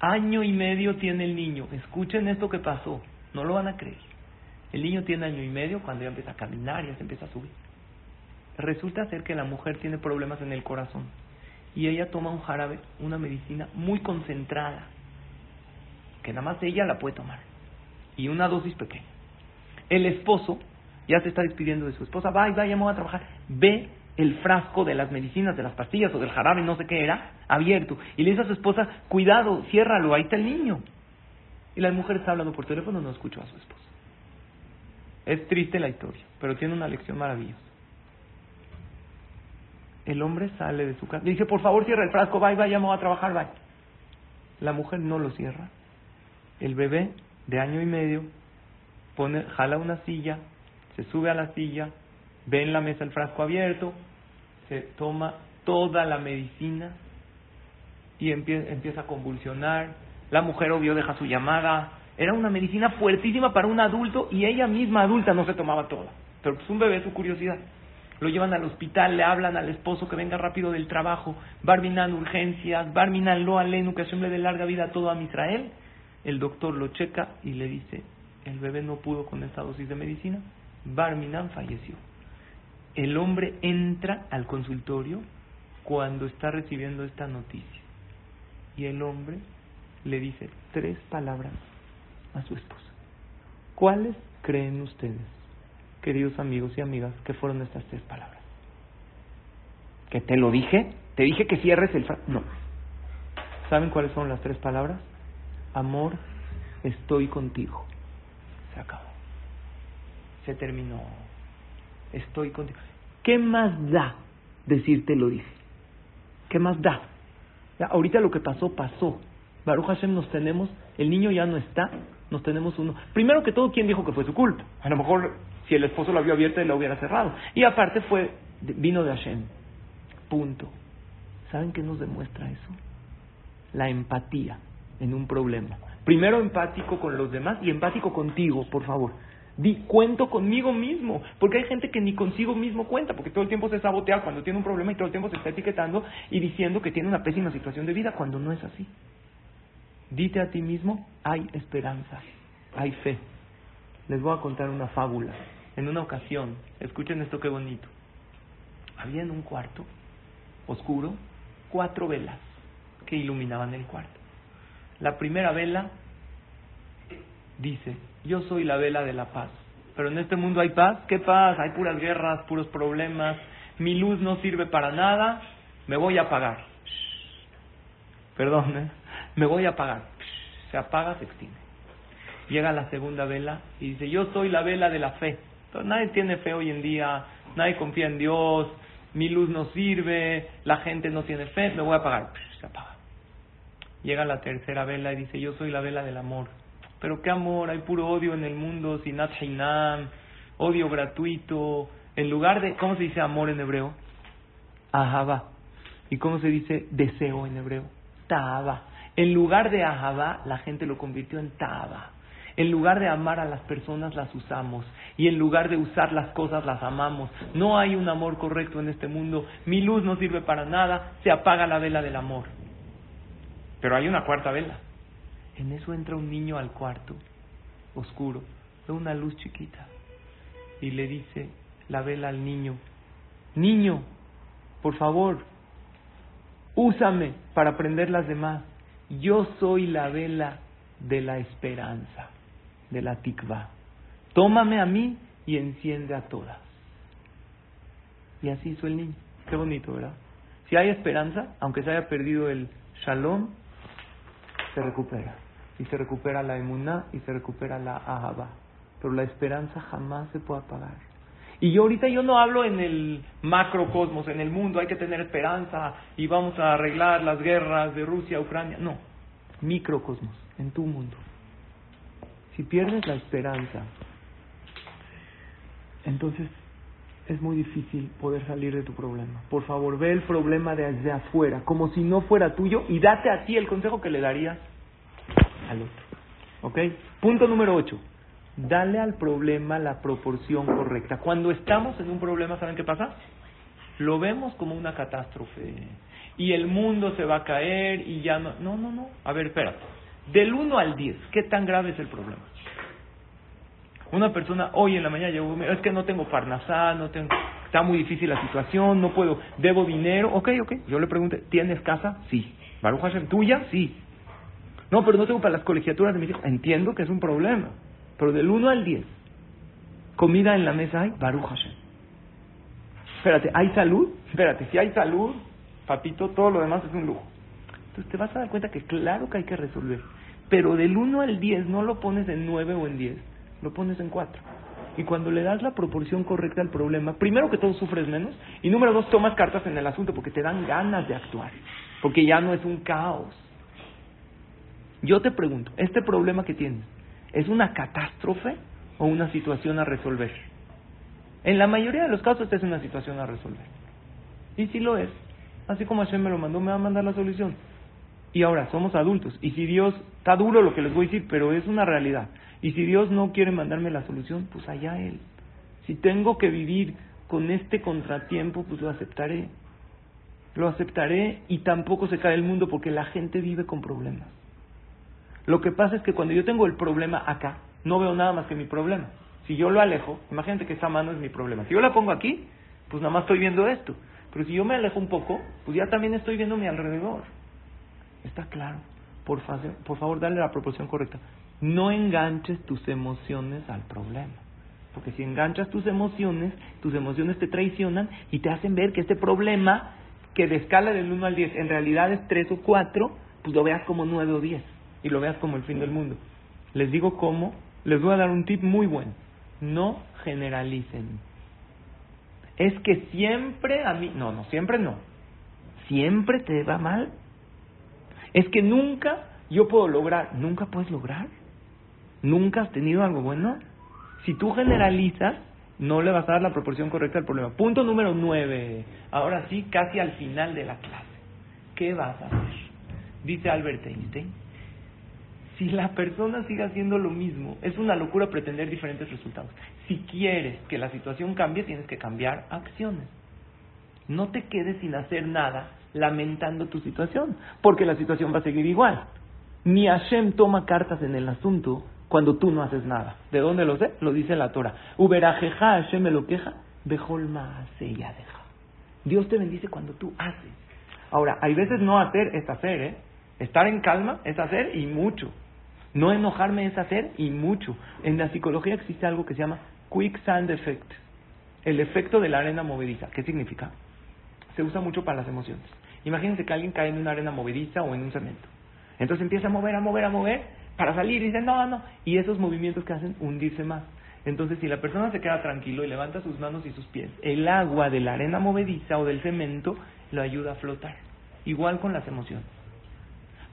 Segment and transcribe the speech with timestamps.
[0.00, 1.68] Año y medio tiene el niño.
[1.72, 3.00] Escuchen esto que pasó,
[3.34, 3.98] no lo van a creer.
[4.72, 7.32] El niño tiene año y medio cuando ya empieza a caminar, ya se empieza a
[7.32, 7.50] subir.
[8.58, 11.04] Resulta ser que la mujer tiene problemas en el corazón
[11.74, 14.86] y ella toma un jarabe, una medicina muy concentrada,
[16.22, 17.38] que nada más ella la puede tomar,
[18.16, 19.04] y una dosis pequeña.
[19.88, 20.58] El esposo
[21.08, 23.88] ya se está despidiendo de su esposa, va, va, ya me voy a trabajar, ve
[24.16, 27.32] el frasco de las medicinas, de las pastillas o del jarabe, no sé qué era,
[27.48, 27.98] abierto.
[28.16, 30.80] Y le dice a su esposa, cuidado, ciérralo, ahí está el niño.
[31.74, 33.80] Y la mujer está hablando por teléfono, no escuchó a su esposa.
[35.24, 37.58] Es triste la historia, pero tiene una lección maravillosa.
[40.04, 42.78] El hombre sale de su casa, le dice, por favor cierra el frasco, bye, vaya,
[42.78, 43.46] vamos a trabajar, bye.
[44.60, 45.68] La mujer no lo cierra.
[46.62, 47.10] El bebé
[47.48, 48.22] de año y medio
[49.16, 50.38] pone, jala una silla,
[50.94, 51.88] se sube a la silla,
[52.46, 53.92] ve en la mesa el frasco abierto,
[54.68, 55.34] se toma
[55.64, 56.92] toda la medicina
[58.20, 59.88] y empieza, a convulsionar.
[60.30, 61.94] La mujer obvio deja su llamada.
[62.16, 66.12] Era una medicina fuertísima para un adulto y ella misma adulta no se tomaba toda.
[66.44, 67.58] Pero pues un bebé, su curiosidad.
[68.20, 71.34] Lo llevan al hospital, le hablan al esposo que venga rápido del trabajo,
[71.64, 75.72] Barminan urgencias, Barminan lo alenu, que le de larga vida a todo a Israel.
[76.24, 78.02] El doctor lo checa y le dice,
[78.44, 80.40] el bebé no pudo con esta dosis de medicina,
[80.84, 81.94] Barminan falleció
[82.94, 85.20] El hombre entra al consultorio
[85.84, 87.80] cuando está recibiendo esta noticia.
[88.76, 89.38] Y el hombre
[90.04, 91.52] le dice tres palabras
[92.34, 92.82] a su esposa.
[93.74, 95.20] ¿Cuáles creen ustedes,
[96.02, 98.40] queridos amigos y amigas, que fueron estas tres palabras?
[100.10, 100.92] ¿Que te lo dije?
[101.16, 102.06] ¿Te dije que cierres el...
[102.26, 102.42] No.
[103.70, 105.00] ¿Saben cuáles son las tres palabras?
[105.74, 106.12] Amor,
[106.82, 107.86] estoy contigo.
[108.74, 109.08] Se acabó.
[110.44, 111.00] Se terminó.
[112.12, 112.78] Estoy contigo.
[113.22, 114.16] ¿Qué más da
[114.66, 115.46] decirte lo dije?
[116.48, 117.02] ¿Qué más da?
[117.90, 119.20] ahorita lo que pasó, pasó.
[119.64, 121.90] Baruch Hashem nos tenemos, el niño ya no está,
[122.30, 122.94] nos tenemos uno.
[123.12, 124.64] Primero que todo, ¿quién dijo que fue su culpa?
[124.82, 125.32] A lo mejor
[125.68, 127.32] si el esposo lo había abierto, él lo hubiera cerrado.
[127.54, 129.42] Y aparte fue, vino de Hashem.
[130.28, 130.68] Punto.
[131.50, 132.68] ¿Saben qué nos demuestra eso?
[133.72, 134.58] La empatía
[135.02, 135.76] en un problema.
[136.04, 139.12] Primero empático con los demás y empático contigo, por favor.
[139.56, 143.48] Di, cuento conmigo mismo, porque hay gente que ni consigo mismo cuenta, porque todo el
[143.48, 146.38] tiempo se sabotea cuando tiene un problema y todo el tiempo se está etiquetando y
[146.38, 148.86] diciendo que tiene una pésima situación de vida cuando no es así.
[150.10, 152.20] Dite a ti mismo, hay esperanza,
[152.76, 153.18] hay fe.
[154.08, 155.32] Les voy a contar una fábula.
[155.76, 157.88] En una ocasión, escuchen esto qué bonito.
[158.98, 159.84] Había en un cuarto
[160.66, 161.14] oscuro
[161.70, 162.38] cuatro velas
[163.04, 164.21] que iluminaban el cuarto.
[165.02, 165.90] La primera vela
[167.58, 169.48] dice, yo soy la vela de la paz.
[169.96, 171.00] Pero en este mundo hay paz.
[171.08, 171.58] ¿Qué paz?
[171.58, 173.36] Hay puras guerras, puros problemas.
[173.78, 175.42] Mi luz no sirve para nada.
[175.88, 176.58] Me voy a apagar.
[178.36, 178.90] Perdón, ¿eh?
[179.34, 180.02] me voy a apagar.
[180.70, 181.52] Se apaga, se extingue.
[182.48, 185.36] Llega la segunda vela y dice, yo soy la vela de la fe.
[185.72, 187.24] Pero nadie tiene fe hoy en día,
[187.56, 188.68] nadie confía en Dios,
[189.14, 192.32] mi luz no sirve, la gente no tiene fe, me voy a apagar.
[192.60, 192.91] Se apaga.
[194.02, 196.48] Llega la tercera vela y dice, yo soy la vela del amor.
[197.00, 200.08] Pero qué amor, hay puro odio en el mundo, sinat hainam,
[200.58, 201.88] odio gratuito.
[202.16, 203.94] En lugar de, ¿cómo se dice amor en hebreo?
[204.92, 205.44] Ahaba.
[206.10, 207.84] ¿Y cómo se dice deseo en hebreo?
[208.26, 208.82] Taaba.
[209.16, 212.10] En lugar de ahaba, la gente lo convirtió en taaba.
[212.56, 214.84] En lugar de amar a las personas, las usamos.
[215.16, 217.30] Y en lugar de usar las cosas, las amamos.
[217.54, 219.46] No hay un amor correcto en este mundo.
[219.64, 221.12] Mi luz no sirve para nada.
[221.22, 222.44] Se apaga la vela del amor.
[223.82, 224.78] Pero hay una cuarta vela.
[225.58, 227.14] En eso entra un niño al cuarto,
[227.94, 228.42] oscuro,
[228.86, 229.86] de una luz chiquita,
[230.80, 231.50] y le dice
[231.90, 232.76] la vela al niño,
[233.54, 234.02] niño,
[234.80, 235.38] por favor,
[236.74, 238.62] úsame para prender las demás.
[239.10, 240.60] Yo soy la vela
[241.00, 242.30] de la esperanza,
[242.90, 243.68] de la tikva.
[244.32, 246.58] Tómame a mí y enciende a todas.
[248.42, 249.14] Y así hizo el niño.
[249.50, 250.14] Qué bonito, ¿verdad?
[250.68, 252.68] Si hay esperanza, aunque se haya perdido el
[253.04, 253.48] shalom,
[254.74, 255.34] se recupera
[255.78, 258.50] y se recupera la emuná y se recupera la ahaba.
[259.00, 260.94] Pero la esperanza jamás se puede apagar.
[261.60, 265.20] Y yo ahorita yo no hablo en el macrocosmos, en el mundo, hay que tener
[265.20, 268.78] esperanza y vamos a arreglar las guerras de Rusia, Ucrania.
[268.80, 268.96] No,
[269.60, 271.16] microcosmos, en tu mundo.
[272.56, 273.82] Si pierdes la esperanza,
[276.04, 276.48] entonces
[277.28, 279.42] es muy difícil poder salir de tu problema.
[279.48, 283.44] Por favor, ve el problema desde afuera, como si no fuera tuyo, y date a
[283.44, 284.58] ti el consejo que le darías
[285.70, 286.02] al otro.
[286.62, 286.78] ¿Ok?
[287.20, 288.00] Punto número 8.
[288.56, 291.18] Dale al problema la proporción correcta.
[291.18, 293.14] Cuando estamos en un problema, ¿saben qué pasa?
[293.98, 295.88] Lo vemos como una catástrofe.
[296.36, 298.54] Y el mundo se va a caer y ya no.
[298.60, 299.08] No, no, no.
[299.24, 299.78] A ver, espérate.
[300.32, 302.42] Del 1 al 10, ¿qué tan grave es el problema?
[304.12, 307.28] Una persona hoy en la mañana llegó, es que no tengo parnasá, no tengo,
[307.64, 310.72] está muy difícil la situación, no puedo, debo dinero, ok, ok.
[310.86, 312.18] Yo le pregunté, ¿tienes casa?
[312.28, 312.54] Sí.
[312.82, 313.64] ¿Baruch Hashem, tuya?
[313.70, 313.96] Sí.
[314.90, 316.44] No, pero no tengo para las colegiaturas de mis hijos.
[316.44, 317.68] Entiendo que es un problema.
[318.18, 319.04] Pero del 1 al 10,
[320.16, 321.72] comida en la mesa hay, Baruch Hashem.
[323.16, 324.10] Espérate, ¿hay salud?
[324.28, 325.34] Espérate, si hay salud,
[325.86, 327.22] papito, todo lo demás es un lujo.
[327.88, 330.00] Entonces te vas a dar cuenta que claro que hay que resolver.
[330.50, 333.31] Pero del 1 al 10 no lo pones en 9 o en 10,
[333.62, 334.42] lo pones en 4.
[334.96, 338.68] Y cuando le das la proporción correcta al problema, primero que todo sufres menos y
[338.68, 341.50] número dos tomas cartas en el asunto porque te dan ganas de actuar,
[342.02, 343.34] porque ya no es un caos.
[345.00, 346.84] Yo te pregunto, ¿este problema que tienes
[347.32, 348.56] es una catástrofe
[348.98, 350.30] o una situación a resolver?
[351.44, 353.66] En la mayoría de los casos esta es una situación a resolver.
[354.56, 355.08] Y si lo es,
[355.66, 357.56] así como Hashem me lo mandó, me va a mandar la solución.
[358.32, 359.36] Y ahora, somos adultos.
[359.42, 362.28] Y si Dios, está duro lo que les voy a decir, pero es una realidad.
[362.62, 365.18] Y si Dios no quiere mandarme la solución, pues allá Él.
[365.86, 366.94] Si tengo que vivir
[367.26, 369.48] con este contratiempo, pues lo aceptaré.
[370.54, 374.28] Lo aceptaré y tampoco se cae el mundo porque la gente vive con problemas.
[375.46, 378.46] Lo que pasa es que cuando yo tengo el problema acá, no veo nada más
[378.46, 379.08] que mi problema.
[379.46, 381.64] Si yo lo alejo, imagínate que esa mano es mi problema.
[381.64, 382.46] Si yo la pongo aquí,
[382.88, 383.96] pues nada más estoy viendo esto.
[384.32, 387.22] Pero si yo me alejo un poco, pues ya también estoy viendo mi alrededor.
[388.22, 388.78] ¿Está claro?
[389.24, 389.40] Por,
[389.84, 391.18] por favor, dale la proporción correcta.
[391.62, 394.34] No enganches tus emociones al problema.
[394.92, 396.52] Porque si enganchas tus emociones,
[396.82, 399.92] tus emociones te traicionan y te hacen ver que este problema,
[400.34, 403.62] que de escala del 1 al 10 en realidad es 3 o 4, pues lo
[403.62, 404.62] veas como 9 o 10
[405.04, 406.16] y lo veas como el fin del mundo.
[406.74, 407.54] Les digo cómo,
[407.84, 409.12] les voy a dar un tip muy bueno.
[409.60, 411.20] No generalicen.
[412.56, 414.96] Es que siempre a mí, no, no, siempre no.
[415.86, 417.12] Siempre te va mal.
[418.34, 421.28] Es que nunca yo puedo lograr, nunca puedes lograr.
[422.22, 423.58] Nunca has tenido algo bueno.
[424.24, 425.36] Si tú generalizas,
[425.78, 427.50] no le vas a dar la proporción correcta al problema.
[427.50, 428.84] Punto número nueve.
[429.10, 431.06] Ahora sí, casi al final de la clase.
[431.74, 432.38] ¿Qué vas a hacer?
[433.24, 434.32] Dice Albert Einstein,
[435.58, 439.50] si la persona sigue haciendo lo mismo, es una locura pretender diferentes resultados.
[439.86, 443.08] Si quieres que la situación cambie, tienes que cambiar acciones.
[444.08, 448.66] No te quedes sin hacer nada lamentando tu situación, porque la situación va a seguir
[448.66, 449.04] igual.
[449.64, 453.16] Ni Hashem toma cartas en el asunto cuando tú no haces nada.
[453.30, 453.94] ¿De dónde lo sé?
[454.02, 454.74] Lo dice la Torah.
[454.98, 456.52] Uberajeja Hashem me lo queja,
[456.84, 458.40] bejolma deja.
[459.02, 460.52] Dios te bendice cuando tú haces.
[461.10, 462.96] Ahora, hay veces no hacer es hacer, ¿eh?
[463.38, 465.32] Estar en calma es hacer y mucho.
[465.94, 467.78] No enojarme es hacer y mucho.
[468.02, 469.60] En la psicología existe algo que se llama
[469.90, 470.92] quicksand effect,
[471.64, 473.08] el efecto de la arena movediza.
[473.10, 473.70] ¿Qué significa?
[474.54, 475.64] Se usa mucho para las emociones.
[476.04, 478.48] Imagínense que alguien cae en una arena movediza o en un cemento.
[478.98, 481.80] Entonces empieza a mover, a mover, a mover para salir y dice no, no.
[482.04, 483.84] Y esos movimientos que hacen hundirse más.
[484.24, 487.46] Entonces, si la persona se queda tranquilo y levanta sus manos y sus pies, el
[487.46, 489.76] agua de la arena movediza o del cemento
[490.10, 490.96] lo ayuda a flotar.
[491.44, 492.44] Igual con las emociones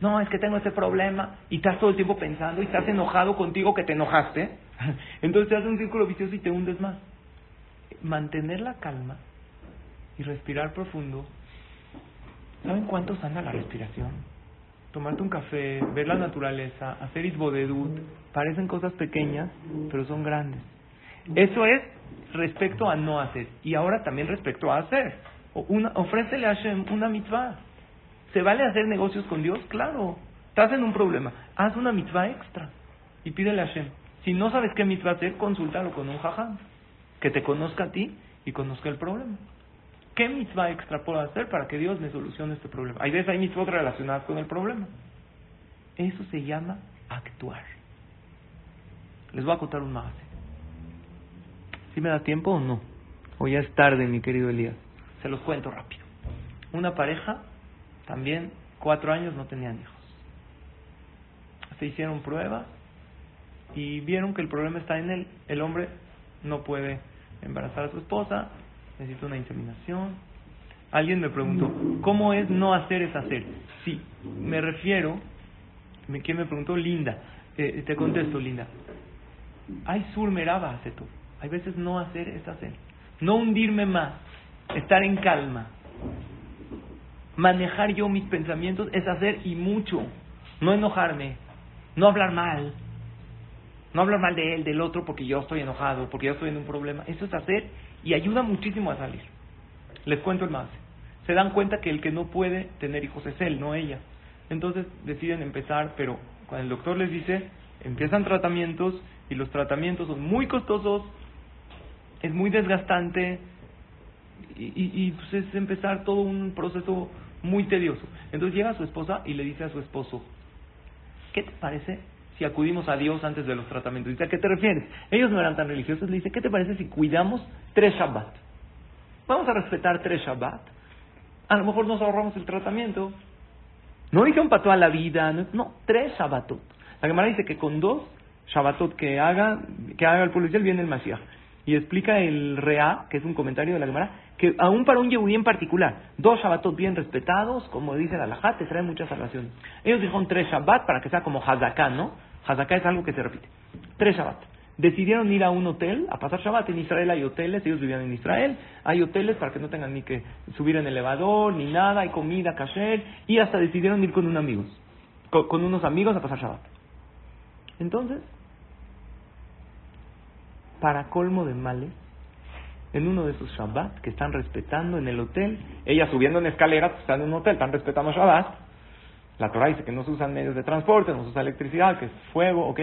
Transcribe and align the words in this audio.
no, 0.02 0.20
es 0.22 0.30
que 0.30 0.40
tengo 0.40 0.58
ese 0.58 0.72
problema 0.72 1.36
y 1.52 1.58
estás 1.58 1.78
todo 1.80 1.92
el 1.92 1.96
tiempo 1.96 2.18
pensando 2.18 2.64
y 2.64 2.66
estás 2.66 2.88
enojado 2.88 3.36
contigo 3.36 3.76
que 3.76 3.84
te 3.84 3.94
enojaste, 3.94 4.50
entonces 5.22 5.50
te 5.50 5.58
hace 5.58 5.68
un 5.68 5.78
círculo 5.78 6.08
vicioso 6.08 6.34
y 6.34 6.40
te 6.40 6.50
hundes 6.50 6.82
más. 6.82 6.96
Mantener 8.02 8.62
la 8.62 8.76
calma 8.76 9.18
y 10.18 10.24
respirar 10.24 10.74
profundo. 10.74 11.26
¿Saben 12.64 12.86
cuánto 12.86 13.16
sana 13.18 13.42
la 13.42 13.52
respiración? 13.52 14.39
Tomarte 14.92 15.22
un 15.22 15.30
café, 15.30 15.80
ver 15.94 16.08
la 16.08 16.16
naturaleza, 16.16 16.94
hacer 17.02 17.26
isbodedut, 17.26 18.00
parecen 18.34 18.68
cosas 18.68 18.92
pequeñas, 18.94 19.50
pero 19.92 20.06
son 20.06 20.24
grandes. 20.24 20.60
Eso 21.36 21.66
es 21.66 21.82
respecto 22.34 22.90
a 22.90 22.96
no 22.96 23.20
hacer. 23.20 23.48
Y 23.64 23.76
ahora 23.76 24.04
también 24.04 24.28
respecto 24.28 24.72
a 24.72 24.80
hacer. 24.80 25.14
Una, 25.54 25.92
ofrécele 25.96 26.48
a 26.48 26.56
Hashem 26.56 26.86
una 26.92 27.10
mitzvah. 27.10 27.60
¿Se 28.34 28.42
vale 28.42 28.64
hacer 28.64 28.88
negocios 28.88 29.26
con 29.26 29.44
Dios? 29.44 29.60
Claro. 29.68 30.18
Estás 30.50 30.72
en 30.74 30.84
un 30.84 30.94
problema. 30.94 31.32
Haz 31.56 31.76
una 31.76 31.92
mitzvah 31.92 32.30
extra 32.30 32.70
y 33.24 33.32
pídele 33.32 33.62
a 33.62 33.68
Hashem. 33.68 33.86
Si 34.24 34.34
no 34.34 34.52
sabes 34.52 34.72
qué 34.76 34.86
mitzvah 34.86 35.12
hacer, 35.12 35.34
consúltalo 35.38 35.92
con 35.92 36.10
un 36.10 36.18
jajam. 36.18 36.58
Que 37.22 37.30
te 37.30 37.44
conozca 37.44 37.86
a 37.86 37.92
ti 37.92 38.16
y 38.46 38.52
conozca 38.52 38.90
el 38.90 38.98
problema. 38.98 39.38
¿Qué 40.20 40.28
mitzvah 40.28 40.70
extra 40.72 41.02
puedo 41.06 41.22
hacer 41.22 41.48
para 41.48 41.66
que 41.70 41.78
Dios 41.78 41.98
me 42.02 42.12
solucione 42.12 42.56
este 42.56 42.68
problema? 42.68 43.00
Hay 43.02 43.10
veces 43.10 43.30
hay 43.30 43.38
mitzvot 43.38 43.70
relacionadas 43.70 44.26
con 44.26 44.38
el 44.38 44.48
problema. 44.48 44.86
Eso 45.96 46.26
se 46.30 46.44
llama 46.44 46.78
actuar. 47.08 47.64
Les 49.32 49.46
voy 49.46 49.56
a 49.56 49.60
contar 49.60 49.82
un 49.82 49.94
más. 49.94 50.12
¿Sí 51.96 52.02
me 52.02 52.10
da 52.10 52.20
tiempo 52.20 52.52
o 52.52 52.60
no? 52.60 52.82
O 53.38 53.48
ya 53.48 53.60
es 53.60 53.74
tarde, 53.76 54.08
mi 54.08 54.20
querido 54.20 54.50
Elías. 54.50 54.76
Se 55.22 55.30
los 55.30 55.40
cuento 55.40 55.72
rápido. 55.72 56.04
Una 56.74 56.96
pareja 56.96 57.38
también 58.06 58.52
cuatro 58.80 59.14
años 59.14 59.34
no 59.36 59.46
tenían 59.46 59.80
hijos. 59.80 59.96
Se 61.80 61.86
hicieron 61.86 62.24
pruebas 62.24 62.66
y 63.74 64.02
vieron 64.02 64.34
que 64.34 64.42
el 64.42 64.50
problema 64.50 64.80
está 64.80 65.00
en 65.00 65.12
él. 65.12 65.28
El 65.48 65.62
hombre 65.62 65.88
no 66.44 66.66
puede 66.66 67.00
embarazar 67.42 67.86
a 67.86 67.92
su 67.92 68.00
esposa, 68.00 68.50
necesita 69.00 69.26
una 69.26 69.38
inseminación. 69.38 70.16
Alguien 70.92 71.22
me 71.22 71.30
preguntó, 71.30 71.72
¿cómo 72.02 72.34
es 72.34 72.50
no 72.50 72.74
hacer 72.74 73.02
es 73.02 73.16
hacer? 73.16 73.44
Sí, 73.86 74.02
me 74.24 74.60
refiero, 74.60 75.20
¿quién 76.24 76.38
me 76.38 76.46
preguntó? 76.46 76.76
Linda. 76.76 77.18
Eh, 77.58 77.84
te 77.86 77.96
contesto, 77.96 78.40
Linda. 78.40 78.68
Hay 79.86 80.06
surmeraba 80.14 80.72
hace 80.72 80.92
tú. 80.92 81.06
Hay 81.42 81.50
veces 81.50 81.78
no 81.78 82.00
hacer 82.00 82.28
es 82.28 82.48
hacer. 82.48 82.74
No 83.22 83.36
hundirme 83.36 83.86
más, 83.86 84.14
estar 84.76 85.04
en 85.04 85.18
calma, 85.18 85.68
manejar 87.36 87.94
yo 87.94 88.10
mis 88.10 88.24
pensamientos 88.26 88.90
es 88.92 89.08
hacer 89.08 89.40
y 89.46 89.56
mucho, 89.56 90.02
no 90.62 90.74
enojarme, 90.74 91.36
no 91.96 92.08
hablar 92.08 92.32
mal, 92.32 92.74
no 93.94 94.02
hablar 94.02 94.20
mal 94.20 94.36
de 94.36 94.56
él, 94.56 94.64
del 94.64 94.82
otro, 94.82 95.06
porque 95.06 95.26
yo 95.26 95.40
estoy 95.40 95.62
enojado, 95.62 96.10
porque 96.10 96.28
yo 96.28 96.34
estoy 96.34 96.50
en 96.50 96.58
un 96.58 96.66
problema. 96.66 97.04
Eso 97.08 97.26
es 97.26 97.34
hacer 97.34 97.70
y 98.04 98.14
ayuda 98.14 98.42
muchísimo 98.42 98.92
a 98.92 98.98
salir. 98.98 99.22
Les 100.06 100.20
cuento 100.20 100.46
el 100.46 100.52
más. 100.52 100.68
Se 101.26 101.34
dan 101.34 101.52
cuenta 101.52 101.80
que 101.82 101.90
el 101.90 102.02
que 102.02 102.12
no 102.12 102.28
puede 102.28 102.70
tener 102.80 103.04
hijos 103.04 103.26
es 103.26 103.40
él, 103.42 103.60
no 103.60 103.76
ella. 103.76 104.00
Entonces 104.50 104.86
deciden 105.06 105.42
empezar, 105.42 105.94
pero 105.96 106.18
cuando 106.48 106.64
el 106.64 106.70
doctor 106.70 106.98
les 106.98 107.12
dice, 107.12 107.50
empiezan 107.84 108.24
tratamientos 108.24 108.96
y 109.30 109.36
los 109.36 109.50
tratamientos 109.52 110.08
son 110.08 110.22
muy 110.22 110.48
costosos, 110.48 111.04
es 112.22 112.34
muy 112.34 112.50
desgastante 112.50 113.40
y, 114.58 114.72
y 114.76 115.12
pues 115.12 115.34
es 115.34 115.56
empezar 115.56 116.04
todo 116.04 116.22
un 116.22 116.54
proceso 116.56 117.10
muy 117.44 117.66
tedioso. 117.66 118.02
Entonces 118.32 118.56
llega 118.56 118.74
su 118.74 118.84
esposa 118.84 119.22
y 119.26 119.34
le 119.34 119.44
dice 119.44 119.66
a 119.66 119.70
su 119.70 119.80
esposo, 119.80 120.24
¿qué 121.34 121.44
te 121.44 121.52
parece 121.52 122.00
si 122.40 122.46
acudimos 122.46 122.88
a 122.88 122.96
Dios 122.96 123.22
antes 123.26 123.46
de 123.46 123.54
los 123.54 123.68
tratamientos? 123.68 124.12
Dice, 124.12 124.24
¿a 124.24 124.30
qué 124.30 124.38
te 124.38 124.48
refieres? 124.48 124.86
Ellos 125.12 125.30
no 125.30 125.42
eran 125.42 125.58
tan 125.58 125.68
religiosos. 125.68 126.10
Le 126.10 126.16
dice, 126.16 126.32
¿qué 126.32 126.40
te 126.40 126.50
parece 126.50 126.76
si 126.78 126.86
cuidamos 126.86 127.46
tres 127.74 127.94
Shabbat? 127.96 128.34
Vamos 129.28 129.48
a 129.50 129.54
respetar 129.54 130.02
tres 130.02 130.22
Shabbat. 130.26 130.62
A 131.50 131.58
lo 131.58 131.66
mejor 131.66 131.86
nos 131.86 132.02
ahorramos 132.02 132.36
el 132.38 132.46
tratamiento. 132.46 133.12
No 134.12 134.24
dijeron 134.24 134.48
para 134.48 134.64
toda 134.64 134.78
la 134.78 134.88
vida, 134.88 135.34
no, 135.52 135.74
tres 135.86 136.14
Shabbatot. 136.18 136.62
La 137.02 137.10
Gemara 137.10 137.28
dice 137.28 137.44
que 137.44 137.58
con 137.58 137.82
dos 137.82 138.04
Shabbatot 138.48 138.96
que 138.96 139.20
haga, 139.20 139.60
que 139.98 140.06
haga 140.06 140.24
el 140.24 140.32
policial 140.32 140.64
viene 140.64 140.82
el 140.82 140.88
Mashiach. 140.88 141.20
Y 141.66 141.76
explica 141.76 142.20
el 142.20 142.56
Rea, 142.56 143.08
que 143.10 143.18
es 143.18 143.26
un 143.26 143.34
comentario 143.34 143.74
de 143.74 143.82
la 143.82 143.86
Gemara, 143.86 144.12
que 144.38 144.56
aún 144.58 144.86
para 144.86 145.00
un 145.00 145.10
Yehudí 145.10 145.36
en 145.36 145.44
particular, 145.44 146.14
dos 146.18 146.40
Shabbatot 146.40 146.74
bien 146.74 146.96
respetados, 146.96 147.68
como 147.68 147.96
dice 147.96 148.16
la 148.16 148.24
Alajá, 148.24 148.58
te 148.58 148.66
trae 148.66 148.82
mucha 148.82 149.06
salvación. 149.08 149.50
Ellos 149.84 150.00
dijeron 150.00 150.26
tres 150.30 150.48
Shabbat 150.48 150.86
para 150.86 151.02
que 151.02 151.10
sea 151.10 151.22
como 151.22 151.44
Hazaká, 151.44 151.90
¿no? 151.90 152.29
Hazaká 152.46 152.78
es 152.78 152.86
algo 152.86 153.04
que 153.04 153.14
se 153.14 153.22
repite. 153.22 153.48
Tres 153.98 154.16
Shabbat. 154.16 154.38
Decidieron 154.78 155.30
ir 155.32 155.44
a 155.44 155.50
un 155.50 155.68
hotel 155.68 156.08
a 156.10 156.20
pasar 156.20 156.40
Shabbat. 156.40 156.70
En 156.70 156.80
Israel 156.80 157.10
hay 157.10 157.24
hoteles, 157.24 157.66
ellos 157.66 157.82
vivían 157.82 158.02
en 158.02 158.14
Israel. 158.14 158.58
Hay 158.86 159.02
hoteles 159.02 159.36
para 159.36 159.52
que 159.52 159.60
no 159.60 159.70
tengan 159.70 159.94
ni 159.94 160.04
que 160.04 160.24
subir 160.56 160.78
en 160.78 160.88
elevador, 160.88 161.54
ni 161.54 161.72
nada, 161.72 162.02
hay 162.02 162.10
comida, 162.10 162.56
kasher. 162.56 163.04
Y 163.28 163.40
hasta 163.40 163.58
decidieron 163.58 164.04
ir 164.04 164.14
con, 164.14 164.26
un 164.26 164.38
amigos, 164.38 164.68
con 165.30 165.64
unos 165.64 165.84
amigos 165.84 166.16
a 166.16 166.22
pasar 166.22 166.40
Shabbat. 166.40 166.62
Entonces, 167.80 168.22
para 170.80 171.10
colmo 171.10 171.46
de 171.46 171.54
males, 171.54 171.92
en 172.94 173.08
uno 173.08 173.26
de 173.26 173.34
esos 173.34 173.52
Shabbat 173.58 174.00
que 174.00 174.10
están 174.10 174.34
respetando 174.34 174.98
en 174.98 175.08
el 175.08 175.20
hotel, 175.20 175.60
ella 175.86 176.10
subiendo 176.10 176.40
en 176.40 176.48
escaleras, 176.48 176.92
pues, 176.92 177.02
están 177.02 177.22
en 177.22 177.28
un 177.28 177.36
hotel, 177.36 177.54
están 177.54 177.72
respetando 177.72 178.12
Shabbat. 178.12 178.69
La 179.40 179.52
Torah 179.52 179.68
dice 179.68 179.86
que 179.86 179.92
no 179.92 180.04
se 180.04 180.12
usan 180.12 180.34
medios 180.34 180.54
de 180.54 180.64
transporte, 180.64 181.14
no 181.14 181.24
se 181.24 181.30
usa 181.30 181.42
electricidad, 181.42 181.98
que 181.98 182.06
es 182.06 182.12
fuego, 182.34 182.68
¿ok? 182.68 182.80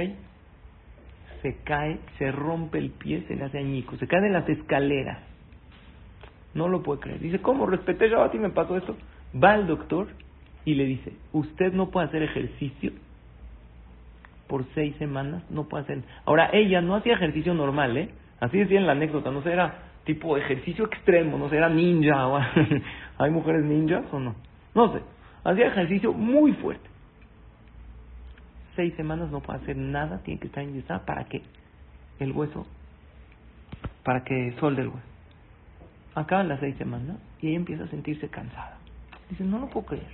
Se 1.43 1.59
cae, 1.63 2.01
se 2.19 2.33
rompe 2.33 2.79
el 2.79 2.91
pie, 2.91 3.25
se 3.29 3.37
le 3.37 3.45
hace 3.45 3.59
añico, 3.59 3.97
se 3.97 4.09
cae 4.09 4.23
de 4.23 4.31
las 4.31 4.49
escaleras. 4.49 5.19
No 6.55 6.69
lo 6.69 6.83
puede 6.83 7.01
creer. 7.01 7.21
Dice, 7.21 7.41
¿cómo? 7.41 7.67
Respeté 7.67 8.09
Shabbat 8.09 8.35
y 8.35 8.39
me 8.39 8.49
pasó 8.49 8.77
esto. 8.79 8.97
Va 9.43 9.53
al 9.53 9.67
doctor 9.67 10.09
y 10.65 10.75
le 10.75 10.85
dice, 10.85 11.13
usted 11.33 11.75
no 11.75 11.91
puede 11.91 12.07
hacer 12.07 12.23
ejercicio 12.23 12.93
por 14.49 14.65
seis 14.75 14.97
semanas, 14.97 15.43
no 15.51 15.65
puede 15.65 15.85
hacer. 15.85 16.03
Ahora, 16.25 16.49
ella 16.55 16.81
no 16.81 16.95
hacía 16.97 17.15
ejercicio 17.15 17.53
normal, 17.53 17.97
¿eh? 17.99 18.09
Así 18.41 18.59
decía 18.59 18.79
en 18.79 18.87
la 18.87 18.93
anécdota, 18.93 19.31
no 19.31 19.43
sé, 19.43 19.53
era 19.53 19.83
tipo 20.05 20.39
ejercicio 20.39 20.87
extremo, 20.87 21.37
no 21.37 21.51
sé, 21.51 21.59
era 21.59 21.69
ninja. 21.69 22.53
¿Hay 23.19 23.31
mujeres 23.31 23.63
ninjas 23.65 24.05
o 24.11 24.21
no? 24.21 24.35
No 24.75 24.93
sé. 24.95 25.01
Hacía 25.47 25.69
ejercicio 25.69 26.13
muy 26.13 26.53
fuerte. 26.55 26.89
Seis 28.75 28.93
semanas 28.97 29.31
no 29.31 29.41
puede 29.41 29.61
hacer 29.61 29.77
nada, 29.77 30.19
tiene 30.25 30.41
que 30.41 30.49
estar 30.49 30.65
inyectada 30.65 31.07
para 31.07 31.25
que 31.25 31.41
el 32.19 32.33
hueso, 32.33 32.67
para 34.03 34.25
que 34.25 34.55
solde 34.59 34.83
el 34.83 34.89
hueso. 34.89 35.07
Acaban 36.17 36.49
las 36.49 36.59
seis 36.59 36.77
semanas 36.79 37.19
y 37.41 37.49
ella 37.49 37.59
empieza 37.59 37.85
a 37.85 37.89
sentirse 37.89 38.29
cansada. 38.29 38.79
Dice, 39.31 39.45
no 39.45 39.61
lo 39.61 39.69
puedo 39.69 39.87
creer. 39.87 40.09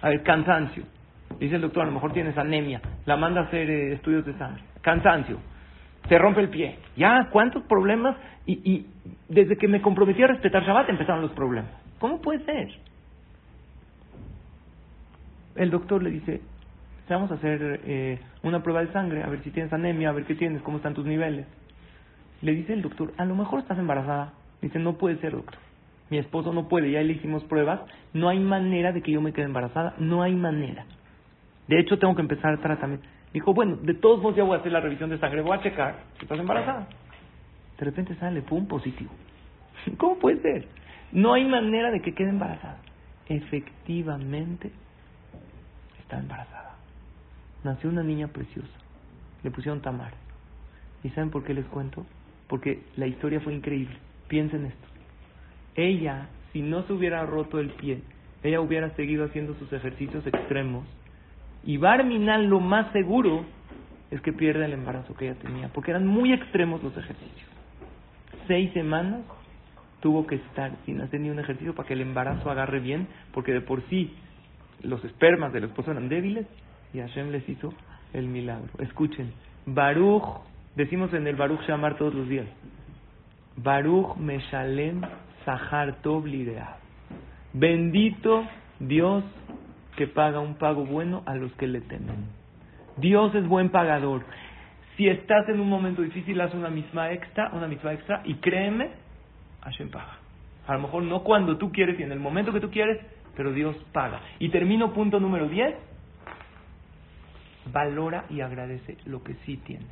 A 0.00 0.08
ver, 0.08 0.24
cansancio. 0.24 0.82
Dice 1.38 1.54
el 1.54 1.62
doctor, 1.62 1.84
a 1.84 1.86
lo 1.86 1.92
mejor 1.92 2.12
tienes 2.12 2.36
anemia. 2.36 2.80
La 3.06 3.16
manda 3.16 3.42
a 3.42 3.44
hacer 3.44 3.70
eh, 3.70 3.92
estudios 3.92 4.26
de 4.26 4.36
sangre. 4.36 4.64
Cansancio. 4.80 5.38
Se 6.08 6.18
rompe 6.18 6.40
el 6.40 6.48
pie. 6.48 6.78
Ya, 6.96 7.28
¿cuántos 7.30 7.62
problemas? 7.64 8.16
Y, 8.46 8.54
y 8.68 8.86
desde 9.28 9.56
que 9.56 9.68
me 9.68 9.80
comprometí 9.80 10.24
a 10.24 10.26
respetar 10.26 10.64
Shabbat 10.64 10.88
empezaron 10.88 11.22
los 11.22 11.30
problemas. 11.32 11.70
¿Cómo 12.00 12.20
puede 12.20 12.44
ser? 12.44 12.91
El 15.56 15.70
doctor 15.70 16.02
le 16.02 16.10
dice, 16.10 16.40
vamos 17.14 17.30
a 17.30 17.34
hacer 17.34 17.80
eh, 17.84 18.18
una 18.42 18.62
prueba 18.62 18.80
de 18.80 18.92
sangre, 18.92 19.22
a 19.22 19.28
ver 19.28 19.42
si 19.42 19.50
tienes 19.50 19.72
anemia, 19.72 20.10
a 20.10 20.12
ver 20.12 20.24
qué 20.24 20.34
tienes, 20.34 20.62
cómo 20.62 20.78
están 20.78 20.94
tus 20.94 21.04
niveles. 21.04 21.46
Le 22.40 22.52
dice 22.52 22.72
el 22.72 22.82
doctor, 22.82 23.12
a 23.16 23.24
lo 23.24 23.34
mejor 23.34 23.60
estás 23.60 23.78
embarazada. 23.78 24.32
Dice, 24.60 24.78
no 24.78 24.94
puede 24.94 25.16
ser, 25.18 25.32
doctor. 25.32 25.58
Mi 26.10 26.18
esposo 26.18 26.52
no 26.52 26.68
puede, 26.68 26.90
ya 26.90 27.02
le 27.02 27.14
hicimos 27.14 27.42
pruebas, 27.44 27.80
no 28.12 28.28
hay 28.28 28.38
manera 28.38 28.92
de 28.92 29.02
que 29.02 29.12
yo 29.12 29.20
me 29.20 29.32
quede 29.32 29.46
embarazada, 29.46 29.94
no 29.98 30.22
hay 30.22 30.34
manera. 30.34 30.84
De 31.68 31.78
hecho, 31.78 31.98
tengo 31.98 32.14
que 32.14 32.22
empezar 32.22 32.52
el 32.52 32.60
tratamiento. 32.60 33.06
Dijo, 33.32 33.54
bueno, 33.54 33.76
de 33.76 33.94
todos 33.94 34.20
modos 34.20 34.36
ya 34.36 34.44
voy 34.44 34.56
a 34.56 34.60
hacer 34.60 34.72
la 34.72 34.80
revisión 34.80 35.08
de 35.08 35.18
sangre, 35.18 35.40
voy 35.40 35.56
a 35.56 35.62
checar 35.62 36.00
si 36.18 36.24
estás 36.24 36.38
embarazada. 36.38 36.86
De 37.78 37.84
repente 37.84 38.14
sale, 38.16 38.42
un 38.50 38.68
positivo. 38.68 39.10
¿Cómo 39.96 40.18
puede 40.18 40.42
ser? 40.42 40.68
No 41.12 41.32
hay 41.32 41.46
manera 41.46 41.90
de 41.90 42.00
que 42.00 42.14
quede 42.14 42.28
embarazada. 42.28 42.78
Efectivamente, 43.26 44.70
está 46.12 46.18
embarazada. 46.18 46.76
Nació 47.64 47.88
una 47.88 48.02
niña 48.02 48.28
preciosa. 48.28 48.68
Le 49.42 49.50
pusieron 49.50 49.80
Tamar. 49.80 50.12
¿Y 51.02 51.08
saben 51.10 51.30
por 51.30 51.42
qué 51.44 51.54
les 51.54 51.64
cuento? 51.66 52.06
Porque 52.48 52.82
la 52.96 53.06
historia 53.06 53.40
fue 53.40 53.54
increíble. 53.54 53.96
Piensen 54.28 54.66
esto. 54.66 54.88
Ella, 55.74 56.28
si 56.52 56.60
no 56.60 56.82
se 56.82 56.92
hubiera 56.92 57.24
roto 57.24 57.58
el 57.58 57.70
pie, 57.70 58.02
ella 58.42 58.60
hubiera 58.60 58.90
seguido 58.90 59.24
haciendo 59.24 59.54
sus 59.54 59.72
ejercicios 59.72 60.26
extremos 60.26 60.84
y 61.64 61.76
Barminal 61.76 62.46
lo 62.46 62.60
más 62.60 62.92
seguro 62.92 63.44
es 64.10 64.20
que 64.20 64.32
pierda 64.32 64.66
el 64.66 64.72
embarazo 64.72 65.14
que 65.14 65.28
ella 65.28 65.38
tenía, 65.38 65.68
porque 65.68 65.92
eran 65.92 66.06
muy 66.06 66.32
extremos 66.32 66.82
los 66.82 66.94
ejercicios. 66.96 67.48
Seis 68.48 68.72
semanas 68.72 69.20
tuvo 70.00 70.26
que 70.26 70.34
estar 70.34 70.72
sin 70.84 71.00
hacer 71.00 71.20
ni 71.20 71.30
un 71.30 71.38
ejercicio 71.38 71.74
para 71.74 71.86
que 71.86 71.94
el 71.94 72.00
embarazo 72.00 72.50
agarre 72.50 72.80
bien, 72.80 73.06
porque 73.32 73.52
de 73.52 73.60
por 73.60 73.80
sí 73.88 74.12
los 74.82 75.04
espermas 75.04 75.52
del 75.52 75.64
esposo 75.64 75.90
eran 75.90 76.08
débiles 76.08 76.46
y 76.92 76.98
Hashem 76.98 77.30
les 77.30 77.48
hizo 77.48 77.72
el 78.12 78.26
milagro. 78.26 78.68
Escuchen, 78.78 79.32
Baruch, 79.66 80.40
decimos 80.76 81.12
en 81.14 81.26
el 81.26 81.36
Baruch 81.36 81.62
Shamar 81.62 81.96
todos 81.96 82.14
los 82.14 82.28
días, 82.28 82.46
Baruch 83.56 84.16
Meshalem 84.16 85.02
Sahar 85.44 86.00
Tov 86.02 86.24
Bendito 87.52 88.44
Dios 88.78 89.24
que 89.96 90.06
paga 90.06 90.40
un 90.40 90.54
pago 90.54 90.84
bueno 90.84 91.22
a 91.26 91.34
los 91.34 91.52
que 91.52 91.66
le 91.66 91.80
temen. 91.82 92.26
Dios 92.96 93.34
es 93.34 93.46
buen 93.46 93.70
pagador. 93.70 94.24
Si 94.96 95.08
estás 95.08 95.48
en 95.48 95.60
un 95.60 95.68
momento 95.68 96.02
difícil, 96.02 96.40
haz 96.40 96.54
una 96.54 96.68
misma 96.68 97.12
extra, 97.12 97.50
una 97.52 97.66
misma 97.66 97.92
extra, 97.92 98.22
y 98.24 98.34
créeme, 98.34 98.90
Hashem 99.62 99.90
paga. 99.90 100.18
A 100.66 100.74
lo 100.74 100.80
mejor 100.80 101.02
no 101.02 101.22
cuando 101.22 101.56
tú 101.56 101.72
quieres 101.72 101.98
y 101.98 102.02
en 102.02 102.12
el 102.12 102.20
momento 102.20 102.52
que 102.52 102.60
tú 102.60 102.70
quieres, 102.70 102.98
pero 103.36 103.52
Dios 103.52 103.76
paga. 103.92 104.20
Y 104.38 104.48
termino 104.50 104.92
punto 104.92 105.20
número 105.20 105.48
10. 105.48 105.74
Valora 107.72 108.24
y 108.28 108.40
agradece 108.40 108.98
lo 109.04 109.22
que 109.22 109.34
sí 109.46 109.56
tienes. 109.58 109.88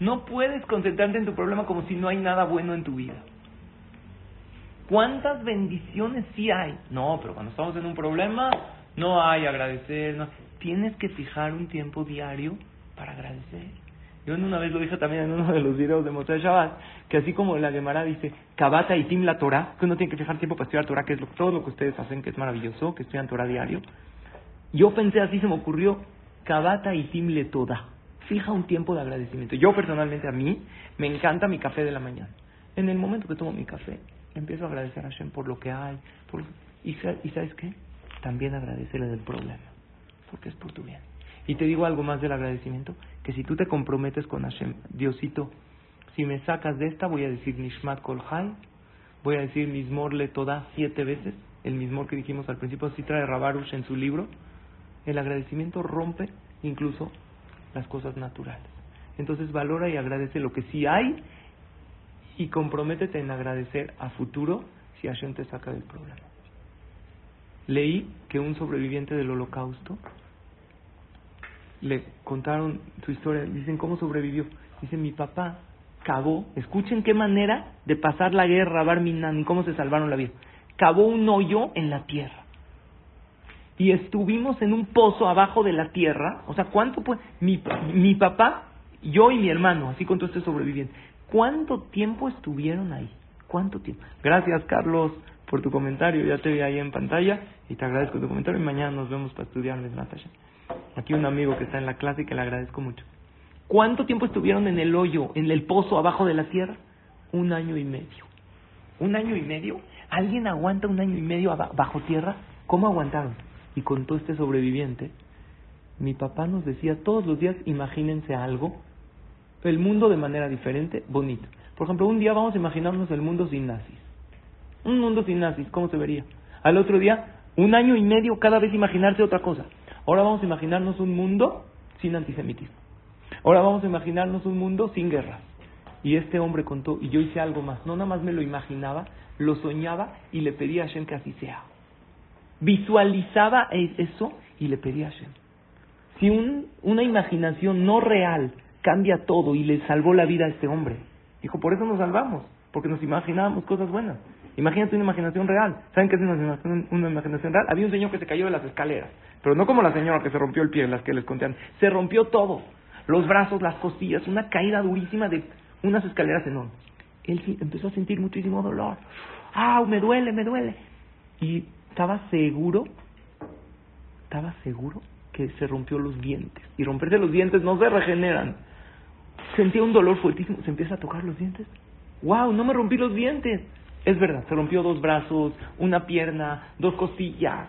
No 0.00 0.24
puedes 0.24 0.64
concentrarte 0.66 1.18
en 1.18 1.26
tu 1.26 1.34
problema 1.34 1.64
como 1.64 1.82
si 1.82 1.94
no 1.94 2.08
hay 2.08 2.16
nada 2.16 2.44
bueno 2.44 2.74
en 2.74 2.82
tu 2.82 2.96
vida. 2.96 3.22
¿Cuántas 4.88 5.44
bendiciones 5.44 6.24
sí 6.34 6.50
hay? 6.50 6.76
No, 6.90 7.18
pero 7.22 7.34
cuando 7.34 7.50
estamos 7.50 7.76
en 7.76 7.86
un 7.86 7.94
problema, 7.94 8.50
no 8.96 9.22
hay 9.22 9.46
agradecer, 9.46 10.16
no. 10.16 10.28
Tienes 10.58 10.96
que 10.96 11.08
fijar 11.10 11.52
un 11.52 11.68
tiempo 11.68 12.04
diario 12.04 12.58
para 12.96 13.12
agradecer. 13.12 13.81
Yo 14.26 14.34
una 14.34 14.58
vez 14.58 14.70
lo 14.70 14.78
dije 14.78 14.96
también 14.96 15.24
en 15.24 15.32
uno 15.32 15.52
de 15.52 15.60
los 15.60 15.76
videos 15.76 16.04
de 16.04 16.10
Moshe 16.10 16.38
Shabbat, 16.38 16.72
que 17.08 17.18
así 17.18 17.32
como 17.32 17.56
la 17.58 17.72
Gemara 17.72 18.04
dice, 18.04 18.32
Kabata 18.54 18.96
y 18.96 19.04
Tim 19.04 19.24
la 19.24 19.38
Torah, 19.38 19.74
que 19.78 19.84
uno 19.84 19.96
tiene 19.96 20.10
que 20.10 20.16
fijar 20.16 20.38
tiempo 20.38 20.54
para 20.54 20.66
estudiar 20.66 20.86
Torah, 20.86 21.04
que 21.04 21.14
es 21.14 21.20
lo, 21.20 21.26
todo 21.28 21.50
lo 21.50 21.64
que 21.64 21.70
ustedes 21.70 21.98
hacen, 21.98 22.22
que 22.22 22.30
es 22.30 22.38
maravilloso, 22.38 22.94
que 22.94 23.02
estudian 23.02 23.26
Torah 23.26 23.46
diario. 23.46 23.82
Yo 24.72 24.94
pensé 24.94 25.20
así, 25.20 25.40
se 25.40 25.48
me 25.48 25.54
ocurrió, 25.54 26.00
Kabata 26.44 26.94
y 26.94 27.04
Tim 27.04 27.28
le 27.28 27.46
toda. 27.46 27.88
Fija 28.28 28.52
un 28.52 28.64
tiempo 28.64 28.94
de 28.94 29.00
agradecimiento. 29.00 29.56
Yo 29.56 29.74
personalmente 29.74 30.28
a 30.28 30.32
mí 30.32 30.62
me 30.98 31.08
encanta 31.08 31.48
mi 31.48 31.58
café 31.58 31.84
de 31.84 31.90
la 31.90 31.98
mañana. 31.98 32.30
En 32.76 32.88
el 32.88 32.98
momento 32.98 33.26
que 33.26 33.34
tomo 33.34 33.52
mi 33.52 33.64
café, 33.64 33.98
empiezo 34.34 34.64
a 34.64 34.68
agradecer 34.68 35.04
a 35.04 35.10
Hashem 35.10 35.30
por 35.30 35.48
lo 35.48 35.58
que 35.58 35.72
hay. 35.72 35.98
Por... 36.30 36.42
¿Y, 36.84 36.96
¿Y 37.24 37.30
sabes 37.30 37.52
qué? 37.54 37.74
también 38.22 38.54
agradecerle 38.54 39.08
del 39.08 39.20
problema, 39.20 39.60
porque 40.30 40.48
es 40.48 40.54
por 40.54 40.72
tu 40.72 40.82
bien. 40.82 41.00
Y 41.46 41.56
te 41.56 41.66
digo 41.66 41.84
algo 41.84 42.02
más 42.02 42.22
del 42.22 42.32
agradecimiento, 42.32 42.94
que 43.22 43.32
si 43.32 43.44
tú 43.44 43.56
te 43.56 43.66
comprometes 43.66 44.26
con 44.26 44.42
Hashem, 44.42 44.74
Diosito, 44.90 45.50
si 46.16 46.24
me 46.24 46.40
sacas 46.40 46.78
de 46.78 46.88
esta, 46.88 47.06
voy 47.06 47.24
a 47.24 47.30
decir 47.30 47.58
Nishmat 47.58 48.02
Kolhai, 48.02 48.52
voy 49.22 49.36
a 49.36 49.40
decir 49.40 49.68
Mismor 49.68 50.12
Le 50.12 50.28
Toda 50.28 50.68
siete 50.74 51.04
veces, 51.04 51.34
el 51.64 51.74
Mismor 51.74 52.06
que 52.06 52.16
dijimos 52.16 52.48
al 52.48 52.58
principio, 52.58 52.88
así 52.88 53.02
trae 53.02 53.24
Rabarush 53.24 53.72
en 53.74 53.84
su 53.84 53.96
libro, 53.96 54.26
el 55.06 55.18
agradecimiento 55.18 55.82
rompe 55.82 56.28
incluso 56.62 57.10
las 57.74 57.86
cosas 57.86 58.16
naturales. 58.16 58.66
Entonces 59.18 59.52
valora 59.52 59.88
y 59.88 59.96
agradece 59.96 60.40
lo 60.40 60.52
que 60.52 60.62
sí 60.64 60.86
hay 60.86 61.16
y 62.36 62.48
comprométete 62.48 63.20
en 63.20 63.30
agradecer 63.30 63.94
a 63.98 64.10
futuro 64.10 64.64
si 65.00 65.08
Hashem 65.08 65.34
te 65.34 65.44
saca 65.46 65.72
del 65.72 65.82
problema. 65.82 66.20
Leí 67.66 68.08
que 68.28 68.40
un 68.40 68.54
sobreviviente 68.56 69.14
del 69.14 69.30
holocausto 69.30 69.98
le 71.82 72.04
contaron 72.24 72.80
su 73.04 73.12
historia, 73.12 73.42
dicen 73.42 73.76
cómo 73.76 73.96
sobrevivió. 73.98 74.46
Dice, 74.80 74.96
mi 74.96 75.12
papá 75.12 75.58
cavó, 76.02 76.46
escuchen 76.56 77.02
qué 77.02 77.14
manera 77.14 77.72
de 77.84 77.96
pasar 77.96 78.34
la 78.34 78.46
guerra, 78.46 78.82
Barminan, 78.82 79.44
cómo 79.44 79.62
se 79.64 79.74
salvaron 79.74 80.10
la 80.10 80.16
vida. 80.16 80.30
Cavó 80.76 81.06
un 81.06 81.28
hoyo 81.28 81.70
en 81.74 81.90
la 81.90 82.06
tierra. 82.06 82.44
Y 83.78 83.90
estuvimos 83.90 84.60
en 84.62 84.72
un 84.72 84.86
pozo 84.86 85.28
abajo 85.28 85.62
de 85.62 85.72
la 85.72 85.90
tierra. 85.90 86.42
O 86.46 86.54
sea, 86.54 86.66
¿cuánto 86.66 87.02
pues? 87.02 87.18
Mi, 87.40 87.62
mi 87.92 88.14
papá, 88.14 88.64
yo 89.02 89.30
y 89.30 89.38
mi 89.38 89.48
hermano, 89.48 89.90
así 89.90 90.04
con 90.04 90.18
todo 90.18 90.28
este 90.28 90.40
sobreviviente. 90.40 90.94
¿Cuánto 91.30 91.82
tiempo 91.82 92.28
estuvieron 92.28 92.92
ahí? 92.92 93.10
¿Cuánto 93.48 93.80
tiempo? 93.80 94.02
Gracias, 94.22 94.64
Carlos 94.64 95.12
por 95.52 95.60
tu 95.60 95.70
comentario. 95.70 96.24
Ya 96.24 96.38
te 96.38 96.50
vi 96.50 96.62
ahí 96.62 96.78
en 96.78 96.90
pantalla 96.90 97.40
y 97.68 97.74
te 97.74 97.84
agradezco 97.84 98.18
tu 98.18 98.26
comentario. 98.26 98.58
Y 98.58 98.64
mañana 98.64 98.90
nos 98.90 99.10
vemos 99.10 99.32
para 99.32 99.44
estudiarles, 99.44 99.92
Natasha. 99.92 100.30
Aquí 100.96 101.14
un 101.14 101.24
amigo 101.24 101.56
que 101.56 101.64
está 101.64 101.78
en 101.78 101.86
la 101.86 101.94
clase 101.94 102.22
y 102.22 102.26
que 102.26 102.34
le 102.34 102.42
agradezco 102.42 102.80
mucho. 102.80 103.04
¿Cuánto 103.68 104.04
tiempo 104.06 104.26
estuvieron 104.26 104.68
en 104.68 104.78
el 104.78 104.94
hoyo, 104.94 105.30
en 105.34 105.50
el 105.50 105.62
pozo 105.62 105.98
abajo 105.98 106.26
de 106.26 106.34
la 106.34 106.44
tierra? 106.44 106.76
Un 107.32 107.52
año 107.52 107.76
y 107.76 107.84
medio. 107.84 108.24
¿Un 109.00 109.16
año 109.16 109.34
y 109.36 109.42
medio? 109.42 109.80
¿Alguien 110.10 110.46
aguanta 110.46 110.88
un 110.88 111.00
año 111.00 111.16
y 111.16 111.22
medio 111.22 111.56
bajo 111.74 112.00
tierra? 112.00 112.36
¿Cómo 112.66 112.86
aguantaron? 112.86 113.34
Y 113.74 113.80
contó 113.80 114.16
este 114.16 114.36
sobreviviente. 114.36 115.10
Mi 115.98 116.14
papá 116.14 116.46
nos 116.46 116.64
decía 116.64 117.02
todos 117.02 117.24
los 117.26 117.38
días, 117.38 117.56
imagínense 117.64 118.34
algo, 118.34 118.76
el 119.64 119.78
mundo 119.78 120.08
de 120.08 120.16
manera 120.16 120.48
diferente, 120.48 121.04
bonito. 121.08 121.48
Por 121.76 121.86
ejemplo, 121.86 122.06
un 122.06 122.18
día 122.18 122.32
vamos 122.32 122.54
a 122.54 122.58
imaginarnos 122.58 123.10
el 123.10 123.22
mundo 123.22 123.48
sin 123.48 123.66
nazis. 123.66 123.98
Un 124.84 124.98
mundo 125.00 125.22
sin 125.24 125.40
nazis, 125.40 125.68
¿cómo 125.70 125.88
se 125.88 125.96
vería? 125.96 126.24
Al 126.62 126.76
otro 126.76 126.98
día, 126.98 127.36
un 127.56 127.74
año 127.74 127.96
y 127.96 128.02
medio 128.02 128.38
cada 128.38 128.58
vez 128.58 128.74
imaginarse 128.74 129.22
otra 129.22 129.38
cosa. 129.40 129.64
Ahora 130.06 130.22
vamos 130.22 130.42
a 130.42 130.46
imaginarnos 130.46 130.98
un 131.00 131.14
mundo 131.14 131.64
sin 132.00 132.16
antisemitismo. 132.16 132.74
Ahora 133.44 133.60
vamos 133.60 133.82
a 133.84 133.86
imaginarnos 133.86 134.44
un 134.46 134.58
mundo 134.58 134.90
sin 134.94 135.10
guerras. 135.10 135.40
Y 136.02 136.16
este 136.16 136.40
hombre 136.40 136.64
contó, 136.64 136.98
y 137.00 137.08
yo 137.10 137.20
hice 137.20 137.40
algo 137.40 137.62
más. 137.62 137.84
No 137.86 137.94
nada 137.94 138.06
más 138.06 138.22
me 138.22 138.32
lo 138.32 138.42
imaginaba, 138.42 139.06
lo 139.38 139.54
soñaba 139.56 140.14
y 140.32 140.40
le 140.40 140.52
pedía 140.52 140.84
a 140.84 140.86
Hashem 140.88 141.06
que 141.06 141.14
así 141.14 141.32
sea. 141.34 141.62
Visualizaba 142.60 143.68
eso 143.70 144.32
y 144.58 144.68
le 144.68 144.76
pedía 144.76 145.08
a 145.08 145.10
Hashem. 145.10 145.28
Si 146.18 146.30
un, 146.30 146.66
una 146.82 147.02
imaginación 147.02 147.84
no 147.84 148.00
real 148.00 148.52
cambia 148.80 149.24
todo 149.26 149.54
y 149.54 149.64
le 149.64 149.86
salvó 149.86 150.14
la 150.14 150.24
vida 150.24 150.46
a 150.46 150.48
este 150.48 150.66
hombre, 150.66 150.96
dijo, 151.40 151.60
por 151.60 151.74
eso 151.74 151.84
nos 151.84 151.98
salvamos, 151.98 152.42
porque 152.72 152.88
nos 152.88 153.02
imaginábamos 153.02 153.64
cosas 153.64 153.88
buenas. 153.90 154.18
Imagínate 154.56 154.96
una 154.96 155.04
imaginación 155.04 155.48
real. 155.48 155.76
¿Saben 155.94 156.08
qué 156.08 156.16
es 156.16 156.22
una 156.22 157.08
imaginación, 157.08 157.52
real? 157.52 157.66
Había 157.68 157.86
un 157.86 157.92
señor 157.92 158.10
que 158.10 158.18
se 158.18 158.26
cayó 158.26 158.44
de 158.44 158.50
las 158.50 158.64
escaleras, 158.64 159.08
pero 159.42 159.54
no 159.54 159.66
como 159.66 159.82
la 159.82 159.92
señora 159.92 160.22
que 160.22 160.30
se 160.30 160.38
rompió 160.38 160.62
el 160.62 160.70
pie, 160.70 160.86
las 160.86 161.02
que 161.02 161.14
les 161.14 161.24
conté. 161.24 161.54
Se 161.80 161.88
rompió 161.88 162.24
todo. 162.24 162.62
Los 163.06 163.26
brazos, 163.26 163.62
las 163.62 163.74
costillas, 163.76 164.26
una 164.28 164.48
caída 164.48 164.80
durísima 164.82 165.28
de 165.28 165.42
unas 165.82 166.04
escaleras 166.04 166.46
enormes. 166.46 166.72
Él 167.24 167.58
empezó 167.60 167.88
a 167.88 167.90
sentir 167.92 168.20
muchísimo 168.20 168.62
dolor. 168.62 168.96
¡Ah, 169.54 169.82
me 169.86 170.00
duele, 170.00 170.32
me 170.32 170.44
duele! 170.44 170.74
Y 171.40 171.64
estaba 171.90 172.20
seguro, 172.30 172.84
estaba 174.24 174.54
seguro 174.64 175.02
que 175.32 175.48
se 175.58 175.66
rompió 175.66 175.98
los 175.98 176.20
dientes. 176.20 176.64
Y 176.76 176.84
romperse 176.84 177.18
los 177.18 177.32
dientes 177.32 177.62
no 177.62 177.78
se 177.78 177.88
regeneran. 177.88 178.56
Sentía 179.56 179.82
un 179.82 179.92
dolor 179.92 180.16
fuertísimo, 180.18 180.58
se 180.64 180.70
empieza 180.70 180.94
a 180.94 180.98
tocar 180.98 181.24
los 181.24 181.38
dientes. 181.38 181.66
¡Wow! 182.22 182.52
No 182.52 182.64
me 182.64 182.72
rompí 182.72 182.96
los 182.96 183.14
dientes. 183.14 183.60
Es 184.04 184.18
verdad, 184.18 184.44
se 184.48 184.54
rompió 184.54 184.82
dos 184.82 185.00
brazos, 185.00 185.52
una 185.78 186.06
pierna, 186.06 186.74
dos 186.78 186.94
costillas. 186.94 187.68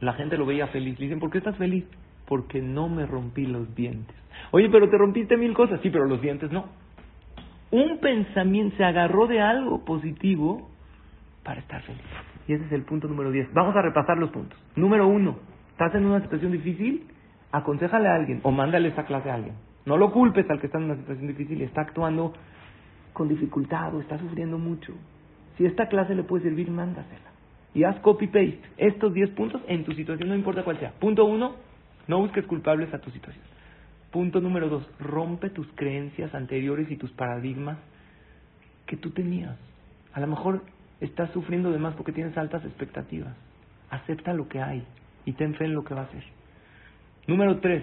La 0.00 0.14
gente 0.14 0.36
lo 0.36 0.44
veía 0.44 0.66
feliz. 0.68 0.98
Dicen, 0.98 1.20
¿por 1.20 1.30
qué 1.30 1.38
estás 1.38 1.56
feliz? 1.56 1.84
Porque 2.26 2.60
no 2.60 2.88
me 2.88 3.06
rompí 3.06 3.46
los 3.46 3.74
dientes. 3.74 4.16
Oye, 4.50 4.68
pero 4.70 4.88
te 4.90 4.98
rompiste 4.98 5.36
mil 5.36 5.54
cosas. 5.54 5.80
Sí, 5.82 5.90
pero 5.90 6.06
los 6.06 6.20
dientes 6.20 6.50
no. 6.50 6.66
Un 7.70 7.98
pensamiento 7.98 8.76
se 8.76 8.84
agarró 8.84 9.26
de 9.26 9.40
algo 9.40 9.84
positivo 9.84 10.68
para 11.44 11.60
estar 11.60 11.80
feliz. 11.82 12.02
Y 12.46 12.54
ese 12.54 12.64
es 12.66 12.72
el 12.72 12.82
punto 12.82 13.08
número 13.08 13.30
10. 13.30 13.52
Vamos 13.54 13.74
a 13.76 13.82
repasar 13.82 14.18
los 14.18 14.30
puntos. 14.30 14.58
Número 14.76 15.06
uno, 15.06 15.38
¿estás 15.72 15.94
en 15.94 16.04
una 16.04 16.20
situación 16.20 16.52
difícil? 16.52 17.06
Aconsejale 17.52 18.08
a 18.08 18.14
alguien 18.14 18.40
o 18.42 18.50
mándale 18.50 18.88
esta 18.88 19.04
clase 19.04 19.30
a 19.30 19.34
alguien. 19.34 19.54
No 19.86 19.96
lo 19.96 20.12
culpes 20.12 20.48
al 20.50 20.60
que 20.60 20.66
está 20.66 20.78
en 20.78 20.84
una 20.84 20.96
situación 20.96 21.28
difícil 21.28 21.60
y 21.60 21.64
está 21.64 21.82
actuando 21.82 22.32
con 23.14 23.28
dificultad 23.28 23.94
o 23.94 24.00
está 24.00 24.18
sufriendo 24.18 24.58
mucho. 24.58 24.92
Si 25.56 25.64
esta 25.64 25.88
clase 25.88 26.14
le 26.14 26.24
puede 26.24 26.44
servir, 26.44 26.70
mándasela. 26.70 27.32
Y 27.72 27.84
haz 27.84 27.98
copy-paste 28.00 28.60
estos 28.76 29.14
10 29.14 29.30
puntos 29.30 29.62
en 29.66 29.84
tu 29.84 29.92
situación, 29.92 30.28
no 30.28 30.34
importa 30.34 30.62
cuál 30.62 30.78
sea. 30.78 30.92
Punto 30.92 31.24
uno, 31.24 31.54
no 32.06 32.18
busques 32.18 32.44
culpables 32.44 32.92
a 32.92 32.98
tu 32.98 33.10
situación. 33.10 33.44
Punto 34.10 34.40
número 34.40 34.68
dos, 34.68 34.88
rompe 35.00 35.48
tus 35.50 35.66
creencias 35.74 36.34
anteriores 36.34 36.90
y 36.90 36.96
tus 36.96 37.10
paradigmas 37.12 37.78
que 38.86 38.96
tú 38.96 39.10
tenías. 39.10 39.56
A 40.12 40.20
lo 40.20 40.26
mejor 40.26 40.62
estás 41.00 41.30
sufriendo 41.30 41.72
de 41.72 41.78
más 41.78 41.94
porque 41.94 42.12
tienes 42.12 42.36
altas 42.36 42.64
expectativas. 42.64 43.34
Acepta 43.90 44.32
lo 44.32 44.48
que 44.48 44.60
hay 44.60 44.84
y 45.24 45.32
ten 45.32 45.54
fe 45.54 45.64
en 45.64 45.74
lo 45.74 45.84
que 45.84 45.94
va 45.94 46.02
a 46.02 46.10
ser. 46.10 46.22
Número 47.26 47.58
tres, 47.58 47.82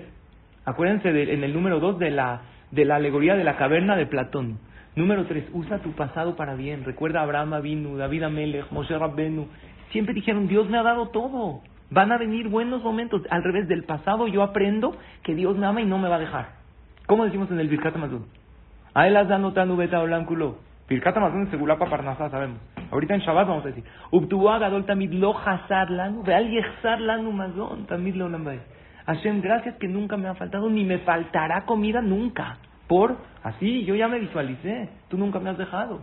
acuérdense 0.66 1.10
en 1.10 1.44
el 1.44 1.54
número 1.54 1.80
dos 1.80 2.00
de 2.00 2.12
la, 2.12 2.42
de 2.72 2.86
la 2.86 2.96
alegoría 2.96 3.36
de 3.36 3.44
la 3.44 3.58
caverna 3.58 3.96
de 3.96 4.06
Platón. 4.06 4.60
Número 4.96 5.26
tres, 5.26 5.46
usa 5.54 5.80
tu 5.80 5.92
pasado 5.94 6.36
para 6.36 6.56
bien. 6.56 6.84
Recuerda 6.84 7.22
a 7.22 7.24
Abraham 7.24 7.54
Avinu, 7.54 7.98
David 7.98 8.24
Amelech, 8.24 8.72
Moshe 8.72 8.98
Rabbenu. 8.98 9.48
Siempre 9.92 10.14
dijeron, 10.14 10.48
Dios 10.48 10.70
me 10.70 10.78
ha 10.78 10.84
dado 10.84 11.10
todo. 11.10 11.62
Van 11.90 12.12
a 12.12 12.18
venir 12.18 12.50
buenos 12.50 12.84
momentos. 12.84 13.22
Al 13.30 13.44
revés, 13.44 13.68
del 13.68 13.84
pasado 13.84 14.28
yo 14.28 14.44
aprendo 14.44 14.96
que 15.24 15.34
Dios 15.34 15.58
me 15.58 15.66
ama 15.66 15.82
y 15.82 15.86
no 15.86 15.98
me 15.98 16.10
va 16.10 16.18
a 16.18 16.20
dejar. 16.20 16.50
¿Cómo 17.08 17.24
decimos 17.24 17.50
en 17.52 17.60
el 17.60 17.70
Birkat 17.70 17.96
Amazon? 17.96 18.26
A 18.94 19.08
él 19.08 19.16
tan 19.54 19.78
beta 19.78 20.02
olánculo. 20.02 20.58
Birkat 20.90 21.16
Amazon 21.16 21.44
es 21.44 21.50
Segulapa 21.50 21.90
Parnasá, 21.90 22.30
sabemos. 22.30 22.60
Ahorita 22.92 23.16
en 23.16 23.22
Shabbat 23.22 23.48
vamos 23.48 23.64
a 23.64 23.70
decir, 23.70 23.86
Ubtuá 24.12 24.60
Gadol 24.60 24.86
Tamid 24.86 25.14
Lo 25.14 25.38
Hazar 25.38 25.90
Lanu, 25.90 26.24
Veal 26.24 26.50
Yechzar 26.50 27.00
Lanu 27.00 27.32
Mazon, 27.32 27.86
Tamid 27.86 28.16
Lo 28.16 28.30
Hashem, 29.06 29.42
gracias 29.42 29.76
que 29.76 29.88
nunca 29.88 30.18
me 30.18 30.28
ha 30.28 30.36
faltado, 30.36 30.70
ni 30.70 30.84
me 30.84 31.00
faltará 31.00 31.66
comida 31.66 32.02
nunca. 32.02 32.58
Por, 32.92 33.16
así, 33.42 33.86
yo 33.86 33.96
ya 33.96 34.10
me 34.10 34.20
visualicé, 34.20 34.90
tú 35.08 35.18
nunca 35.18 35.40
me 35.40 35.50
has 35.50 35.58
dejado. 35.58 36.02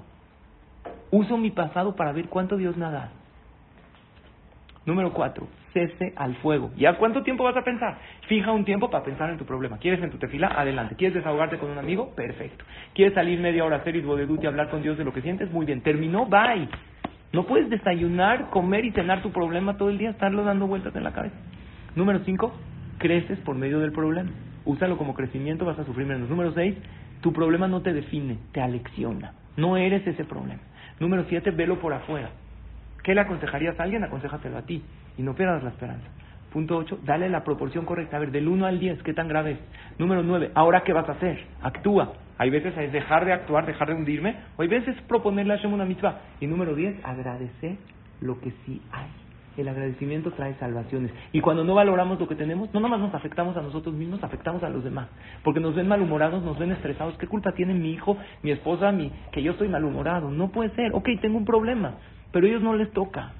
Uso 1.10 1.36
mi 1.36 1.50
pasado 1.50 1.94
para 1.94 2.12
ver 2.12 2.30
cuánto 2.30 2.56
Dios 2.56 2.78
me 2.78 2.86
ha 2.86 2.90
dado. 2.90 3.10
Número 4.86 5.12
cuatro, 5.12 5.48
cese 5.74 6.14
al 6.16 6.34
fuego. 6.36 6.70
¿Ya 6.78 6.96
cuánto 6.96 7.22
tiempo 7.22 7.44
vas 7.44 7.58
a 7.58 7.62
pensar? 7.62 7.98
Fija 8.26 8.52
un 8.52 8.64
tiempo 8.64 8.88
para 8.88 9.04
pensar 9.04 9.28
en 9.28 9.36
tu 9.36 9.44
problema. 9.44 9.76
¿Quieres 9.76 10.02
en 10.02 10.08
tu 10.08 10.16
tefila? 10.16 10.46
Adelante. 10.46 10.96
¿Quieres 10.96 11.14
desahogarte 11.14 11.58
con 11.58 11.68
un 11.68 11.76
amigo? 11.76 12.14
Perfecto. 12.14 12.64
¿Quieres 12.94 13.12
salir 13.12 13.38
media 13.38 13.66
hora 13.66 13.76
a 13.76 13.80
hacer 13.80 13.94
y 13.94 14.46
hablar 14.46 14.70
con 14.70 14.80
Dios 14.80 14.96
de 14.96 15.04
lo 15.04 15.12
que 15.12 15.20
sientes? 15.20 15.52
Muy 15.52 15.66
bien. 15.66 15.82
Terminó, 15.82 16.24
bye. 16.24 16.70
No 17.34 17.44
puedes 17.44 17.68
desayunar, 17.68 18.48
comer 18.48 18.86
y 18.86 18.92
cenar 18.92 19.20
tu 19.20 19.30
problema 19.30 19.76
todo 19.76 19.90
el 19.90 19.98
día, 19.98 20.08
estarlo 20.08 20.42
dando 20.42 20.66
vueltas 20.66 20.96
en 20.96 21.04
la 21.04 21.12
cabeza. 21.12 21.36
Número 21.96 22.20
cinco, 22.20 22.54
creces 22.96 23.38
por 23.40 23.56
medio 23.56 23.78
del 23.78 23.92
problema 23.92 24.30
úsalo 24.68 24.98
como 24.98 25.14
crecimiento, 25.14 25.64
vas 25.64 25.78
a 25.78 25.84
sufrir 25.84 26.06
menos. 26.06 26.28
Número 26.28 26.52
6, 26.52 26.76
tu 27.22 27.32
problema 27.32 27.66
no 27.66 27.80
te 27.80 27.94
define, 27.94 28.36
te 28.52 28.60
alecciona. 28.60 29.32
No 29.56 29.76
eres 29.78 30.06
ese 30.06 30.24
problema. 30.24 30.60
Número 31.00 31.24
7, 31.26 31.50
velo 31.52 31.80
por 31.80 31.94
afuera. 31.94 32.30
¿Qué 33.02 33.14
le 33.14 33.22
aconsejarías 33.22 33.80
a 33.80 33.84
alguien? 33.84 34.04
Aconsejatelo 34.04 34.58
a 34.58 34.62
ti 34.62 34.82
y 35.16 35.22
no 35.22 35.34
pierdas 35.34 35.62
la 35.62 35.70
esperanza. 35.70 36.06
Punto 36.52 36.76
8, 36.76 37.00
dale 37.04 37.30
la 37.30 37.44
proporción 37.44 37.86
correcta. 37.86 38.18
A 38.18 38.20
ver, 38.20 38.30
del 38.30 38.46
1 38.46 38.66
al 38.66 38.78
10, 38.78 39.02
¿qué 39.02 39.14
tan 39.14 39.26
grave 39.26 39.52
es? 39.52 39.58
Número 39.98 40.22
9, 40.22 40.50
¿ahora 40.54 40.82
qué 40.82 40.92
vas 40.92 41.08
a 41.08 41.12
hacer? 41.12 41.38
Actúa. 41.62 42.12
Hay 42.36 42.50
veces 42.50 42.76
es 42.76 42.92
dejar 42.92 43.24
de 43.24 43.32
actuar, 43.32 43.64
dejar 43.64 43.88
de 43.88 43.94
hundirme, 43.94 44.36
o 44.56 44.62
hay 44.62 44.68
veces 44.68 44.94
proponerle 45.08 45.54
a 45.54 45.56
Hashem 45.56 45.72
una 45.72 45.86
mitzvah. 45.86 46.20
Y 46.40 46.46
número 46.46 46.74
10, 46.74 47.04
agradecer 47.04 47.76
lo 48.20 48.38
que 48.40 48.52
sí 48.64 48.82
hay 48.92 49.27
el 49.62 49.68
agradecimiento 49.68 50.30
trae 50.32 50.54
salvaciones. 50.54 51.12
Y 51.32 51.40
cuando 51.40 51.64
no 51.64 51.74
valoramos 51.74 52.18
lo 52.20 52.28
que 52.28 52.34
tenemos, 52.34 52.72
no 52.72 52.80
nomás 52.80 53.00
nos 53.00 53.14
afectamos 53.14 53.56
a 53.56 53.62
nosotros 53.62 53.94
mismos, 53.94 54.22
afectamos 54.22 54.62
a 54.62 54.68
los 54.68 54.84
demás. 54.84 55.08
Porque 55.42 55.60
nos 55.60 55.74
ven 55.74 55.88
malhumorados, 55.88 56.42
nos 56.42 56.58
ven 56.58 56.72
estresados. 56.72 57.16
¿Qué 57.18 57.26
culpa 57.26 57.52
tiene 57.52 57.74
mi 57.74 57.92
hijo, 57.92 58.16
mi 58.42 58.50
esposa, 58.50 58.92
mi, 58.92 59.12
que 59.32 59.42
yo 59.42 59.52
estoy 59.52 59.68
malhumorado? 59.68 60.30
No 60.30 60.48
puede 60.50 60.70
ser. 60.70 60.92
Ok, 60.94 61.08
tengo 61.20 61.38
un 61.38 61.44
problema, 61.44 61.94
pero 62.32 62.46
a 62.46 62.48
ellos 62.48 62.62
no 62.62 62.74
les 62.74 62.90
toca. 62.92 63.32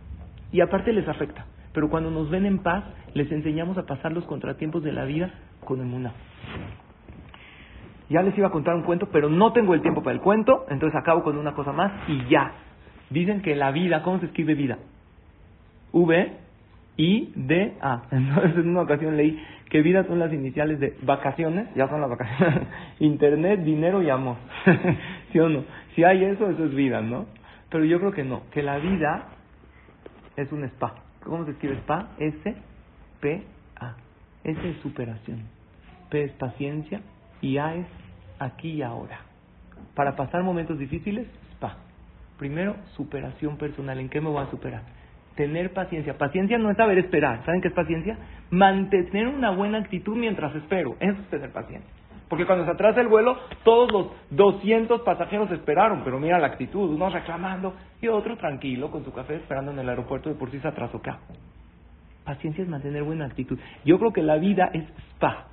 Y 0.52 0.60
aparte 0.60 0.92
les 0.92 1.06
afecta. 1.08 1.46
Pero 1.72 1.90
cuando 1.90 2.10
nos 2.10 2.30
ven 2.30 2.46
en 2.46 2.58
paz, 2.58 2.84
les 3.14 3.30
enseñamos 3.30 3.78
a 3.78 3.86
pasar 3.86 4.12
los 4.12 4.24
contratiempos 4.24 4.82
de 4.82 4.92
la 4.92 5.04
vida 5.04 5.30
con 5.64 5.80
emuna. 5.80 6.12
Ya 8.08 8.22
les 8.22 8.36
iba 8.38 8.48
a 8.48 8.50
contar 8.50 8.74
un 8.74 8.82
cuento, 8.82 9.10
pero 9.12 9.28
no 9.28 9.52
tengo 9.52 9.74
el 9.74 9.82
tiempo 9.82 10.02
para 10.02 10.14
el 10.14 10.20
cuento, 10.20 10.64
entonces 10.70 10.98
acabo 10.98 11.22
con 11.22 11.36
una 11.36 11.52
cosa 11.52 11.72
más 11.72 11.92
y 12.08 12.24
ya. 12.30 12.52
Dicen 13.10 13.42
que 13.42 13.54
la 13.54 13.70
vida, 13.70 14.02
¿cómo 14.02 14.18
se 14.18 14.26
escribe 14.26 14.54
vida? 14.54 14.78
V, 15.98 16.32
I, 16.96 17.32
D, 17.34 17.74
A. 17.80 18.02
Entonces 18.10 18.56
en 18.56 18.68
una 18.68 18.82
ocasión 18.82 19.16
leí 19.16 19.38
que 19.68 19.82
vida 19.82 20.04
son 20.04 20.18
las 20.18 20.32
iniciales 20.32 20.80
de 20.80 20.96
vacaciones, 21.02 21.68
ya 21.74 21.88
son 21.88 22.00
las 22.00 22.10
vacaciones, 22.10 22.62
internet, 23.00 23.60
dinero 23.60 24.02
y 24.02 24.10
amor. 24.10 24.36
¿Sí 25.32 25.38
o 25.38 25.48
no? 25.48 25.64
Si 25.94 26.04
hay 26.04 26.24
eso, 26.24 26.48
eso 26.48 26.64
es 26.64 26.74
vida, 26.74 27.00
¿no? 27.00 27.26
Pero 27.70 27.84
yo 27.84 27.98
creo 27.98 28.12
que 28.12 28.24
no, 28.24 28.42
que 28.50 28.62
la 28.62 28.78
vida 28.78 29.28
es 30.36 30.50
un 30.52 30.64
spa. 30.64 30.94
¿Cómo 31.22 31.44
se 31.44 31.50
escribe 31.50 31.74
spa? 31.78 32.10
S, 32.18 32.54
P, 33.20 33.42
A. 33.78 33.94
S 34.44 34.68
es 34.68 34.76
superación. 34.78 35.42
P 36.08 36.24
es 36.24 36.32
paciencia 36.32 37.02
y 37.42 37.58
A 37.58 37.74
es 37.74 37.86
aquí 38.38 38.70
y 38.70 38.82
ahora. 38.82 39.20
Para 39.94 40.16
pasar 40.16 40.42
momentos 40.42 40.78
difíciles, 40.78 41.26
spa. 41.52 41.76
Primero, 42.38 42.76
superación 42.96 43.58
personal. 43.58 43.98
¿En 43.98 44.08
qué 44.08 44.20
me 44.20 44.30
voy 44.30 44.42
a 44.42 44.50
superar? 44.50 44.97
Tener 45.38 45.72
paciencia. 45.72 46.18
Paciencia 46.18 46.58
no 46.58 46.68
es 46.68 46.76
saber 46.76 46.98
esperar. 46.98 47.44
¿Saben 47.46 47.60
qué 47.60 47.68
es 47.68 47.74
paciencia? 47.74 48.18
Mantener 48.50 49.28
una 49.28 49.52
buena 49.52 49.78
actitud 49.78 50.16
mientras 50.16 50.52
espero. 50.56 50.96
Eso 50.98 51.20
es 51.20 51.28
tener 51.28 51.52
paciencia. 51.52 51.88
Porque 52.28 52.44
cuando 52.44 52.64
se 52.64 52.72
atrasa 52.72 53.00
el 53.00 53.06
vuelo, 53.06 53.38
todos 53.62 53.92
los 53.92 54.06
200 54.30 55.02
pasajeros 55.02 55.48
esperaron, 55.52 56.02
pero 56.02 56.18
mira 56.18 56.40
la 56.40 56.48
actitud, 56.48 56.90
uno 56.90 57.08
reclamando 57.08 57.76
y 58.02 58.08
otro 58.08 58.36
tranquilo 58.36 58.90
con 58.90 59.04
su 59.04 59.12
café 59.12 59.36
esperando 59.36 59.70
en 59.70 59.78
el 59.78 59.88
aeropuerto 59.88 60.28
de 60.28 60.34
por 60.34 60.50
sí 60.50 60.58
se 60.58 60.66
atrasó 60.66 60.96
acá. 60.96 61.20
Paciencia 62.24 62.64
es 62.64 62.68
mantener 62.68 63.04
buena 63.04 63.26
actitud. 63.26 63.60
Yo 63.84 63.96
creo 64.00 64.12
que 64.12 64.22
la 64.22 64.38
vida 64.38 64.70
es 64.74 64.84
SPA. 65.14 65.46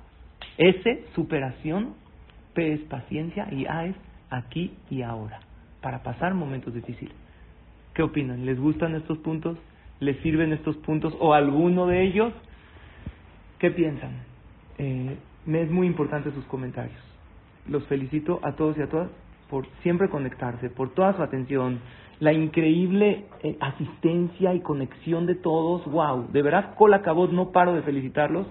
S, 0.58 1.04
superación, 1.14 1.94
P 2.54 2.72
es 2.72 2.80
paciencia 2.80 3.46
y 3.52 3.66
A 3.66 3.86
es 3.86 3.94
aquí 4.30 4.74
y 4.90 5.02
ahora, 5.02 5.38
para 5.80 6.02
pasar 6.02 6.34
momentos 6.34 6.74
difíciles. 6.74 7.14
¿Qué 7.94 8.02
opinan? 8.02 8.44
¿Les 8.44 8.58
gustan 8.58 8.96
estos 8.96 9.18
puntos? 9.18 9.56
Les 10.00 10.16
sirven 10.18 10.52
estos 10.52 10.76
puntos 10.78 11.14
o 11.20 11.34
alguno 11.34 11.86
de 11.86 12.02
ellos? 12.02 12.32
¿Qué 13.58 13.70
piensan? 13.70 14.24
Eh, 14.78 15.16
me 15.46 15.62
es 15.62 15.70
muy 15.70 15.86
importante 15.86 16.30
sus 16.32 16.44
comentarios. 16.46 17.00
Los 17.68 17.84
felicito 17.86 18.40
a 18.42 18.52
todos 18.52 18.76
y 18.78 18.82
a 18.82 18.88
todas 18.88 19.10
por 19.48 19.66
siempre 19.82 20.08
conectarse, 20.08 20.70
por 20.70 20.90
toda 20.90 21.14
su 21.14 21.22
atención, 21.22 21.80
la 22.18 22.32
increíble 22.32 23.26
eh, 23.42 23.56
asistencia 23.60 24.54
y 24.54 24.60
conexión 24.60 25.26
de 25.26 25.36
todos. 25.36 25.84
¡Wow! 25.86 26.28
De 26.32 26.42
verdad, 26.42 26.74
cola 26.74 27.02
cabot, 27.02 27.30
no 27.30 27.52
paro 27.52 27.74
de 27.74 27.82
felicitarlos. 27.82 28.46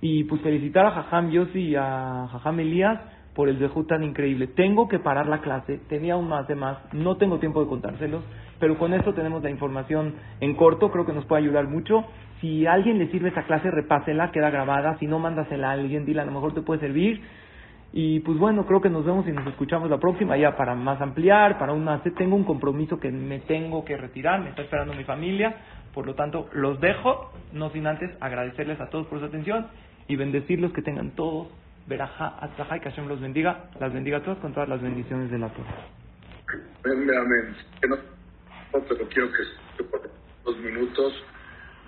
Y 0.00 0.24
pues 0.24 0.42
felicitar 0.42 0.86
a 0.86 0.90
Jajam 0.90 1.30
Yossi 1.30 1.60
y 1.60 1.76
a 1.76 2.28
Jajam 2.30 2.60
Elías 2.60 3.00
por 3.36 3.50
el 3.50 3.58
dejud 3.58 3.86
tan 3.86 4.02
increíble. 4.02 4.46
Tengo 4.46 4.88
que 4.88 4.98
parar 4.98 5.26
la 5.26 5.42
clase, 5.42 5.78
tenía 5.90 6.16
un 6.16 6.26
más 6.26 6.48
de 6.48 6.54
más, 6.54 6.78
no 6.94 7.18
tengo 7.18 7.38
tiempo 7.38 7.60
de 7.60 7.68
contárselos, 7.68 8.24
pero 8.58 8.78
con 8.78 8.94
esto 8.94 9.12
tenemos 9.12 9.42
la 9.42 9.50
información 9.50 10.14
en 10.40 10.54
corto, 10.54 10.90
creo 10.90 11.04
que 11.04 11.12
nos 11.12 11.26
puede 11.26 11.42
ayudar 11.42 11.68
mucho. 11.68 12.06
Si 12.40 12.66
a 12.66 12.72
alguien 12.72 12.98
le 12.98 13.08
sirve 13.10 13.28
esa 13.28 13.42
clase, 13.42 13.70
repásela, 13.70 14.32
queda 14.32 14.48
grabada, 14.48 14.98
si 14.98 15.06
no, 15.06 15.18
mándasela 15.18 15.68
a 15.68 15.72
alguien, 15.72 16.06
dile 16.06 16.22
a 16.22 16.24
lo 16.24 16.32
mejor 16.32 16.54
te 16.54 16.62
puede 16.62 16.80
servir. 16.80 17.20
Y 17.92 18.20
pues 18.20 18.38
bueno, 18.38 18.64
creo 18.64 18.80
que 18.80 18.88
nos 18.88 19.04
vemos 19.04 19.28
y 19.28 19.32
nos 19.32 19.46
escuchamos 19.46 19.90
la 19.90 19.98
próxima 19.98 20.38
ya 20.38 20.56
para 20.56 20.74
más 20.74 21.00
ampliar, 21.02 21.58
para 21.58 21.74
una... 21.74 22.02
Tengo 22.02 22.36
un 22.36 22.44
compromiso 22.44 22.98
que 22.98 23.10
me 23.10 23.40
tengo 23.40 23.84
que 23.84 23.98
retirar, 23.98 24.40
me 24.40 24.48
está 24.48 24.62
esperando 24.62 24.94
mi 24.94 25.04
familia, 25.04 25.56
por 25.92 26.06
lo 26.06 26.14
tanto 26.14 26.48
los 26.54 26.80
dejo, 26.80 27.32
no 27.52 27.68
sin 27.68 27.86
antes 27.86 28.10
agradecerles 28.18 28.80
a 28.80 28.88
todos 28.88 29.06
por 29.08 29.20
su 29.20 29.26
atención 29.26 29.66
y 30.08 30.16
bendecirlos 30.16 30.72
que 30.72 30.80
tengan 30.80 31.10
todos 31.10 31.48
verajá, 31.86 32.36
atzajá 32.40 32.76
y 32.76 32.80
que 32.80 32.90
Hashem 32.90 33.08
los 33.08 33.20
bendiga, 33.20 33.70
las 33.78 33.92
bendiga 33.92 34.18
a 34.18 34.22
todos 34.22 34.38
con 34.38 34.52
todas 34.52 34.68
las 34.68 34.82
bendiciones 34.82 35.30
de 35.30 35.38
la 35.38 35.48
Torah. 35.48 35.86
Amén. 36.84 37.56
Pero 37.80 39.08
quiero 39.08 39.28
que 39.32 39.84
por 39.84 40.10
dos 40.44 40.58
minutos 40.58 41.12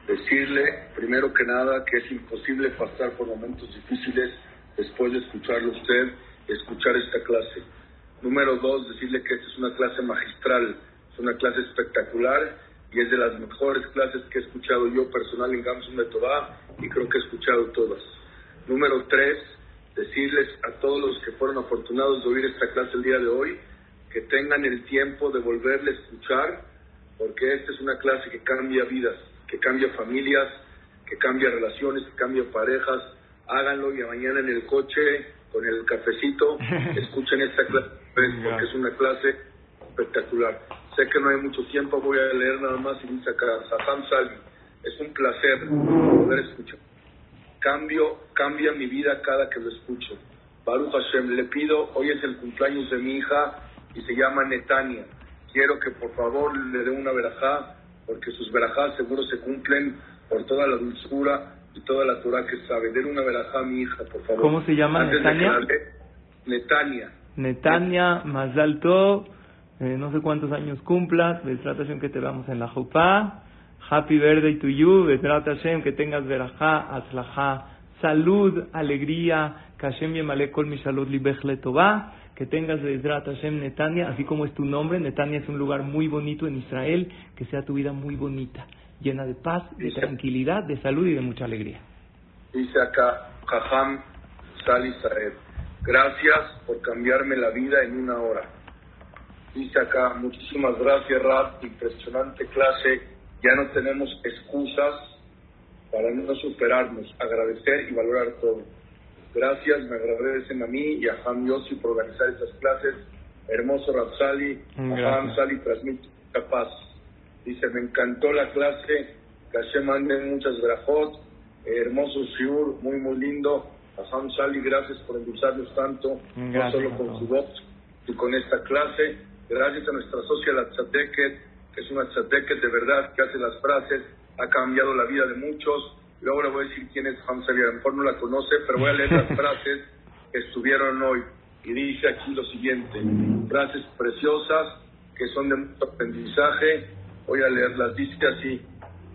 decirle, 0.07 0.89
primero 0.97 1.33
que 1.33 1.45
nada, 1.45 1.85
que 1.85 1.99
es 1.99 2.11
imposible 2.13 2.71
pasar 2.71 3.11
por 3.13 3.27
momentos 3.27 3.73
difíciles 3.75 4.35
después 4.77 5.13
de 5.13 5.19
escucharlo 5.19 5.73
usted, 5.73 6.13
escuchar 6.49 6.97
esta 6.97 7.23
clase. 7.25 7.63
Número 8.23 8.57
dos, 8.57 8.89
decirle 8.89 9.23
que 9.23 9.35
esta 9.35 9.47
es 9.47 9.59
una 9.59 9.75
clase 9.77 10.03
magistral, 10.03 10.77
es 11.13 11.19
una 11.19 11.37
clase 11.37 11.61
espectacular 11.61 12.57
y 12.91 13.01
es 13.01 13.11
de 13.11 13.19
las 13.19 13.39
mejores 13.39 13.87
clases 13.89 14.23
que 14.31 14.39
he 14.39 14.43
escuchado 14.43 14.89
yo 14.89 15.11
personal 15.11 15.53
en 15.53 15.63
Gamsun 15.63 15.97
de 15.97 16.05
Tobá 16.07 16.57
y 16.79 16.89
creo 16.89 17.09
que 17.09 17.19
he 17.19 17.21
escuchado 17.21 17.67
todas. 17.73 18.03
Número 18.67 19.05
tres, 19.09 19.39
decirles 19.99 20.49
a 20.63 20.81
todos 20.81 21.01
los 21.01 21.25
que 21.25 21.33
fueron 21.33 21.59
afortunados 21.59 22.23
de 22.23 22.31
oír 22.31 22.45
esta 22.47 22.71
clase 22.73 22.93
el 22.95 23.03
día 23.03 23.19
de 23.19 23.27
hoy, 23.27 23.59
que 24.13 24.21
tengan 24.23 24.65
el 24.65 24.85
tiempo 24.85 25.31
de 25.31 25.41
volverle 25.41 25.91
a 25.91 25.95
escuchar, 25.95 26.65
porque 27.19 27.55
esta 27.55 27.73
es 27.73 27.81
una 27.81 27.99
clase 27.99 28.31
que 28.31 28.39
cambia 28.45 28.85
vidas, 28.85 29.17
que 29.49 29.59
cambia 29.59 29.91
familias, 29.95 30.49
que 31.05 31.19
cambia 31.19 31.51
relaciones, 31.51 32.05
que 32.05 32.17
cambia 32.17 32.45
parejas. 32.53 33.03
Háganlo 33.49 33.93
y 33.95 34.05
mañana 34.05 34.41
en 34.41 34.49
el 34.51 34.67
coche, 34.67 35.27
con 35.53 35.67
el 35.67 35.85
cafecito, 35.85 36.59
escuchen 36.97 37.41
esta 37.43 37.67
clase, 37.67 37.91
porque 38.15 38.65
es 38.65 38.75
una 38.75 38.91
clase 38.97 39.37
espectacular. 39.89 40.61
Sé 40.95 41.09
que 41.09 41.21
no 41.21 41.31
hay 41.31 41.39
mucho 41.39 41.65
tiempo, 41.67 42.01
voy 42.01 42.19
a 42.19 42.33
leer 42.35 42.61
nada 42.61 42.77
más 42.77 43.03
y 43.03 43.09
dice 43.09 43.31
acá, 43.31 43.47
Saham 43.69 44.09
Salvi. 44.09 44.37
Es 44.85 45.01
un 45.01 45.13
placer 45.13 45.69
poder 45.69 46.39
escuchar. 46.41 46.88
Cambio, 47.61 48.19
cambia 48.35 48.73
mi 48.73 48.87
vida 48.87 49.21
cada 49.23 49.49
que 49.51 49.61
lo 49.61 49.69
escucho. 49.69 50.17
Baruch 50.65 50.93
Hashem, 50.93 51.31
le 51.31 51.45
pido, 51.45 51.91
hoy 51.95 52.11
es 52.11 52.23
el 52.23 52.37
cumpleaños 52.37 52.91
de 52.91 52.99
mi 52.99 53.17
hija 53.17 53.57
y 53.95 54.03
se 54.03 54.15
llama 54.15 54.45
Netania. 54.45 55.05
Quiero 55.53 55.79
que 55.81 55.91
por 55.93 56.15
favor 56.15 56.57
le 56.57 56.79
dé 56.85 56.91
una 56.91 57.11
verajá, 57.13 57.75
porque 58.07 58.31
sus 58.33 58.53
verajás 58.53 58.97
seguro 58.97 59.23
se 59.25 59.41
cumplen 59.41 59.97
por 60.29 60.45
toda 60.45 60.67
la 60.67 60.77
dulzura 60.77 61.55
y 61.75 61.81
toda 61.81 62.05
la 62.05 62.21
Torah 62.23 62.47
que 62.47 62.59
sabe. 62.67 62.93
Den 62.93 63.07
una 63.07 63.23
verajá 63.23 63.61
a 63.61 63.63
mi 63.63 63.83
hija, 63.83 64.05
por 64.13 64.23
favor. 64.23 64.43
¿Cómo 64.43 64.63
se 64.63 64.77
llama 64.77 65.05
Netania? 65.05 65.59
Netania. 66.47 67.13
Netania, 67.37 68.23
más 68.25 68.57
alto, 68.57 69.27
eh, 69.81 69.97
no 69.99 70.13
sé 70.13 70.21
cuántos 70.21 70.51
años 70.53 70.81
cumplas, 70.83 71.43
Hashem 71.43 72.01
que 72.01 72.09
te 72.09 72.19
veamos 72.19 72.49
en 72.49 72.59
la 72.59 72.69
Jupá. 72.69 73.45
Happy 73.91 74.19
birthday 74.19 74.59
to 74.59 74.69
you, 74.69 75.07
Bezrat 75.07 75.47
Hashem, 75.47 75.83
que 75.83 75.93
tengas 75.93 76.27
verajá, 76.27 76.95
atzlajá, 76.95 77.69
salud, 78.03 78.69
alegría, 78.75 79.73
Kashem 79.79 80.13
Yemale 80.13 80.51
Kol 80.51 80.67
Mishalot 80.67 81.09
Libech 81.09 81.43
Letová, 81.43 82.13
que 82.37 82.45
tengas 82.45 82.83
Bezrat 82.83 83.25
Hashem 83.25 83.61
Netania, 83.61 84.11
así 84.11 84.25
como 84.25 84.45
es 84.45 84.53
tu 84.53 84.67
nombre, 84.67 85.01
Netania 85.01 85.39
es 85.39 85.49
un 85.49 85.57
lugar 85.57 85.85
muy 85.85 86.07
bonito 86.07 86.47
en 86.47 86.59
Israel, 86.59 87.11
que 87.35 87.47
sea 87.47 87.63
tu 87.63 87.73
vida 87.73 87.95
muy 87.95 88.15
bonita, 88.15 88.67
llena 89.01 89.25
de 89.25 89.35
paz, 89.35 89.63
de 89.79 89.91
tranquilidad, 89.93 90.65
de 90.65 90.77
salud 90.83 91.07
y 91.07 91.15
de 91.15 91.23
mucha 91.23 91.47
alegría. 91.47 91.81
Dice 92.53 92.79
acá, 92.83 93.31
Jajam 93.47 94.03
Sal 94.67 94.85
Israel, 94.85 95.33
gracias 95.81 96.61
por 96.67 96.79
cambiarme 96.83 97.37
la 97.37 97.49
vida 97.51 97.83
en 97.85 98.03
una 98.03 98.19
hora. 98.19 98.43
Dice 99.55 99.81
acá, 99.81 100.13
muchísimas 100.13 100.79
gracias 100.79 101.23
Rab, 101.23 101.65
impresionante 101.65 102.45
clase 102.49 103.17
ya 103.43 103.55
no 103.55 103.71
tenemos 103.71 104.09
excusas 104.25 104.95
para 105.91 106.11
no 106.11 106.35
superarnos, 106.37 107.15
agradecer 107.19 107.89
y 107.91 107.95
valorar 107.95 108.33
todo. 108.41 108.63
Gracias, 109.35 109.81
me 109.89 109.97
agradecen 109.97 110.63
a 110.63 110.67
mí 110.67 110.99
y 111.01 111.09
a 111.09 111.17
Ham 111.25 111.47
Yossi 111.47 111.77
por 111.77 111.93
organizar 111.93 112.29
estas 112.31 112.51
clases. 112.61 112.95
Hermoso 113.49 113.93
Rapsali, 113.93 114.61
Ham 114.77 115.35
Sali 115.35 115.59
transmite 115.61 116.09
capaz. 116.33 116.69
Dice, 117.45 117.67
me 117.69 117.81
encantó 117.81 118.33
la 118.33 118.51
clase, 118.53 119.15
que 119.53 119.81
mande 119.81 120.19
muchas 120.25 120.61
grajot, 120.61 121.21
hermoso 121.65 122.25
Shiur, 122.37 122.83
muy 122.83 122.99
muy 122.99 123.17
lindo. 123.19 123.71
A 123.97 124.17
Ham 124.17 124.31
Sali, 124.33 124.61
gracias 124.61 124.99
por 125.07 125.17
endulzarnos 125.17 125.75
tanto, 125.75 126.21
no 126.37 126.71
solo 126.71 126.97
con 126.97 127.19
su 127.19 127.27
voz 127.27 127.47
y 128.07 128.13
con 128.15 128.35
esta 128.35 128.63
clase. 128.63 129.19
Gracias 129.49 129.89
a 129.89 129.93
nuestra 129.93 130.21
socia 130.23 130.53
la 130.53 130.71
Tzateket, 130.71 131.41
es 131.79 131.91
una 131.91 132.09
que 132.09 132.55
de 132.55 132.69
verdad 132.69 133.15
que 133.15 133.23
hace 133.23 133.39
las 133.39 133.61
frases, 133.61 134.03
ha 134.39 134.49
cambiado 134.49 134.95
la 134.95 135.05
vida 135.05 135.27
de 135.27 135.35
muchos. 135.35 135.97
Luego 136.21 136.43
le 136.43 136.49
voy 136.51 136.67
a 136.67 136.69
decir 136.69 136.89
quién 136.93 137.07
es 137.07 137.17
Hamza 137.27 137.53
a 137.53 137.55
lo 137.55 137.73
mejor 137.75 137.95
no 137.95 138.03
la 138.03 138.17
conoce, 138.19 138.55
pero 138.67 138.79
voy 138.79 138.91
a 138.91 138.93
leer 138.95 139.13
las 139.13 139.29
frases 139.37 139.85
que 140.33 140.39
estuvieron 140.39 141.03
hoy. 141.03 141.23
Y 141.65 141.73
dice 141.73 142.09
aquí 142.09 142.35
lo 142.35 142.45
siguiente, 142.47 143.01
frases 143.49 143.85
preciosas 143.97 144.79
que 145.17 145.27
son 145.29 145.49
de 145.49 145.57
mucho 145.57 145.85
aprendizaje. 145.85 146.91
Voy 147.27 147.43
a 147.43 147.49
leerlas, 147.49 147.95
dice 147.95 148.27
así, 148.27 148.61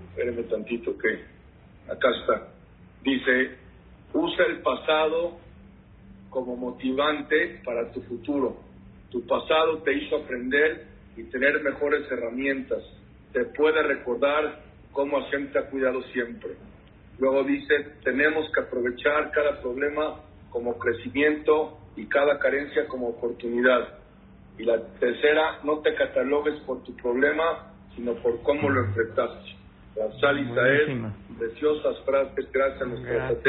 espérenme 0.09 0.43
tantito 0.43 0.97
que 0.97 1.24
acá 1.91 2.09
está. 2.22 2.47
Dice, 3.03 3.57
usa 4.14 4.45
el 4.45 4.59
pasado 4.59 5.38
como 6.30 6.55
motivante 6.55 7.61
para 7.66 7.91
tu 7.91 8.01
futuro. 8.03 8.57
Tu 9.09 9.26
pasado 9.26 9.80
te 9.80 9.93
hizo 9.93 10.18
aprender 10.18 10.93
y 11.16 11.24
tener 11.24 11.61
mejores 11.64 12.09
herramientas. 12.11 12.84
Te 13.32 13.45
puede 13.45 13.82
recordar 13.84 14.61
cómo 14.91 15.22
Hashem 15.22 15.51
te 15.51 15.59
ha 15.59 15.70
cuidado 15.70 16.01
siempre. 16.14 16.51
Luego 17.20 17.43
dice, 17.43 17.74
tenemos 18.03 18.51
que 18.53 18.61
aprovechar 18.61 19.32
cada 19.32 19.61
problema 19.61 20.22
como 20.49 20.78
crecimiento 20.78 21.78
y 21.95 22.05
cada 22.07 22.39
carencia 22.39 22.88
como 22.88 23.07
oportunidad. 23.09 23.99
Y 24.57 24.64
la 24.64 24.80
tercera, 24.99 25.59
no 25.64 25.80
te 25.80 25.95
catalogues 25.95 26.59
por 26.61 26.84
tu 26.84 26.95
problema, 26.97 27.74
sino 27.95 28.14
por 28.16 28.41
cómo 28.43 28.70
lo 28.70 28.86
enfrentaste. 28.86 29.51
La 29.95 30.11
sal 30.20 30.39
Isael, 30.39 31.05
preciosas 31.38 31.99
frases, 32.03 32.51
gracias 32.51 32.82
a 32.82 32.86
nuestro 32.86 33.41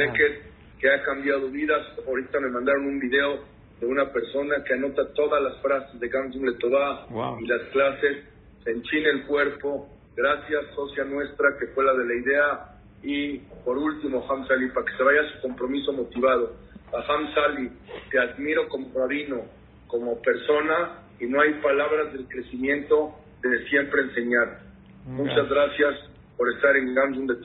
que 0.78 0.90
ha 0.90 1.02
cambiado 1.02 1.50
vidas. 1.50 1.82
Ahorita 2.06 2.40
me 2.40 2.50
mandaron 2.50 2.86
un 2.86 3.00
video 3.00 3.53
de 3.84 3.90
una 3.90 4.10
persona 4.10 4.64
que 4.64 4.72
anota 4.72 5.12
todas 5.12 5.42
las 5.42 5.60
frases 5.60 6.00
de 6.00 6.08
Gamsum 6.08 6.44
Letová 6.44 7.06
y 7.38 7.46
las 7.46 7.60
clases, 7.68 8.24
se 8.62 8.70
enchina 8.70 9.10
el 9.10 9.26
cuerpo. 9.26 9.88
Gracias, 10.16 10.64
socia 10.74 11.04
nuestra, 11.04 11.50
que 11.58 11.66
fue 11.74 11.84
la 11.84 11.92
de 11.92 12.06
la 12.06 12.14
idea. 12.14 12.70
Y 13.02 13.38
por 13.64 13.76
último, 13.76 14.26
Hamzali, 14.26 14.70
para 14.70 14.86
que 14.86 14.96
se 14.96 15.02
vaya 15.02 15.20
su 15.34 15.42
compromiso 15.42 15.92
motivado. 15.92 16.56
A 16.94 17.12
Hamzali, 17.12 17.70
te 18.10 18.18
admiro 18.18 18.68
como 18.68 18.88
rabino, 18.98 19.42
como 19.86 20.20
persona, 20.22 21.02
y 21.20 21.26
no 21.26 21.40
hay 21.42 21.52
palabras 21.54 22.12
del 22.14 22.26
crecimiento 22.26 23.14
de 23.42 23.68
siempre 23.68 24.00
enseñar. 24.02 24.60
Muchas 25.04 25.46
gracias 25.46 25.94
por 26.38 26.50
estar 26.54 26.74
en 26.74 26.94
Gamsum 26.94 27.26
de 27.26 27.36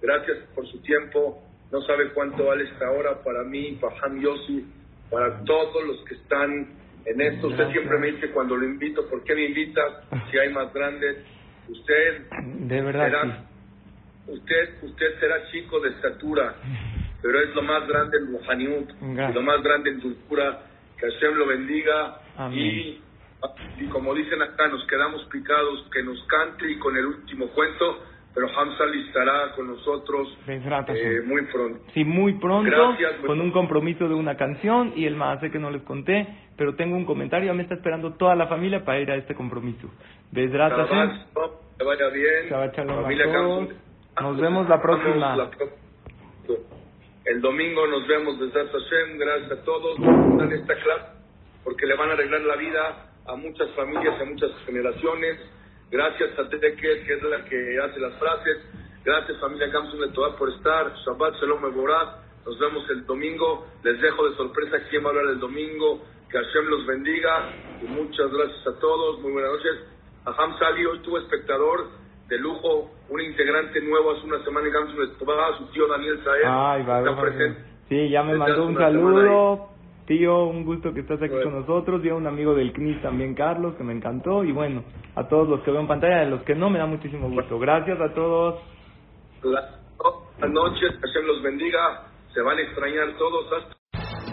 Gracias 0.00 0.38
por 0.54 0.68
su 0.68 0.80
tiempo. 0.82 1.42
No 1.72 1.80
sabe 1.82 2.12
cuánto 2.12 2.44
vale 2.44 2.64
esta 2.64 2.88
hora 2.92 3.20
para 3.24 3.42
mí, 3.42 3.76
para 3.80 3.96
Ham 4.02 4.20
Yossi 4.20 4.64
para 5.10 5.44
todos 5.44 5.84
los 5.86 6.04
que 6.04 6.14
están 6.14 6.68
en 7.04 7.20
esto. 7.20 7.48
Usted 7.48 7.70
siempre 7.70 7.98
me 7.98 8.12
dice 8.12 8.30
cuando 8.30 8.56
lo 8.56 8.64
invito, 8.64 9.08
¿por 9.08 9.22
qué 9.24 9.34
me 9.34 9.46
invita 9.46 10.04
si 10.30 10.38
hay 10.38 10.52
más 10.52 10.72
grandes? 10.72 11.18
Usted 11.68 12.28
de 12.30 12.80
verdad 12.82 13.06
será, 13.06 13.44
usted 14.26 14.82
usted 14.82 15.20
será 15.20 15.50
chico 15.50 15.80
de 15.80 15.90
estatura, 15.90 16.54
pero 17.22 17.40
es 17.40 17.54
lo 17.54 17.62
más 17.62 17.86
grande 17.88 18.18
en 18.18 18.32
Muhaniut, 18.32 18.90
lo 19.34 19.42
más 19.42 19.62
grande 19.62 19.90
en 19.90 20.00
dulzura. 20.00 20.66
Que 20.98 21.10
Hashem 21.10 21.34
lo 21.34 21.46
bendiga. 21.46 22.20
Y 22.52 23.00
y 23.78 23.86
como 23.86 24.14
dicen 24.14 24.40
acá, 24.42 24.68
nos 24.68 24.86
quedamos 24.86 25.24
picados, 25.26 25.86
que 25.92 26.02
nos 26.02 26.22
cante 26.24 26.70
y 26.70 26.78
con 26.78 26.96
el 26.96 27.06
último 27.06 27.48
cuento 27.48 28.02
pero 28.34 28.48
Hamza 28.48 28.84
estará 29.06 29.52
con 29.54 29.68
nosotros 29.68 30.36
eh, 30.46 31.22
muy 31.24 31.42
pronto. 31.46 31.80
Sí, 31.94 32.04
muy 32.04 32.34
pronto, 32.34 32.96
con 33.26 33.40
un 33.40 33.50
compromiso 33.52 34.08
de 34.08 34.14
una 34.14 34.36
canción 34.36 34.92
y 34.96 35.06
el 35.06 35.14
más 35.14 35.40
que 35.40 35.58
no 35.58 35.70
les 35.70 35.82
conté, 35.82 36.26
pero 36.56 36.74
tengo 36.74 36.96
un 36.96 37.04
comentario, 37.04 37.54
me 37.54 37.62
está 37.62 37.74
esperando 37.74 38.14
toda 38.14 38.34
la 38.34 38.48
familia 38.48 38.84
para 38.84 39.00
ir 39.00 39.10
a 39.10 39.16
este 39.16 39.34
compromiso. 39.34 39.88
Besrat 40.32 40.72
Que 41.78 41.84
vaya 41.84 42.08
bien. 42.10 42.48
Nos 44.20 44.40
vemos 44.40 44.68
la 44.68 44.80
próxima. 44.80 45.50
El 47.24 47.40
domingo 47.40 47.86
nos 47.86 48.06
vemos 48.06 48.38
desde 48.38 48.66
Hashem. 48.66 49.18
Gracias 49.18 49.52
a 49.52 49.64
todos 49.64 49.98
en 49.98 50.52
esta 50.52 50.74
clase 50.74 51.14
porque 51.64 51.86
le 51.86 51.96
van 51.96 52.10
a 52.10 52.12
arreglar 52.12 52.42
la 52.42 52.56
vida 52.56 53.10
a 53.26 53.36
muchas 53.36 53.70
familias, 53.70 54.20
a 54.20 54.24
muchas 54.24 54.50
generaciones. 54.66 55.40
Gracias 55.90 56.38
a 56.38 56.48
Tete, 56.48 56.74
que 56.76 56.92
es 56.92 57.22
la 57.22 57.44
que 57.44 57.78
hace 57.78 58.00
las 58.00 58.14
frases. 58.14 58.58
Gracias 59.04 59.38
familia 59.38 59.68
Gamsun 59.68 60.00
de 60.00 60.08
por 60.08 60.50
estar. 60.50 60.92
Shabbat 61.04 61.34
Shalom 61.34 61.62
Mevorah. 61.62 62.22
Nos 62.46 62.58
vemos 62.58 62.88
el 62.90 63.06
domingo. 63.06 63.66
Les 63.82 64.00
dejo 64.00 64.28
de 64.28 64.36
sorpresa 64.36 64.78
quién 64.90 65.04
va 65.04 65.08
a 65.08 65.10
hablar 65.10 65.26
el 65.26 65.40
domingo. 65.40 66.02
Que 66.30 66.38
Hashem 66.38 66.66
los 66.66 66.86
bendiga. 66.86 67.52
Y 67.82 67.84
muchas 67.86 68.32
gracias 68.32 68.66
a 68.66 68.80
todos. 68.80 69.20
Muy 69.20 69.32
buenas 69.32 69.52
noches. 69.52 69.94
Aham 70.24 70.58
Sali, 70.58 70.86
hoy 70.86 70.98
tuvo 71.00 71.18
espectador 71.18 71.88
de 72.28 72.38
lujo, 72.38 72.90
un 73.10 73.20
integrante 73.20 73.80
nuevo 73.82 74.12
hace 74.12 74.26
una 74.26 74.42
semana 74.42 74.66
en 74.68 74.96
su 74.96 75.58
su 75.58 75.72
tío 75.72 75.86
Daniel 75.86 76.18
Saez. 76.24 76.44
Ay, 76.46 76.82
va, 76.82 76.98
está 77.00 77.20
presente. 77.20 77.60
Sí, 77.88 78.08
ya 78.08 78.22
me 78.22 78.34
mandó 78.34 78.64
un 78.64 78.74
saludo. 78.74 79.73
Tío, 80.06 80.44
un 80.44 80.64
gusto 80.64 80.92
que 80.92 81.00
estás 81.00 81.20
aquí 81.22 81.34
con 81.42 81.60
nosotros. 81.60 82.04
Y 82.04 82.10
a 82.10 82.14
un 82.14 82.26
amigo 82.26 82.54
del 82.54 82.72
CNIS 82.72 83.00
también, 83.02 83.34
Carlos, 83.34 83.74
que 83.76 83.84
me 83.84 83.94
encantó. 83.94 84.44
Y 84.44 84.52
bueno, 84.52 84.84
a 85.14 85.26
todos 85.28 85.48
los 85.48 85.60
que 85.62 85.70
veo 85.70 85.80
en 85.80 85.88
pantalla, 85.88 86.22
a 86.22 86.26
los 86.26 86.42
que 86.42 86.54
no, 86.54 86.68
me 86.70 86.78
da 86.78 86.86
muchísimo 86.86 87.28
gusto. 87.30 87.58
Gracias 87.58 88.00
a 88.00 88.12
todos. 88.12 88.60
Buenas 89.42 90.50
noches, 90.52 90.90
Hashem 91.00 91.26
los 91.26 91.42
bendiga. 91.42 92.08
Se 92.32 92.40
van 92.42 92.58
a 92.58 92.62
extrañar 92.62 93.16
todos 93.16 93.52
hasta 93.52 93.83